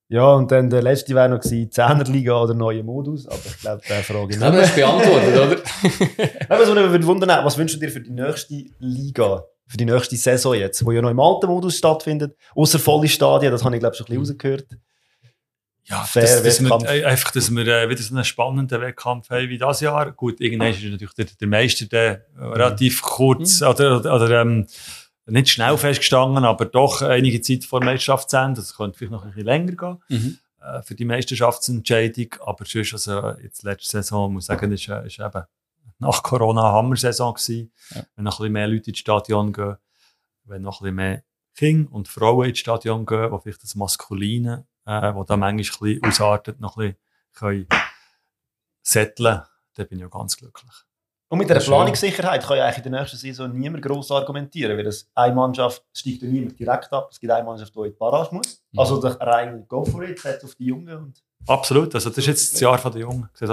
[0.10, 4.04] Ja, und dann der letzte wäre noch Zehnerliga oder neue Modus, aber ich glaube, der
[4.04, 4.42] Frage nicht.
[4.42, 5.58] Das ist beantwortet, oder?
[6.50, 9.44] Aber so würde wundern, was wünschst du dir für die nächste Liga?
[9.68, 13.52] Für die nächste Saison jetzt, wo ja noch im alten Modus stattfindet, außer volle Stadien,
[13.52, 14.68] das habe ich glaube ich schon ein bisschen rausgehört.
[15.86, 19.30] Ja, Fair dass, dass wir, äh, einfach, dass wir äh, wieder so einen spannenden Wettkampf
[19.30, 20.12] haben wie das Jahr.
[20.14, 24.68] Gut, irgendwann ist natürlich der, der Meister der, äh, relativ kurz oder, oder, oder ähm,
[25.26, 28.62] nicht schnell festgestanden, aber doch einige Zeit vor Meisterschaftsende.
[28.62, 30.38] Das könnte vielleicht noch ein bisschen länger gehen Mhm.
[30.62, 32.28] äh, für die Meisterschaftsentscheidung.
[32.46, 35.44] Aber sonst, also jetzt letzte Saison, muss ich sagen, ist, äh, ist eben
[36.04, 37.72] nach Corona Hammer-Saison gewesen.
[37.90, 38.04] Ja.
[38.16, 39.78] Wenn noch ein bisschen mehr Leute ins Stadion gehen,
[40.46, 41.24] wenn noch ein bisschen mehr
[41.56, 46.00] Kinder und Frauen ins Stadion gehen, wo vielleicht das Maskuline, äh, wo da manchmal ein
[46.00, 46.98] bisschen ausartet, noch ein bisschen
[47.34, 47.68] können
[48.82, 49.42] setteln,
[49.76, 50.74] dann bin ich auch ganz glücklich.
[51.30, 54.84] Und mit der Planungssicherheit kann ja eigentlich in der nächsten Saison niemand gross argumentieren, weil
[54.84, 57.98] das eine Mannschaft steigt ja niemand direkt ab, es gibt eine Mannschaft, die in die
[57.98, 58.64] Barrage muss.
[58.72, 58.80] Mhm.
[58.80, 62.28] Also der rein go for it, setzt auf die Jungen und Absolut, also das ist
[62.28, 63.30] jetzt das Jahr der Jungen.
[63.34, 63.48] Sehe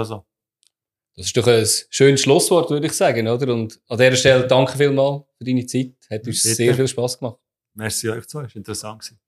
[1.15, 3.53] das ist doch ein schönes Schlusswort, würde ich sagen, oder?
[3.53, 5.93] Und an dieser Stelle danke vielmals für deine Zeit.
[6.09, 7.37] Hat uns sehr viel Spass gemacht.
[7.73, 9.01] Merci euch zwei, es war interessant.
[9.01, 9.19] Gewesen.